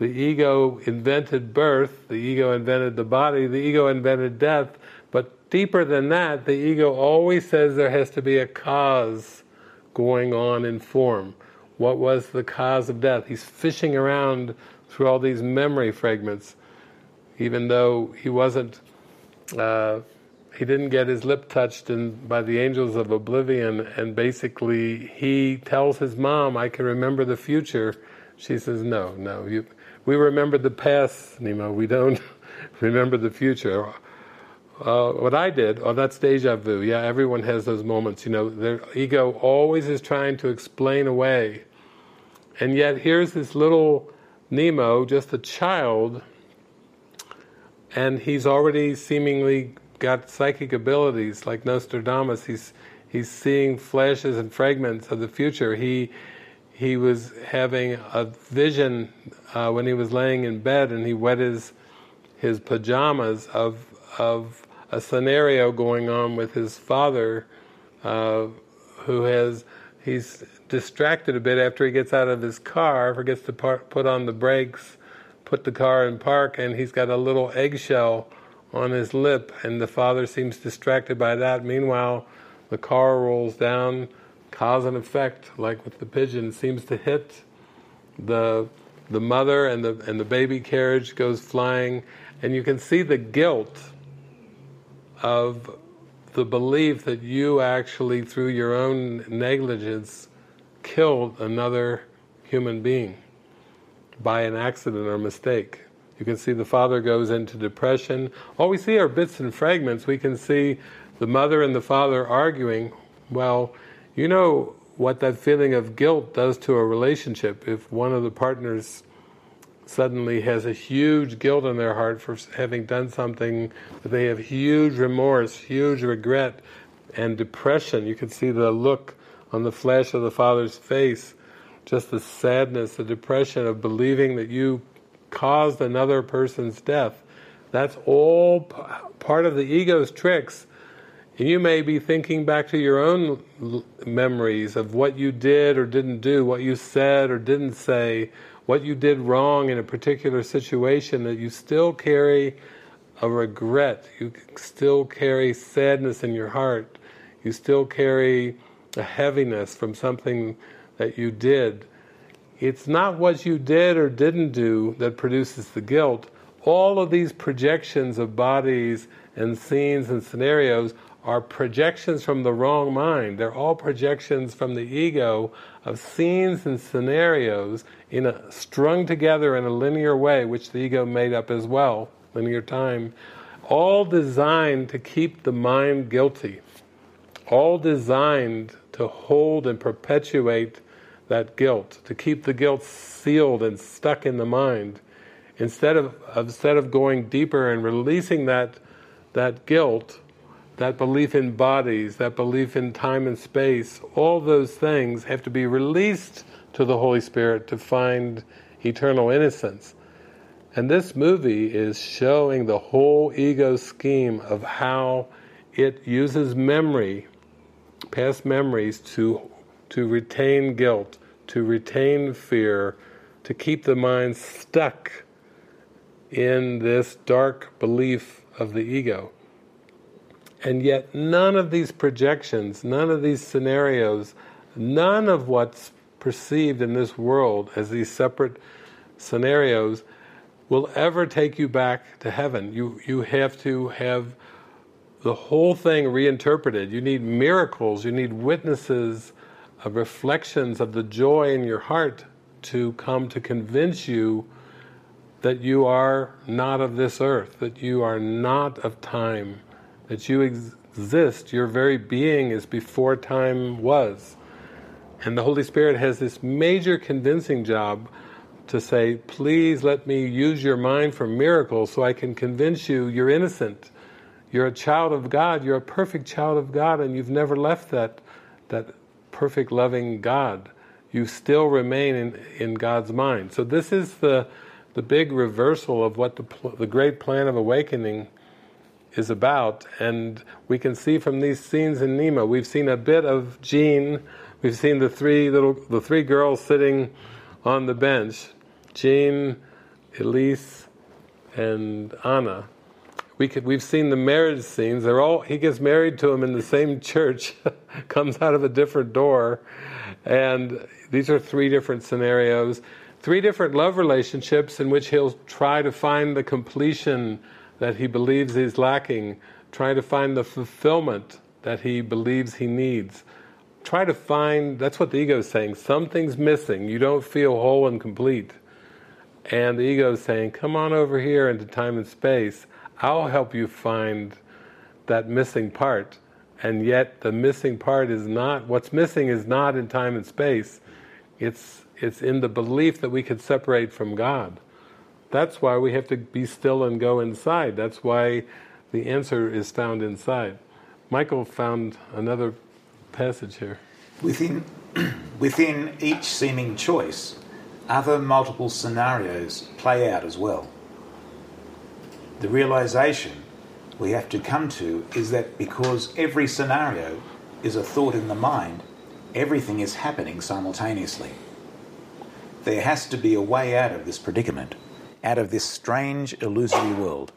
The 0.00 0.06
ego 0.06 0.80
invented 0.86 1.52
birth, 1.52 2.08
the 2.08 2.14
ego 2.14 2.54
invented 2.54 2.96
the 2.96 3.04
body, 3.04 3.46
the 3.46 3.58
ego 3.58 3.88
invented 3.88 4.38
death, 4.38 4.78
but 5.10 5.50
deeper 5.50 5.84
than 5.84 6.08
that, 6.08 6.46
the 6.46 6.54
ego 6.54 6.94
always 6.94 7.46
says 7.46 7.76
there 7.76 7.90
has 7.90 8.08
to 8.12 8.22
be 8.22 8.38
a 8.38 8.46
cause 8.46 9.42
going 9.92 10.32
on 10.32 10.64
in 10.64 10.80
form. 10.80 11.34
What 11.76 11.98
was 11.98 12.30
the 12.30 12.42
cause 12.42 12.88
of 12.88 13.02
death? 13.02 13.26
He's 13.26 13.44
fishing 13.44 13.94
around 13.94 14.54
through 14.88 15.06
all 15.06 15.18
these 15.18 15.42
memory 15.42 15.92
fragments, 15.92 16.56
even 17.38 17.68
though 17.68 18.14
he 18.18 18.30
wasn't, 18.30 18.80
uh, 19.58 20.00
he 20.56 20.64
didn't 20.64 20.88
get 20.88 21.08
his 21.08 21.26
lip 21.26 21.50
touched 21.50 21.90
in, 21.90 22.12
by 22.26 22.40
the 22.40 22.58
angels 22.58 22.96
of 22.96 23.10
oblivion, 23.10 23.80
and 23.80 24.16
basically 24.16 25.08
he 25.08 25.58
tells 25.58 25.98
his 25.98 26.16
mom, 26.16 26.56
I 26.56 26.70
can 26.70 26.86
remember 26.86 27.26
the 27.26 27.36
future. 27.36 27.96
She 28.40 28.58
says, 28.58 28.82
no, 28.82 29.14
no, 29.16 29.46
you, 29.46 29.66
we 30.06 30.16
remember 30.16 30.58
the 30.58 30.70
past, 30.70 31.40
Nemo, 31.40 31.70
we 31.70 31.86
don't 31.86 32.20
remember 32.80 33.16
the 33.16 33.30
future. 33.30 33.86
Uh, 34.80 35.12
what 35.12 35.34
I 35.34 35.50
did, 35.50 35.78
oh, 35.80 35.92
that's 35.92 36.18
deja 36.18 36.56
vu. 36.56 36.80
Yeah, 36.80 37.02
everyone 37.02 37.42
has 37.42 37.66
those 37.66 37.84
moments. 37.84 38.24
You 38.24 38.32
know, 38.32 38.48
their 38.48 38.80
ego 38.96 39.32
always 39.32 39.88
is 39.88 40.00
trying 40.00 40.38
to 40.38 40.48
explain 40.48 41.06
away 41.06 41.64
and 42.60 42.76
yet 42.76 42.98
here's 42.98 43.32
this 43.32 43.54
little 43.54 44.12
Nemo, 44.50 45.06
just 45.06 45.32
a 45.32 45.38
child, 45.38 46.20
and 47.94 48.18
he's 48.18 48.46
already 48.46 48.94
seemingly 48.94 49.74
got 49.98 50.28
psychic 50.28 50.72
abilities 50.72 51.46
like 51.46 51.64
Nostradamus. 51.64 52.44
He's 52.44 52.74
he's 53.08 53.30
seeing 53.30 53.78
flashes 53.78 54.36
and 54.36 54.52
fragments 54.52 55.10
of 55.10 55.20
the 55.20 55.28
future. 55.28 55.74
He 55.74 56.10
he 56.80 56.96
was 56.96 57.30
having 57.44 57.98
a 58.14 58.24
vision 58.24 59.12
uh, 59.52 59.70
when 59.70 59.84
he 59.84 59.92
was 59.92 60.12
laying 60.12 60.44
in 60.44 60.60
bed, 60.60 60.90
and 60.90 61.06
he 61.06 61.12
wet 61.12 61.36
his 61.36 61.74
his 62.38 62.58
pajamas 62.58 63.48
of 63.48 63.84
of 64.18 64.66
a 64.90 64.98
scenario 64.98 65.72
going 65.72 66.08
on 66.08 66.36
with 66.36 66.54
his 66.54 66.78
father, 66.78 67.46
uh, 68.02 68.46
who 68.96 69.24
has 69.24 69.66
he's 70.02 70.42
distracted 70.70 71.36
a 71.36 71.40
bit 71.40 71.58
after 71.58 71.84
he 71.84 71.92
gets 71.92 72.14
out 72.14 72.28
of 72.28 72.40
his 72.40 72.58
car, 72.58 73.14
forgets 73.14 73.42
to 73.42 73.52
put 73.52 74.06
on 74.06 74.24
the 74.24 74.32
brakes, 74.32 74.96
put 75.44 75.64
the 75.64 75.72
car 75.72 76.08
in 76.08 76.18
park, 76.18 76.56
and 76.56 76.76
he's 76.76 76.92
got 76.92 77.10
a 77.10 77.16
little 77.18 77.52
eggshell 77.54 78.26
on 78.72 78.90
his 78.90 79.12
lip, 79.12 79.52
and 79.62 79.82
the 79.82 79.86
father 79.86 80.24
seems 80.24 80.56
distracted 80.56 81.18
by 81.18 81.36
that. 81.36 81.62
Meanwhile, 81.62 82.24
the 82.70 82.78
car 82.78 83.20
rolls 83.20 83.54
down, 83.54 84.08
cause 84.60 84.84
and 84.84 84.94
effect, 84.94 85.58
like 85.58 85.82
with 85.86 85.98
the 86.00 86.04
pigeon, 86.04 86.52
seems 86.52 86.84
to 86.84 86.94
hit 86.94 87.44
the 88.18 88.68
the 89.10 89.18
mother, 89.18 89.66
and 89.66 89.82
the 89.82 89.98
and 90.06 90.20
the 90.20 90.24
baby 90.24 90.60
carriage 90.60 91.14
goes 91.14 91.40
flying, 91.40 92.02
and 92.42 92.54
you 92.54 92.62
can 92.62 92.78
see 92.78 93.00
the 93.00 93.16
guilt 93.16 93.80
of 95.22 95.78
the 96.34 96.44
belief 96.44 97.06
that 97.06 97.22
you 97.22 97.62
actually, 97.62 98.20
through 98.20 98.48
your 98.48 98.74
own 98.74 99.24
negligence, 99.28 100.28
killed 100.82 101.40
another 101.40 102.02
human 102.44 102.82
being 102.82 103.16
by 104.22 104.42
an 104.42 104.54
accident 104.54 105.06
or 105.06 105.16
mistake. 105.16 105.84
You 106.18 106.26
can 106.26 106.36
see 106.36 106.52
the 106.52 106.66
father 106.66 107.00
goes 107.00 107.30
into 107.30 107.56
depression. 107.56 108.30
All 108.58 108.68
we 108.68 108.76
see 108.76 108.98
are 108.98 109.08
bits 109.08 109.40
and 109.40 109.54
fragments. 109.54 110.06
We 110.06 110.18
can 110.18 110.36
see 110.36 110.78
the 111.18 111.26
mother 111.26 111.62
and 111.62 111.74
the 111.74 111.80
father 111.80 112.28
arguing. 112.28 112.92
Well, 113.30 113.72
you 114.20 114.28
know 114.28 114.74
what 114.98 115.20
that 115.20 115.38
feeling 115.38 115.72
of 115.72 115.96
guilt 115.96 116.34
does 116.34 116.58
to 116.58 116.74
a 116.74 116.84
relationship. 116.84 117.66
If 117.66 117.90
one 117.90 118.12
of 118.12 118.22
the 118.22 118.30
partners 118.30 119.02
suddenly 119.86 120.42
has 120.42 120.66
a 120.66 120.74
huge 120.74 121.38
guilt 121.38 121.64
in 121.64 121.78
their 121.78 121.94
heart 121.94 122.20
for 122.20 122.36
having 122.54 122.84
done 122.84 123.08
something, 123.08 123.72
that 124.02 124.10
they 124.10 124.26
have 124.26 124.38
huge 124.38 124.98
remorse, 124.98 125.56
huge 125.56 126.02
regret, 126.02 126.60
and 127.16 127.38
depression. 127.38 128.06
You 128.06 128.14
can 128.14 128.28
see 128.28 128.50
the 128.50 128.70
look 128.70 129.14
on 129.52 129.62
the 129.62 129.72
flesh 129.72 130.12
of 130.12 130.20
the 130.20 130.30
father's 130.30 130.76
face, 130.76 131.34
just 131.86 132.10
the 132.10 132.20
sadness, 132.20 132.96
the 132.96 133.04
depression 133.04 133.66
of 133.66 133.80
believing 133.80 134.36
that 134.36 134.50
you 134.50 134.82
caused 135.30 135.80
another 135.80 136.20
person's 136.20 136.82
death. 136.82 137.22
That's 137.70 137.96
all 138.04 138.60
part 139.18 139.46
of 139.46 139.56
the 139.56 139.62
ego's 139.62 140.10
tricks. 140.10 140.66
And 141.40 141.48
you 141.48 141.58
may 141.58 141.80
be 141.80 141.98
thinking 141.98 142.44
back 142.44 142.68
to 142.68 142.76
your 142.76 142.98
own 142.98 143.42
l- 143.62 143.82
memories 144.04 144.76
of 144.76 144.92
what 144.92 145.16
you 145.16 145.32
did 145.32 145.78
or 145.78 145.86
didn't 145.86 146.20
do, 146.20 146.44
what 146.44 146.60
you 146.60 146.76
said 146.76 147.30
or 147.30 147.38
didn't 147.38 147.72
say, 147.72 148.30
what 148.66 148.84
you 148.84 148.94
did 148.94 149.18
wrong 149.18 149.70
in 149.70 149.78
a 149.78 149.82
particular 149.82 150.42
situation, 150.42 151.24
that 151.24 151.38
you 151.38 151.48
still 151.48 151.94
carry 151.94 152.58
a 153.22 153.30
regret, 153.30 154.06
you 154.18 154.34
still 154.54 155.06
carry 155.06 155.54
sadness 155.54 156.22
in 156.22 156.34
your 156.34 156.48
heart, 156.48 156.98
you 157.42 157.52
still 157.52 157.86
carry 157.86 158.58
a 158.98 159.02
heaviness 159.02 159.74
from 159.74 159.94
something 159.94 160.54
that 160.98 161.16
you 161.16 161.30
did. 161.30 161.86
It's 162.58 162.86
not 162.86 163.18
what 163.18 163.46
you 163.46 163.58
did 163.58 163.96
or 163.96 164.10
didn't 164.10 164.52
do 164.52 164.94
that 164.98 165.16
produces 165.16 165.70
the 165.70 165.80
guilt. 165.80 166.28
All 166.64 166.98
of 166.98 167.10
these 167.10 167.32
projections 167.32 168.18
of 168.18 168.36
bodies 168.36 169.08
and 169.36 169.56
scenes 169.56 170.10
and 170.10 170.22
scenarios 170.22 170.92
are 171.24 171.40
projections 171.40 172.24
from 172.24 172.42
the 172.42 172.52
wrong 172.52 172.94
mind. 172.94 173.38
They're 173.38 173.54
all 173.54 173.74
projections 173.74 174.54
from 174.54 174.74
the 174.74 174.82
ego 174.82 175.52
of 175.84 175.98
scenes 175.98 176.64
and 176.64 176.80
scenarios 176.80 177.84
in 178.10 178.26
a 178.26 178.50
strung 178.50 179.06
together 179.06 179.56
in 179.56 179.64
a 179.64 179.70
linear 179.70 180.16
way, 180.16 180.44
which 180.44 180.70
the 180.70 180.78
ego 180.78 181.04
made 181.04 181.32
up 181.32 181.50
as 181.50 181.66
well, 181.66 182.08
linear 182.34 182.62
time, 182.62 183.12
all 183.64 184.04
designed 184.04 184.88
to 184.88 184.98
keep 184.98 185.42
the 185.42 185.52
mind 185.52 186.10
guilty, 186.10 186.60
all 187.48 187.78
designed 187.78 188.74
to 188.92 189.06
hold 189.06 189.66
and 189.66 189.78
perpetuate 189.78 190.80
that 191.28 191.56
guilt, 191.56 191.98
to 192.04 192.14
keep 192.14 192.44
the 192.44 192.54
guilt 192.54 192.82
sealed 192.82 193.62
and 193.62 193.78
stuck 193.78 194.26
in 194.26 194.36
the 194.36 194.46
mind. 194.46 195.00
Instead 195.58 195.96
of, 195.96 196.14
instead 196.34 196.76
of 196.76 196.90
going 196.90 197.28
deeper 197.28 197.70
and 197.70 197.84
releasing 197.84 198.46
that, 198.46 198.78
that 199.34 199.66
guilt, 199.66 200.18
that 200.80 200.96
belief 200.96 201.34
in 201.34 201.54
bodies, 201.54 202.16
that 202.16 202.34
belief 202.34 202.74
in 202.74 202.90
time 202.90 203.26
and 203.26 203.38
space, 203.38 204.00
all 204.14 204.40
those 204.40 204.72
things 204.72 205.24
have 205.24 205.42
to 205.42 205.50
be 205.50 205.66
released 205.66 206.42
to 206.72 206.86
the 206.86 206.96
Holy 206.96 207.20
Spirit 207.20 207.66
to 207.66 207.76
find 207.76 208.42
eternal 208.82 209.28
innocence. 209.28 209.94
And 210.74 210.90
this 210.90 211.14
movie 211.14 211.66
is 211.66 212.00
showing 212.00 212.64
the 212.64 212.78
whole 212.78 213.30
ego 213.36 213.76
scheme 213.76 214.40
of 214.40 214.62
how 214.62 215.26
it 215.74 216.06
uses 216.06 216.54
memory, 216.54 217.28
past 218.10 218.46
memories, 218.46 219.00
to, 219.00 219.50
to 219.90 220.08
retain 220.08 220.76
guilt, 220.76 221.18
to 221.48 221.62
retain 221.62 222.32
fear, 222.32 222.96
to 223.44 223.52
keep 223.52 223.84
the 223.84 223.96
mind 223.96 224.34
stuck 224.34 225.24
in 226.30 226.78
this 226.78 227.16
dark 227.26 227.78
belief 227.78 228.40
of 228.58 228.72
the 228.72 228.80
ego. 228.80 229.30
And 230.64 230.82
yet 230.82 231.14
none 231.14 231.56
of 231.56 231.70
these 231.70 231.92
projections, 231.92 232.84
none 232.84 233.10
of 233.10 233.22
these 233.22 233.46
scenarios, 233.46 234.34
none 234.76 235.28
of 235.28 235.48
what's 235.48 235.92
perceived 236.18 236.82
in 236.82 236.92
this 236.92 237.16
world 237.16 237.70
as 237.76 237.90
these 237.90 238.10
separate 238.10 238.58
scenarios 239.16 240.04
will 240.68 240.88
ever 240.94 241.26
take 241.26 241.58
you 241.58 241.68
back 241.68 242.20
to 242.20 242.30
heaven. 242.30 242.72
You, 242.72 243.00
you 243.06 243.22
have 243.22 243.60
to 243.62 243.88
have 243.88 244.34
the 245.22 245.34
whole 245.34 245.74
thing 245.74 246.08
reinterpreted. 246.08 246.90
You 246.90 247.00
need 247.00 247.22
miracles, 247.22 248.04
you 248.04 248.12
need 248.12 248.32
witnesses 248.32 249.32
reflections 249.86 250.80
of 250.80 250.92
the 250.92 251.02
joy 251.02 251.54
in 251.54 251.64
your 251.64 251.78
heart 251.78 252.24
to 252.62 252.92
come 252.92 253.28
to 253.28 253.40
convince 253.40 254.06
you 254.06 254.46
that 255.40 255.60
you 255.60 255.86
are 255.86 256.34
not 256.46 256.80
of 256.80 256.96
this 256.96 257.20
earth, 257.20 257.58
that 257.60 257.80
you 257.80 258.02
are 258.02 258.18
not 258.18 258.78
of 258.80 259.00
time, 259.00 259.60
that 260.10 260.28
you 260.28 260.42
ex- 260.42 260.74
exist, 260.92 261.52
your 261.52 261.68
very 261.68 261.96
being 261.96 262.50
is 262.50 262.66
before 262.66 263.14
time 263.14 263.80
was. 263.80 264.36
And 265.24 265.38
the 265.38 265.44
Holy 265.44 265.62
Spirit 265.62 265.96
has 265.98 266.18
this 266.18 266.42
major 266.42 266.98
convincing 266.98 267.64
job 267.64 268.08
to 268.66 268.80
say, 268.80 269.16
please 269.28 269.84
let 269.84 270.08
me 270.08 270.26
use 270.26 270.64
your 270.64 270.76
mind 270.76 271.14
for 271.14 271.28
miracles 271.28 271.92
so 271.92 272.02
I 272.02 272.12
can 272.12 272.34
convince 272.34 272.88
you 272.88 273.06
you're 273.06 273.30
innocent. 273.30 273.92
You're 274.50 274.66
a 274.66 274.72
child 274.72 275.12
of 275.12 275.30
God, 275.30 275.62
you're 275.62 275.76
a 275.76 275.80
perfect 275.80 276.26
child 276.26 276.58
of 276.58 276.72
God, 276.72 276.98
and 276.98 277.14
you've 277.14 277.30
never 277.30 277.54
left 277.54 277.92
that, 277.92 278.20
that 278.68 278.94
perfect 279.30 279.70
loving 279.70 280.20
God. 280.20 280.70
You 281.12 281.26
still 281.26 281.66
remain 281.66 282.16
in, 282.16 282.34
in 282.58 282.74
God's 282.74 283.12
mind. 283.12 283.52
So 283.52 283.62
this 283.62 283.92
is 283.92 284.14
the, 284.14 284.48
the 284.94 285.02
big 285.02 285.30
reversal 285.30 286.04
of 286.04 286.16
what 286.16 286.34
the, 286.34 286.44
the 286.78 286.86
great 286.88 287.20
plan 287.20 287.46
of 287.46 287.54
awakening 287.54 288.26
is 289.14 289.30
about. 289.30 289.86
And 289.98 290.42
we 290.68 290.78
can 290.78 290.94
see 290.94 291.18
from 291.18 291.40
these 291.40 291.60
scenes 291.60 292.02
in 292.02 292.16
Nemo, 292.16 292.44
we've 292.46 292.66
seen 292.66 292.88
a 292.88 292.96
bit 292.96 293.24
of 293.24 293.60
Jean, 293.60 294.22
we've 294.62 294.76
seen 294.76 294.98
the 294.98 295.08
three 295.08 295.50
little, 295.50 295.74
the 295.74 296.00
three 296.00 296.22
girls 296.22 296.60
sitting 296.60 297.12
on 297.64 297.86
the 297.86 297.94
bench, 297.94 298.48
Jean, 298.94 299.56
Elise, 300.18 300.88
and 301.56 302.14
Anna. 302.24 302.68
We 303.38 303.48
could, 303.48 303.64
we've 303.64 303.82
seen 303.82 304.10
the 304.10 304.16
marriage 304.16 304.62
scenes. 304.62 305.04
They're 305.04 305.20
all 305.20 305.40
he 305.40 305.56
gets 305.56 305.80
married 305.80 306.18
to 306.18 306.30
him 306.30 306.44
in 306.44 306.52
the 306.52 306.62
same 306.62 307.00
church, 307.00 307.54
comes 308.08 308.40
out 308.42 308.54
of 308.54 308.64
a 308.64 308.68
different 308.68 309.12
door, 309.12 309.60
and 310.24 310.86
these 311.10 311.30
are 311.30 311.38
three 311.38 311.68
different 311.68 312.02
scenarios, 312.02 312.82
three 313.20 313.40
different 313.40 313.74
love 313.74 313.96
relationships 313.96 314.78
in 314.78 314.90
which 314.90 315.08
he'll 315.08 315.32
try 315.46 315.80
to 315.82 315.90
find 315.90 316.36
the 316.36 316.42
completion 316.42 317.40
that 317.80 317.96
he 317.96 318.06
believes 318.06 318.54
he's 318.54 318.78
lacking, 318.78 319.40
try 319.72 319.92
to 319.92 320.02
find 320.02 320.36
the 320.36 320.44
fulfillment 320.44 321.40
that 321.62 321.80
he 321.80 322.00
believes 322.00 322.54
he 322.54 322.66
needs. 322.66 323.24
Try 323.82 324.04
to 324.04 324.14
find, 324.14 324.78
that's 324.78 325.00
what 325.00 325.10
the 325.10 325.16
ego 325.16 325.38
is 325.38 325.48
saying, 325.48 325.74
something's 325.74 326.36
missing, 326.36 326.88
you 326.88 326.98
don't 326.98 327.24
feel 327.24 327.52
whole 327.52 327.88
and 327.88 328.00
complete. 328.00 328.52
And 329.46 329.78
the 329.78 329.82
ego 329.82 330.12
is 330.12 330.22
saying, 330.22 330.52
come 330.52 330.76
on 330.76 330.92
over 330.92 331.18
here 331.18 331.48
into 331.48 331.64
time 331.64 331.96
and 331.96 332.06
space, 332.06 332.66
I'll 333.00 333.28
help 333.28 333.54
you 333.54 333.66
find 333.66 334.34
that 335.06 335.28
missing 335.28 335.70
part. 335.70 336.18
And 336.62 336.84
yet 336.84 337.22
the 337.22 337.32
missing 337.32 337.78
part 337.78 338.10
is 338.10 338.26
not, 338.26 338.68
what's 338.68 338.92
missing 338.92 339.28
is 339.28 339.46
not 339.46 339.74
in 339.74 339.88
time 339.88 340.16
and 340.16 340.26
space, 340.26 340.80
it's, 341.38 341.86
it's 341.96 342.20
in 342.20 342.40
the 342.40 342.48
belief 342.50 343.00
that 343.00 343.08
we 343.08 343.22
could 343.22 343.40
separate 343.40 343.90
from 343.90 344.14
God. 344.14 344.60
That's 345.30 345.62
why 345.62 345.78
we 345.78 345.92
have 345.92 346.08
to 346.08 346.16
be 346.16 346.44
still 346.46 346.82
and 346.82 346.98
go 346.98 347.20
inside. 347.20 347.76
That's 347.76 348.02
why 348.02 348.44
the 348.92 349.06
answer 349.06 349.52
is 349.52 349.70
found 349.70 350.02
inside. 350.02 350.58
Michael 351.08 351.44
found 351.44 351.96
another 352.14 352.54
passage 353.12 353.56
here. 353.56 353.78
Within, 354.22 354.64
within 355.38 355.96
each 356.00 356.24
seeming 356.24 356.76
choice, 356.76 357.38
other 357.88 358.18
multiple 358.18 358.68
scenarios 358.68 359.68
play 359.76 360.10
out 360.10 360.24
as 360.24 360.36
well. 360.36 360.68
The 362.40 362.48
realization 362.48 363.32
we 363.98 364.12
have 364.12 364.28
to 364.30 364.40
come 364.40 364.68
to 364.70 365.06
is 365.14 365.30
that 365.30 365.58
because 365.58 366.16
every 366.16 366.46
scenario 366.46 367.20
is 367.62 367.76
a 367.76 367.82
thought 367.82 368.14
in 368.14 368.28
the 368.28 368.34
mind, 368.34 368.82
everything 369.34 369.80
is 369.80 369.96
happening 369.96 370.40
simultaneously. 370.40 371.30
There 372.64 372.80
has 372.82 373.06
to 373.08 373.16
be 373.16 373.34
a 373.34 373.40
way 373.40 373.76
out 373.76 373.92
of 373.92 374.06
this 374.06 374.18
predicament, 374.18 374.74
out 375.22 375.38
of 375.38 375.50
this 375.50 375.64
strange 375.64 376.34
illusory 376.42 376.92
world. 376.92 377.32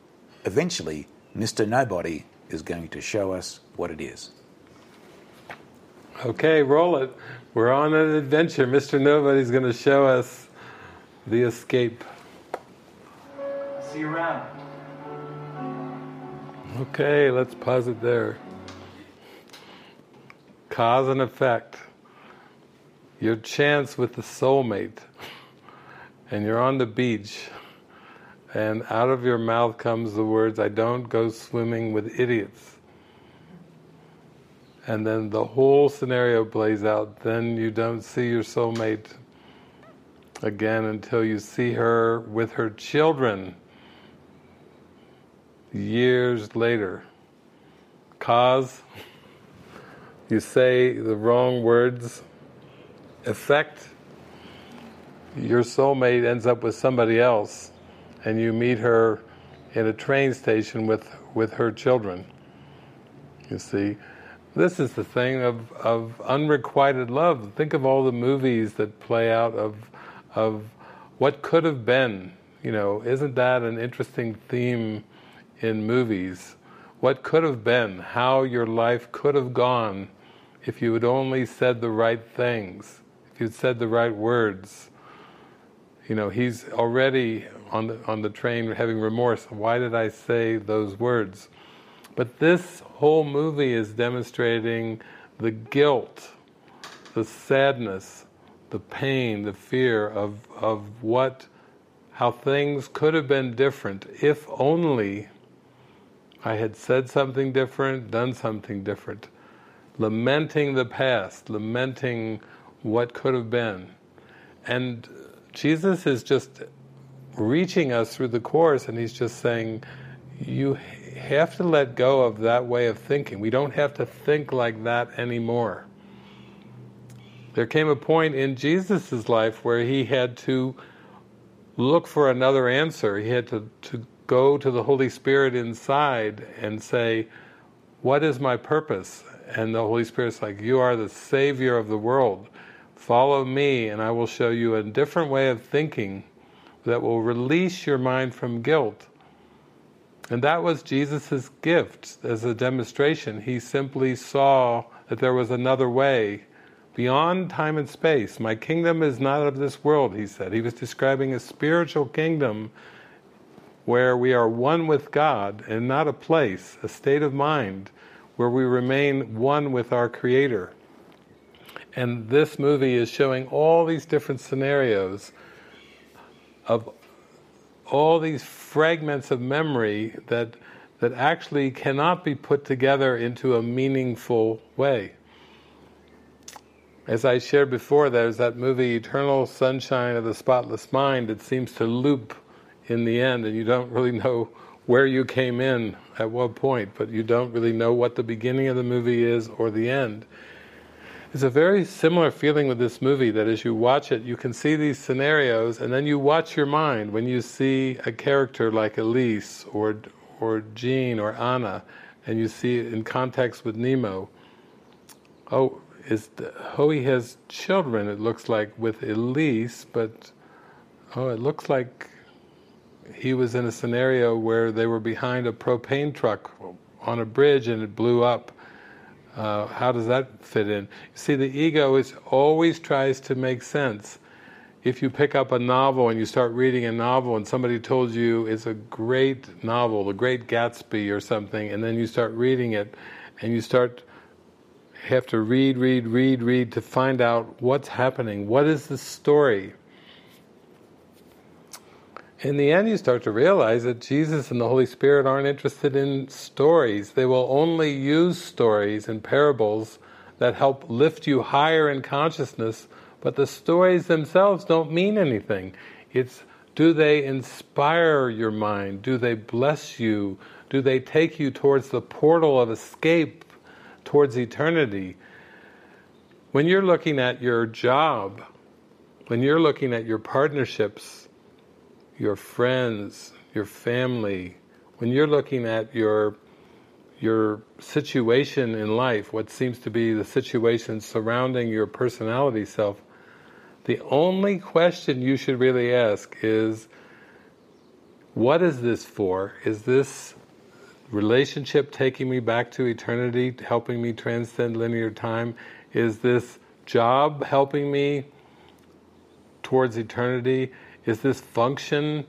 Eventually, 0.45 1.07
Mr. 1.37 1.67
Nobody 1.67 2.25
is 2.49 2.61
going 2.61 2.87
to 2.89 3.01
show 3.01 3.33
us 3.33 3.59
what 3.75 3.91
it 3.91 3.99
is. 3.99 4.31
Okay, 6.25 6.61
roll 6.61 6.97
it. 6.97 7.11
We're 7.53 7.71
on 7.71 7.93
an 7.93 8.15
adventure. 8.15 8.67
Mr. 8.67 9.01
Nobody's 9.01 9.51
going 9.51 9.63
to 9.63 9.73
show 9.73 10.05
us 10.05 10.47
the 11.27 11.41
escape. 11.41 12.03
See 13.91 13.99
you 13.99 14.09
around. 14.09 14.47
Okay, 16.79 17.29
let's 17.29 17.53
pause 17.53 17.87
it 17.87 18.01
there. 18.01 18.37
Cause 20.69 21.07
and 21.07 21.21
effect. 21.21 21.77
Your 23.19 23.35
chance 23.35 23.97
with 23.97 24.13
the 24.13 24.21
soulmate, 24.21 24.97
and 26.31 26.43
you're 26.43 26.59
on 26.59 26.77
the 26.77 26.85
beach, 26.85 27.47
and 28.53 28.83
out 28.89 29.09
of 29.09 29.23
your 29.23 29.39
mouth 29.39 29.77
comes 29.77 30.13
the 30.13 30.23
words, 30.23 30.59
I 30.59 30.69
don't 30.69 31.09
go 31.09 31.29
swimming 31.29 31.91
with 31.91 32.19
idiots. 32.19 32.77
And 34.85 35.07
then 35.07 35.29
the 35.29 35.43
whole 35.43 35.89
scenario 35.89 36.45
plays 36.45 36.83
out. 36.83 37.19
Then 37.21 37.57
you 37.57 37.71
don't 37.71 38.01
see 38.01 38.27
your 38.27 38.43
soulmate 38.43 39.07
again 40.43 40.85
until 40.85 41.23
you 41.23 41.39
see 41.39 41.71
her 41.71 42.19
with 42.19 42.51
her 42.51 42.69
children 42.69 43.55
years 45.71 46.55
later. 46.55 47.03
Cause 48.19 48.81
you 50.29 50.39
say 50.39 50.93
the 50.97 51.15
wrong 51.15 51.63
words, 51.63 52.21
effect 53.25 53.87
your 55.35 55.63
soulmate 55.63 56.25
ends 56.25 56.45
up 56.45 56.61
with 56.61 56.75
somebody 56.75 57.19
else 57.19 57.71
and 58.25 58.39
you 58.39 58.53
meet 58.53 58.77
her 58.79 59.21
in 59.73 59.87
a 59.87 59.93
train 59.93 60.33
station 60.33 60.87
with, 60.87 61.15
with 61.33 61.53
her 61.53 61.71
children. 61.71 62.25
You 63.49 63.59
see, 63.59 63.97
this 64.55 64.79
is 64.79 64.93
the 64.93 65.03
thing 65.03 65.41
of, 65.41 65.71
of 65.73 66.21
unrequited 66.21 67.09
love. 67.09 67.51
Think 67.55 67.73
of 67.73 67.85
all 67.85 68.03
the 68.03 68.11
movies 68.11 68.73
that 68.73 68.99
play 68.99 69.31
out 69.31 69.53
of, 69.55 69.75
of 70.35 70.63
what 71.17 71.41
could 71.41 71.63
have 71.63 71.85
been. 71.85 72.33
You 72.61 72.71
know, 72.71 73.01
isn't 73.03 73.35
that 73.35 73.63
an 73.63 73.79
interesting 73.79 74.35
theme 74.47 75.03
in 75.61 75.85
movies? 75.85 76.55
What 76.99 77.23
could 77.23 77.43
have 77.43 77.63
been, 77.63 77.99
how 77.99 78.43
your 78.43 78.65
life 78.65 79.11
could 79.11 79.35
have 79.35 79.53
gone 79.53 80.07
if 80.65 80.81
you 80.81 80.93
had 80.93 81.03
only 81.03 81.45
said 81.45 81.81
the 81.81 81.89
right 81.89 82.21
things, 82.35 83.01
if 83.33 83.41
you'd 83.41 83.53
said 83.53 83.79
the 83.79 83.87
right 83.87 84.15
words. 84.15 84.89
You 86.07 86.15
know, 86.15 86.29
he's 86.29 86.69
already 86.69 87.45
on 87.73 87.87
the, 87.87 87.99
on 88.05 88.21
the 88.21 88.29
train 88.29 88.71
having 88.71 88.99
remorse. 88.99 89.45
Why 89.49 89.79
did 89.79 89.93
I 89.95 90.07
say 90.07 90.57
those 90.57 90.97
words? 90.97 91.49
But 92.15 92.39
this 92.39 92.81
whole 92.81 93.25
movie 93.25 93.73
is 93.73 93.89
demonstrating 93.89 95.01
the 95.39 95.51
guilt, 95.51 96.31
the 97.15 97.25
sadness, 97.25 98.25
the 98.69 98.79
pain, 98.79 99.41
the 99.41 99.53
fear 99.53 100.07
of, 100.07 100.47
of 100.51 101.03
what, 101.03 101.47
how 102.11 102.31
things 102.31 102.87
could 102.87 103.15
have 103.15 103.27
been 103.27 103.55
different 103.55 104.05
if 104.21 104.47
only 104.49 105.27
I 106.45 106.55
had 106.55 106.75
said 106.75 107.09
something 107.09 107.51
different, 107.51 108.11
done 108.11 108.33
something 108.33 108.83
different. 108.83 109.29
Lamenting 109.97 110.75
the 110.75 110.85
past, 110.85 111.49
lamenting 111.49 112.41
what 112.81 113.13
could 113.13 113.33
have 113.33 113.49
been. 113.49 113.89
And 114.67 115.07
Jesus 115.53 116.05
is 116.05 116.21
just 116.21 116.63
reaching 117.35 117.91
us 117.91 118.15
through 118.15 118.29
the 118.29 118.39
Course 118.39 118.87
and 118.87 118.97
He's 118.97 119.13
just 119.13 119.39
saying, 119.39 119.83
you 120.39 120.77
have 121.17 121.55
to 121.57 121.63
let 121.63 121.95
go 121.95 122.23
of 122.23 122.39
that 122.39 122.65
way 122.65 122.87
of 122.87 122.97
thinking. 122.97 123.39
We 123.39 123.49
don't 123.49 123.73
have 123.73 123.93
to 123.95 124.05
think 124.05 124.51
like 124.51 124.83
that 124.83 125.17
anymore. 125.17 125.85
There 127.53 127.67
came 127.67 127.87
a 127.87 127.95
point 127.95 128.35
in 128.35 128.55
Jesus' 128.55 129.29
life 129.29 129.63
where 129.63 129.83
he 129.83 130.05
had 130.05 130.35
to 130.37 130.75
look 131.77 132.07
for 132.07 132.31
another 132.31 132.67
answer. 132.67 133.17
He 133.17 133.29
had 133.29 133.47
to, 133.47 133.69
to 133.83 134.05
go 134.27 134.57
to 134.57 134.71
the 134.71 134.83
Holy 134.83 135.09
Spirit 135.09 135.55
inside 135.55 136.45
and 136.59 136.81
say, 136.81 137.27
what 138.01 138.23
is 138.23 138.39
my 138.39 138.57
purpose? 138.57 139.23
And 139.47 139.73
the 139.73 139.81
Holy 139.81 140.03
Spirit's 140.03 140.41
like, 140.41 140.59
you 140.59 140.79
are 140.79 140.95
the 140.95 141.09
Savior 141.09 141.77
of 141.77 141.87
the 141.87 141.97
world. 141.97 142.49
Follow 142.95 143.45
me 143.45 143.89
and 143.89 144.01
I 144.01 144.11
will 144.11 144.27
show 144.27 144.49
you 144.49 144.75
a 144.75 144.83
different 144.83 145.29
way 145.29 145.49
of 145.49 145.61
thinking 145.61 146.23
that 146.85 147.01
will 147.01 147.21
release 147.21 147.85
your 147.85 147.97
mind 147.97 148.35
from 148.35 148.61
guilt. 148.61 149.07
And 150.29 150.41
that 150.43 150.63
was 150.63 150.83
Jesus' 150.83 151.49
gift 151.61 152.17
as 152.23 152.43
a 152.43 152.53
demonstration. 152.53 153.41
He 153.41 153.59
simply 153.59 154.15
saw 154.15 154.85
that 155.07 155.19
there 155.19 155.33
was 155.33 155.51
another 155.51 155.89
way 155.89 156.43
beyond 156.95 157.49
time 157.49 157.77
and 157.77 157.89
space. 157.89 158.39
My 158.39 158.55
kingdom 158.55 159.03
is 159.03 159.19
not 159.19 159.45
of 159.45 159.57
this 159.57 159.83
world, 159.83 160.15
he 160.15 160.27
said. 160.27 160.53
He 160.53 160.61
was 160.61 160.73
describing 160.73 161.33
a 161.33 161.39
spiritual 161.39 162.05
kingdom 162.05 162.71
where 163.85 164.15
we 164.15 164.33
are 164.33 164.47
one 164.47 164.87
with 164.87 165.11
God 165.11 165.63
and 165.67 165.87
not 165.87 166.07
a 166.07 166.13
place, 166.13 166.77
a 166.83 166.87
state 166.87 167.21
of 167.21 167.33
mind 167.33 167.91
where 168.37 168.49
we 168.49 168.63
remain 168.63 169.35
one 169.35 169.71
with 169.71 169.91
our 169.91 170.07
Creator. 170.07 170.71
And 171.95 172.29
this 172.29 172.57
movie 172.57 172.95
is 172.95 173.09
showing 173.09 173.47
all 173.47 173.85
these 173.85 174.05
different 174.05 174.41
scenarios 174.41 175.31
of 176.67 176.89
all 177.85 178.19
these 178.19 178.43
fragments 178.43 179.31
of 179.31 179.41
memory 179.41 180.15
that 180.27 180.55
that 181.03 181.11
actually 181.13 181.69
cannot 181.69 182.23
be 182.23 182.33
put 182.33 182.63
together 182.63 183.17
into 183.17 183.57
a 183.57 183.61
meaningful 183.61 184.61
way. 184.77 185.11
As 187.07 187.25
I 187.25 187.39
shared 187.39 187.69
before, 187.69 188.09
there's 188.09 188.37
that 188.37 188.55
movie 188.55 188.95
Eternal 188.95 189.45
Sunshine 189.45 190.15
of 190.15 190.23
the 190.23 190.33
Spotless 190.33 190.93
Mind 190.93 191.27
that 191.27 191.41
seems 191.41 191.73
to 191.73 191.83
loop 191.83 192.33
in 192.87 193.03
the 193.03 193.19
end 193.19 193.45
and 193.45 193.53
you 193.53 193.65
don't 193.65 193.91
really 193.91 194.11
know 194.23 194.47
where 194.85 195.05
you 195.05 195.25
came 195.25 195.59
in 195.59 195.97
at 196.19 196.31
what 196.31 196.55
point, 196.55 196.91
but 196.97 197.09
you 197.09 197.21
don't 197.21 197.51
really 197.51 197.73
know 197.73 197.91
what 197.91 198.15
the 198.15 198.23
beginning 198.23 198.69
of 198.69 198.77
the 198.77 198.83
movie 198.83 199.25
is 199.25 199.49
or 199.49 199.69
the 199.69 199.89
end. 199.89 200.25
It's 201.33 201.41
a 201.41 201.49
very 201.49 201.83
similar 201.83 202.29
feeling 202.29 202.67
with 202.67 202.77
this 202.77 203.01
movie 203.01 203.31
that 203.31 203.47
as 203.47 203.63
you 203.63 203.73
watch 203.73 204.11
it, 204.11 204.21
you 204.21 204.37
can 204.37 204.53
see 204.53 204.75
these 204.75 204.99
scenarios, 204.99 205.81
and 205.81 205.91
then 205.91 206.05
you 206.05 206.19
watch 206.19 206.55
your 206.55 206.67
mind 206.67 207.11
when 207.11 207.25
you 207.27 207.41
see 207.41 207.97
a 208.05 208.11
character 208.11 208.71
like 208.71 208.99
Elise 208.99 209.65
or 209.73 209.97
or 210.39 210.61
Jean 210.75 211.19
or 211.19 211.33
Anna, 211.33 211.81
and 212.27 212.37
you 212.37 212.47
see 212.47 212.77
it 212.77 212.93
in 212.93 213.03
context 213.03 213.65
with 213.65 213.75
Nemo. 213.75 214.29
Oh, 215.51 215.81
is 216.07 216.27
the, 216.35 216.53
oh 216.77 216.91
he 216.91 217.01
has 217.05 217.37
children? 217.49 218.07
It 218.07 218.19
looks 218.19 218.47
like 218.47 218.77
with 218.77 219.01
Elise, 219.01 219.87
but 219.91 220.31
oh, 221.15 221.29
it 221.29 221.39
looks 221.39 221.67
like 221.67 222.11
he 223.11 223.33
was 223.33 223.55
in 223.55 223.65
a 223.65 223.71
scenario 223.71 224.37
where 224.37 224.71
they 224.71 224.85
were 224.85 224.99
behind 224.99 225.47
a 225.47 225.51
propane 225.51 226.13
truck 226.13 226.51
on 227.01 227.17
a 227.17 227.25
bridge 227.25 227.67
and 227.69 227.81
it 227.81 227.95
blew 227.95 228.21
up 228.21 228.51
uh, 229.35 229.67
how 229.67 229.91
does 229.91 230.07
that 230.07 230.43
fit 230.43 230.69
in? 230.69 230.87
See, 231.15 231.35
the 231.35 231.47
ego 231.47 231.95
is 231.95 232.13
always 232.29 232.79
tries 232.79 233.19
to 233.21 233.35
make 233.35 233.63
sense. 233.63 234.19
If 234.83 235.01
you 235.01 235.09
pick 235.09 235.33
up 235.33 235.51
a 235.53 235.59
novel 235.59 236.09
and 236.09 236.19
you 236.19 236.25
start 236.25 236.51
reading 236.51 236.85
a 236.85 236.91
novel 236.91 237.37
and 237.37 237.47
somebody 237.47 237.79
told 237.79 238.11
you 238.11 238.45
it's 238.47 238.65
a 238.65 238.73
great 238.73 239.63
novel, 239.63 240.03
The 240.03 240.13
Great 240.13 240.47
Gatsby 240.47 241.09
or 241.09 241.21
something, 241.21 241.69
and 241.69 241.83
then 241.83 241.95
you 241.95 242.05
start 242.05 242.33
reading 242.33 242.73
it 242.73 242.93
and 243.41 243.53
you 243.53 243.61
start 243.61 244.03
have 245.03 245.25
to 245.27 245.41
read, 245.41 245.77
read, 245.77 246.07
read, 246.07 246.41
read 246.41 246.71
to 246.71 246.81
find 246.81 247.19
out 247.21 247.61
what's 247.61 247.87
happening. 247.87 248.47
What 248.47 248.65
is 248.65 248.87
the 248.87 248.97
story? 248.97 249.73
In 252.43 252.57
the 252.57 252.71
end 252.71 252.89
you 252.89 252.97
start 252.97 253.23
to 253.23 253.31
realize 253.31 253.83
that 253.83 254.01
Jesus 254.01 254.51
and 254.51 254.59
the 254.59 254.67
Holy 254.67 254.85
Spirit 254.85 255.25
aren't 255.25 255.47
interested 255.47 255.95
in 255.95 256.27
stories. 256.27 257.11
They 257.11 257.25
will 257.25 257.47
only 257.49 257.91
use 257.91 258.43
stories 258.43 259.07
and 259.07 259.23
parables 259.23 259.97
that 260.39 260.55
help 260.55 260.89
lift 260.89 261.25
you 261.25 261.41
higher 261.41 261.89
in 261.89 262.01
consciousness, 262.01 262.87
but 263.21 263.37
the 263.37 263.47
stories 263.47 264.07
themselves 264.07 264.65
don't 264.65 264.91
mean 264.91 265.17
anything. 265.17 265.73
It's 266.11 266.43
do 266.75 266.91
they 266.91 267.23
inspire 267.23 268.29
your 268.29 268.51
mind? 268.51 269.03
Do 269.03 269.17
they 269.17 269.35
bless 269.35 269.99
you? 269.99 270.37
Do 270.69 270.81
they 270.81 270.99
take 270.99 271.39
you 271.39 271.49
towards 271.51 271.89
the 271.89 272.01
portal 272.01 272.59
of 272.59 272.71
escape 272.71 273.45
towards 274.03 274.37
eternity? 274.37 275.15
When 276.51 276.67
you're 276.67 276.85
looking 276.85 277.19
at 277.19 277.41
your 277.41 277.67
job, 277.67 278.41
when 279.27 279.41
you're 279.41 279.59
looking 279.59 279.93
at 279.93 280.05
your 280.05 280.17
partnerships, 280.17 281.22
your 282.17 282.35
friends, 282.35 283.33
your 283.53 283.65
family, 283.65 284.57
when 284.97 285.11
you're 285.11 285.27
looking 285.27 285.65
at 285.65 285.93
your 285.93 286.35
your 287.19 287.61
situation 287.79 288.75
in 288.75 288.97
life, 288.97 289.31
what 289.31 289.49
seems 289.49 289.79
to 289.79 289.89
be 289.89 290.13
the 290.13 290.25
situation 290.25 290.99
surrounding 290.99 291.69
your 291.69 291.87
personality 291.87 292.65
self, 292.65 293.01
the 293.85 293.99
only 294.01 294.59
question 294.59 295.21
you 295.21 295.37
should 295.37 295.57
really 295.57 295.93
ask 295.93 296.35
is, 296.41 296.89
what 298.33 298.61
is 298.61 298.81
this 298.81 299.05
for? 299.05 299.53
Is 299.63 299.83
this 299.83 300.33
relationship 301.11 301.91
taking 301.91 302.29
me 302.29 302.41
back 302.41 302.71
to 302.71 302.85
eternity, 302.85 303.55
helping 303.65 304.01
me 304.01 304.11
transcend 304.11 304.75
linear 304.75 305.09
time? 305.09 305.55
Is 305.93 306.19
this 306.19 306.59
job 306.85 307.45
helping 307.45 307.89
me 307.89 308.25
towards 309.61 309.95
eternity? 309.95 310.73
Is 311.05 311.19
this 311.19 311.41
function, 311.41 312.25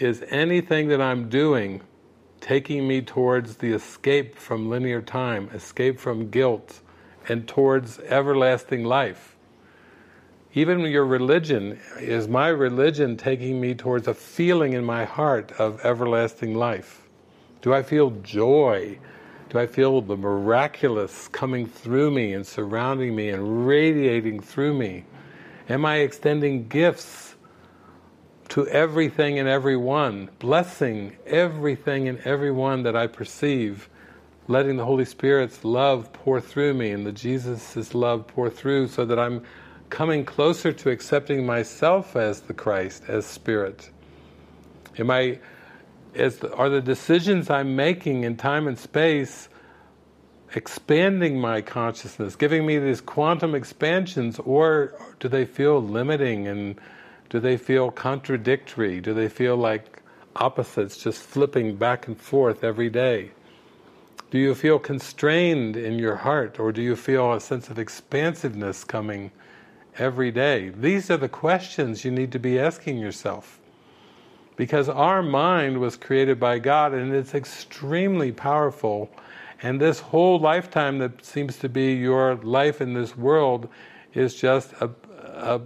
is 0.00 0.24
anything 0.30 0.88
that 0.88 1.02
I'm 1.02 1.28
doing 1.28 1.82
taking 2.40 2.88
me 2.88 3.02
towards 3.02 3.56
the 3.56 3.72
escape 3.72 4.36
from 4.36 4.70
linear 4.70 5.02
time, 5.02 5.50
escape 5.52 6.00
from 6.00 6.30
guilt, 6.30 6.80
and 7.28 7.46
towards 7.46 7.98
everlasting 7.98 8.84
life? 8.84 9.36
Even 10.54 10.80
your 10.80 11.04
religion, 11.04 11.78
is 12.00 12.26
my 12.26 12.48
religion 12.48 13.18
taking 13.18 13.60
me 13.60 13.74
towards 13.74 14.08
a 14.08 14.14
feeling 14.14 14.72
in 14.72 14.82
my 14.82 15.04
heart 15.04 15.52
of 15.58 15.84
everlasting 15.84 16.54
life? 16.54 17.06
Do 17.60 17.74
I 17.74 17.82
feel 17.82 18.12
joy? 18.22 18.98
Do 19.50 19.58
I 19.58 19.66
feel 19.66 20.00
the 20.00 20.16
miraculous 20.16 21.28
coming 21.28 21.66
through 21.66 22.12
me 22.12 22.32
and 22.32 22.46
surrounding 22.46 23.14
me 23.14 23.28
and 23.28 23.66
radiating 23.66 24.40
through 24.40 24.72
me? 24.72 25.04
Am 25.68 25.84
I 25.84 25.96
extending 25.96 26.66
gifts 26.66 27.34
to 28.50 28.66
everything 28.68 29.38
and 29.38 29.48
everyone, 29.48 30.30
blessing 30.38 31.16
everything 31.26 32.08
and 32.08 32.18
everyone 32.20 32.82
that 32.84 32.96
I 32.96 33.06
perceive, 33.06 33.88
letting 34.46 34.76
the 34.76 34.84
Holy 34.84 35.04
Spirit's 35.04 35.64
love 35.64 36.12
pour 36.12 36.40
through 36.40 36.74
me 36.74 36.90
and 36.90 37.04
the 37.04 37.12
Jesus' 37.12 37.94
love 37.94 38.26
pour 38.26 38.48
through 38.48 38.88
so 38.88 39.04
that 39.04 39.18
I'm 39.18 39.42
coming 39.90 40.24
closer 40.24 40.72
to 40.72 40.90
accepting 40.90 41.44
myself 41.44 42.16
as 42.16 42.40
the 42.42 42.54
Christ, 42.54 43.04
as 43.08 43.26
Spirit? 43.26 43.90
Am 44.98 45.10
I, 45.10 45.38
is 46.14 46.42
are 46.42 46.68
the 46.68 46.80
decisions 46.80 47.50
I'm 47.50 47.76
making 47.76 48.24
in 48.24 48.36
time 48.36 48.66
and 48.66 48.78
space 48.78 49.48
expanding 50.54 51.38
my 51.38 51.60
consciousness, 51.60 52.34
giving 52.34 52.64
me 52.64 52.78
these 52.78 53.02
quantum 53.02 53.54
expansions, 53.54 54.38
or 54.38 54.94
do 55.20 55.28
they 55.28 55.44
feel 55.44 55.82
limiting 55.82 56.48
and 56.48 56.80
do 57.28 57.40
they 57.40 57.56
feel 57.56 57.90
contradictory? 57.90 59.00
Do 59.00 59.14
they 59.14 59.28
feel 59.28 59.56
like 59.56 60.02
opposites 60.36 60.96
just 60.96 61.22
flipping 61.22 61.76
back 61.76 62.06
and 62.06 62.18
forth 62.18 62.64
every 62.64 62.90
day? 62.90 63.32
Do 64.30 64.38
you 64.38 64.54
feel 64.54 64.78
constrained 64.78 65.76
in 65.76 65.98
your 65.98 66.16
heart 66.16 66.58
or 66.58 66.72
do 66.72 66.82
you 66.82 66.96
feel 66.96 67.32
a 67.32 67.40
sense 67.40 67.70
of 67.70 67.78
expansiveness 67.78 68.84
coming 68.84 69.30
every 69.96 70.30
day? 70.30 70.68
These 70.68 71.10
are 71.10 71.16
the 71.16 71.28
questions 71.28 72.04
you 72.04 72.10
need 72.10 72.32
to 72.32 72.38
be 72.38 72.58
asking 72.58 72.98
yourself. 72.98 73.58
Because 74.56 74.88
our 74.88 75.22
mind 75.22 75.78
was 75.78 75.96
created 75.96 76.38
by 76.38 76.58
God 76.58 76.92
and 76.92 77.14
it's 77.14 77.34
extremely 77.34 78.32
powerful 78.32 79.10
and 79.62 79.80
this 79.80 79.98
whole 79.98 80.38
lifetime 80.38 80.98
that 80.98 81.24
seems 81.24 81.58
to 81.58 81.68
be 81.68 81.94
your 81.94 82.36
life 82.36 82.80
in 82.80 82.94
this 82.94 83.16
world 83.16 83.68
is 84.14 84.34
just 84.34 84.72
a, 84.74 84.90
a, 85.24 85.60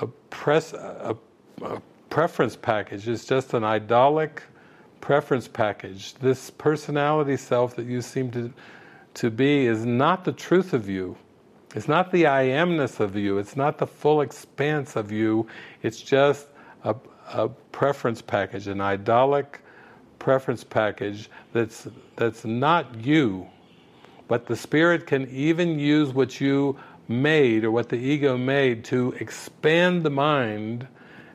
a, 0.00 0.06
press, 0.30 0.72
a, 0.72 1.16
a 1.62 1.82
preference 2.10 2.56
package. 2.56 3.08
is 3.08 3.24
just 3.24 3.54
an 3.54 3.64
idolic 3.64 4.42
preference 5.00 5.48
package. 5.48 6.14
This 6.14 6.50
personality 6.50 7.36
self 7.36 7.76
that 7.76 7.86
you 7.86 8.00
seem 8.00 8.30
to, 8.32 8.52
to 9.14 9.30
be 9.30 9.66
is 9.66 9.84
not 9.84 10.24
the 10.24 10.32
truth 10.32 10.72
of 10.72 10.88
you. 10.88 11.16
It's 11.74 11.88
not 11.88 12.12
the 12.12 12.26
I 12.26 12.44
amness 12.44 13.00
of 13.00 13.16
you. 13.16 13.38
It's 13.38 13.56
not 13.56 13.78
the 13.78 13.86
full 13.86 14.20
expanse 14.20 14.94
of 14.94 15.10
you. 15.10 15.46
It's 15.82 16.00
just 16.00 16.48
a, 16.84 16.94
a 17.32 17.48
preference 17.48 18.20
package, 18.20 18.66
an 18.66 18.80
idolic 18.80 19.60
preference 20.18 20.62
package 20.62 21.28
that's 21.52 21.88
that's 22.16 22.44
not 22.44 22.94
you, 23.04 23.46
but 24.28 24.46
the 24.46 24.54
spirit 24.54 25.06
can 25.06 25.28
even 25.30 25.78
use 25.78 26.12
what 26.12 26.40
you 26.40 26.78
made 27.08 27.64
or 27.64 27.70
what 27.70 27.88
the 27.88 27.96
ego 27.96 28.36
made 28.36 28.84
to 28.84 29.12
expand 29.20 30.02
the 30.02 30.10
mind, 30.10 30.86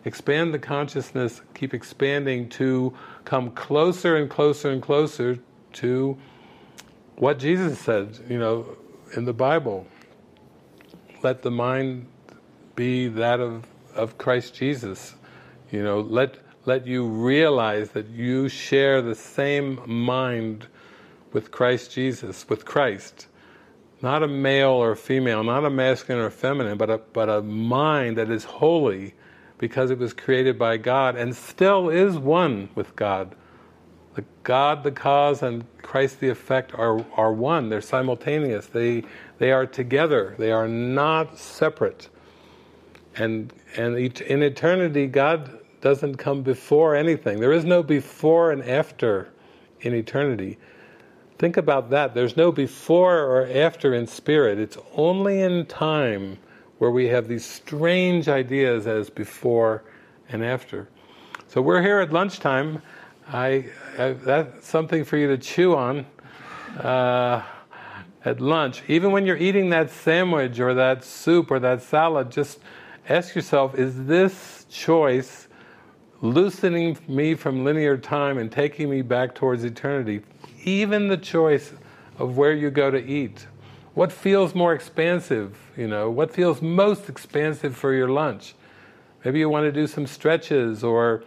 expand 0.05 0.53
the 0.53 0.59
consciousness, 0.59 1.41
keep 1.53 1.73
expanding 1.73 2.49
to 2.49 2.93
come 3.25 3.51
closer 3.51 4.15
and 4.15 4.29
closer 4.29 4.71
and 4.71 4.81
closer 4.81 5.37
to 5.73 6.17
what 7.17 7.39
Jesus 7.39 7.79
said, 7.79 8.17
you 8.29 8.37
know, 8.37 8.77
in 9.15 9.25
the 9.25 9.33
Bible. 9.33 9.87
Let 11.23 11.41
the 11.41 11.51
mind 11.51 12.07
be 12.75 13.07
that 13.09 13.39
of, 13.39 13.65
of 13.95 14.17
Christ 14.17 14.53
Jesus. 14.53 15.15
You 15.71 15.83
know, 15.83 15.99
let 16.01 16.37
let 16.67 16.85
you 16.85 17.05
realize 17.05 17.91
that 17.91 18.09
you 18.09 18.49
share 18.49 19.01
the 19.01 19.15
same 19.15 19.79
mind 19.85 20.67
with 21.31 21.49
Christ 21.49 21.91
Jesus, 21.93 22.47
with 22.49 22.65
Christ. 22.65 23.27
Not 24.01 24.21
a 24.21 24.27
male 24.27 24.69
or 24.69 24.91
a 24.91 24.97
female, 24.97 25.43
not 25.43 25.65
a 25.65 25.69
masculine 25.69 26.23
or 26.23 26.29
feminine, 26.29 26.77
but 26.77 26.89
a, 26.89 26.97
but 27.13 27.29
a 27.29 27.41
mind 27.41 28.17
that 28.17 28.29
is 28.29 28.43
holy 28.43 29.15
because 29.57 29.89
it 29.89 29.97
was 29.97 30.13
created 30.13 30.59
by 30.59 30.77
God 30.77 31.15
and 31.15 31.35
still 31.35 31.89
is 31.89 32.17
one 32.17 32.69
with 32.75 32.95
God. 32.95 33.35
The 34.13 34.23
God, 34.43 34.83
the 34.83 34.91
cause, 34.91 35.43
and 35.43 35.63
Christ, 35.81 36.19
the 36.19 36.29
effect, 36.29 36.73
are, 36.73 37.05
are 37.15 37.33
one. 37.33 37.69
They're 37.69 37.81
simultaneous. 37.81 38.67
They, 38.67 39.03
they 39.37 39.51
are 39.51 39.65
together. 39.65 40.35
They 40.37 40.51
are 40.51 40.67
not 40.67 41.37
separate. 41.37 42.09
And, 43.15 43.53
and 43.75 43.97
in 43.97 44.43
eternity, 44.43 45.07
God 45.07 45.59
doesn't 45.81 46.15
come 46.15 46.41
before 46.43 46.95
anything. 46.95 47.39
There 47.39 47.53
is 47.53 47.65
no 47.65 47.83
before 47.83 48.51
and 48.51 48.63
after 48.63 49.29
in 49.81 49.93
eternity. 49.93 50.57
Think 51.37 51.57
about 51.57 51.91
that. 51.91 52.15
There's 52.15 52.35
no 52.35 52.51
before 52.51 53.19
or 53.19 53.47
after 53.47 53.93
in 53.93 54.07
spirit. 54.07 54.57
It's 54.57 54.77
only 54.95 55.41
in 55.41 55.67
time 55.67 56.39
where 56.79 56.89
we 56.89 57.07
have 57.07 57.27
these 57.27 57.45
strange 57.45 58.27
ideas 58.27 58.87
as 58.87 59.09
before 59.09 59.83
and 60.29 60.43
after. 60.43 60.87
So 61.47 61.61
we're 61.61 61.81
here 61.81 61.99
at 61.99 62.11
lunchtime. 62.11 62.81
I, 63.27 63.65
I 63.97 64.13
that's 64.13 64.67
something 64.67 65.03
for 65.03 65.17
you 65.17 65.27
to 65.27 65.37
chew 65.37 65.75
on 65.75 66.05
uh, 66.79 67.43
at 68.25 68.41
lunch. 68.41 68.81
Even 68.87 69.11
when 69.11 69.25
you're 69.25 69.37
eating 69.37 69.69
that 69.69 69.91
sandwich 69.91 70.59
or 70.59 70.73
that 70.73 71.03
soup 71.03 71.51
or 71.51 71.59
that 71.59 71.83
salad, 71.83 72.31
just 72.31 72.59
ask 73.09 73.35
yourself: 73.35 73.75
Is 73.75 74.05
this 74.05 74.65
choice 74.69 75.47
loosening 76.21 76.97
me 77.07 77.35
from 77.35 77.63
linear 77.63 77.97
time 77.97 78.37
and 78.37 78.51
taking 78.51 78.89
me 78.89 79.01
back 79.01 79.35
towards 79.35 79.63
eternity. 79.63 80.21
Even 80.67 81.07
the 81.07 81.15
choice 81.15 81.71
of 82.19 82.35
where 82.35 82.51
you 82.51 82.69
go 82.69 82.91
to 82.91 83.01
eat. 83.01 83.47
What 83.93 84.11
feels 84.11 84.53
more 84.53 84.73
expansive, 84.73 85.57
you 85.77 85.87
know? 85.87 86.09
What 86.09 86.29
feels 86.29 86.61
most 86.61 87.07
expansive 87.07 87.73
for 87.73 87.93
your 87.93 88.09
lunch? 88.09 88.53
Maybe 89.23 89.39
you 89.39 89.47
want 89.47 89.63
to 89.63 89.71
do 89.71 89.87
some 89.87 90.05
stretches 90.05 90.83
or 90.83 91.23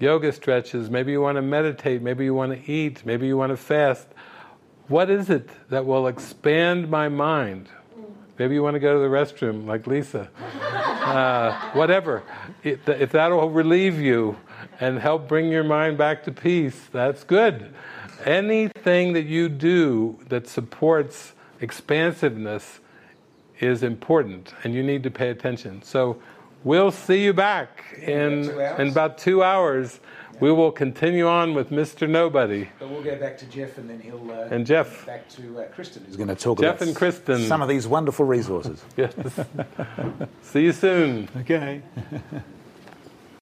yoga 0.00 0.32
stretches. 0.32 0.90
Maybe 0.90 1.12
you 1.12 1.20
want 1.20 1.36
to 1.36 1.42
meditate. 1.42 2.02
Maybe 2.02 2.24
you 2.24 2.34
want 2.34 2.52
to 2.52 2.72
eat. 2.72 3.06
Maybe 3.06 3.28
you 3.28 3.36
want 3.36 3.50
to 3.50 3.56
fast. 3.56 4.08
What 4.88 5.10
is 5.10 5.30
it 5.30 5.48
that 5.70 5.86
will 5.86 6.08
expand 6.08 6.90
my 6.90 7.08
mind? 7.08 7.68
Maybe 8.36 8.54
you 8.54 8.64
want 8.64 8.74
to 8.74 8.80
go 8.80 8.94
to 8.94 8.98
the 8.98 9.06
restroom 9.06 9.64
like 9.66 9.86
Lisa. 9.86 10.28
Uh, 11.02 11.52
whatever. 11.72 12.22
If 12.62 13.10
that 13.10 13.30
will 13.32 13.50
relieve 13.50 14.00
you 14.00 14.36
and 14.78 15.00
help 15.00 15.26
bring 15.26 15.50
your 15.50 15.64
mind 15.64 15.98
back 15.98 16.22
to 16.24 16.32
peace, 16.32 16.80
that's 16.92 17.24
good. 17.24 17.74
Anything 18.24 19.12
that 19.14 19.26
you 19.26 19.48
do 19.48 20.18
that 20.28 20.46
supports 20.48 21.32
expansiveness 21.60 22.80
is 23.60 23.82
important 23.82 24.52
and 24.64 24.74
you 24.74 24.82
need 24.82 25.02
to 25.04 25.10
pay 25.10 25.30
attention. 25.30 25.82
So 25.82 26.20
we'll 26.64 26.90
see 26.90 27.22
you 27.22 27.32
back 27.32 27.84
in, 28.00 28.50
in 28.78 28.88
about 28.88 29.18
two 29.18 29.42
hours. 29.42 30.00
We 30.40 30.50
will 30.50 30.72
continue 30.72 31.28
on 31.28 31.54
with 31.54 31.70
Mr. 31.70 32.08
Nobody. 32.08 32.68
But 32.80 32.90
we'll 32.90 33.02
go 33.02 33.16
back 33.16 33.38
to 33.38 33.46
Jeff 33.46 33.78
and 33.78 33.88
then 33.88 34.00
he'll. 34.00 34.28
Uh, 34.28 34.48
and 34.50 34.66
Jeff. 34.66 35.06
Back 35.06 35.28
to 35.30 35.60
uh, 35.60 35.64
Kristen, 35.66 36.04
who's 36.04 36.16
going 36.16 36.28
to 36.28 36.34
talk 36.34 36.58
Jeff 36.58 36.76
about 36.76 36.88
and 36.88 36.96
Kristen. 36.96 37.46
some 37.46 37.62
of 37.62 37.68
these 37.68 37.86
wonderful 37.86 38.24
resources. 38.24 38.82
yes. 38.96 39.14
See 40.42 40.64
you 40.64 40.72
soon. 40.72 41.28
Okay. 41.36 41.82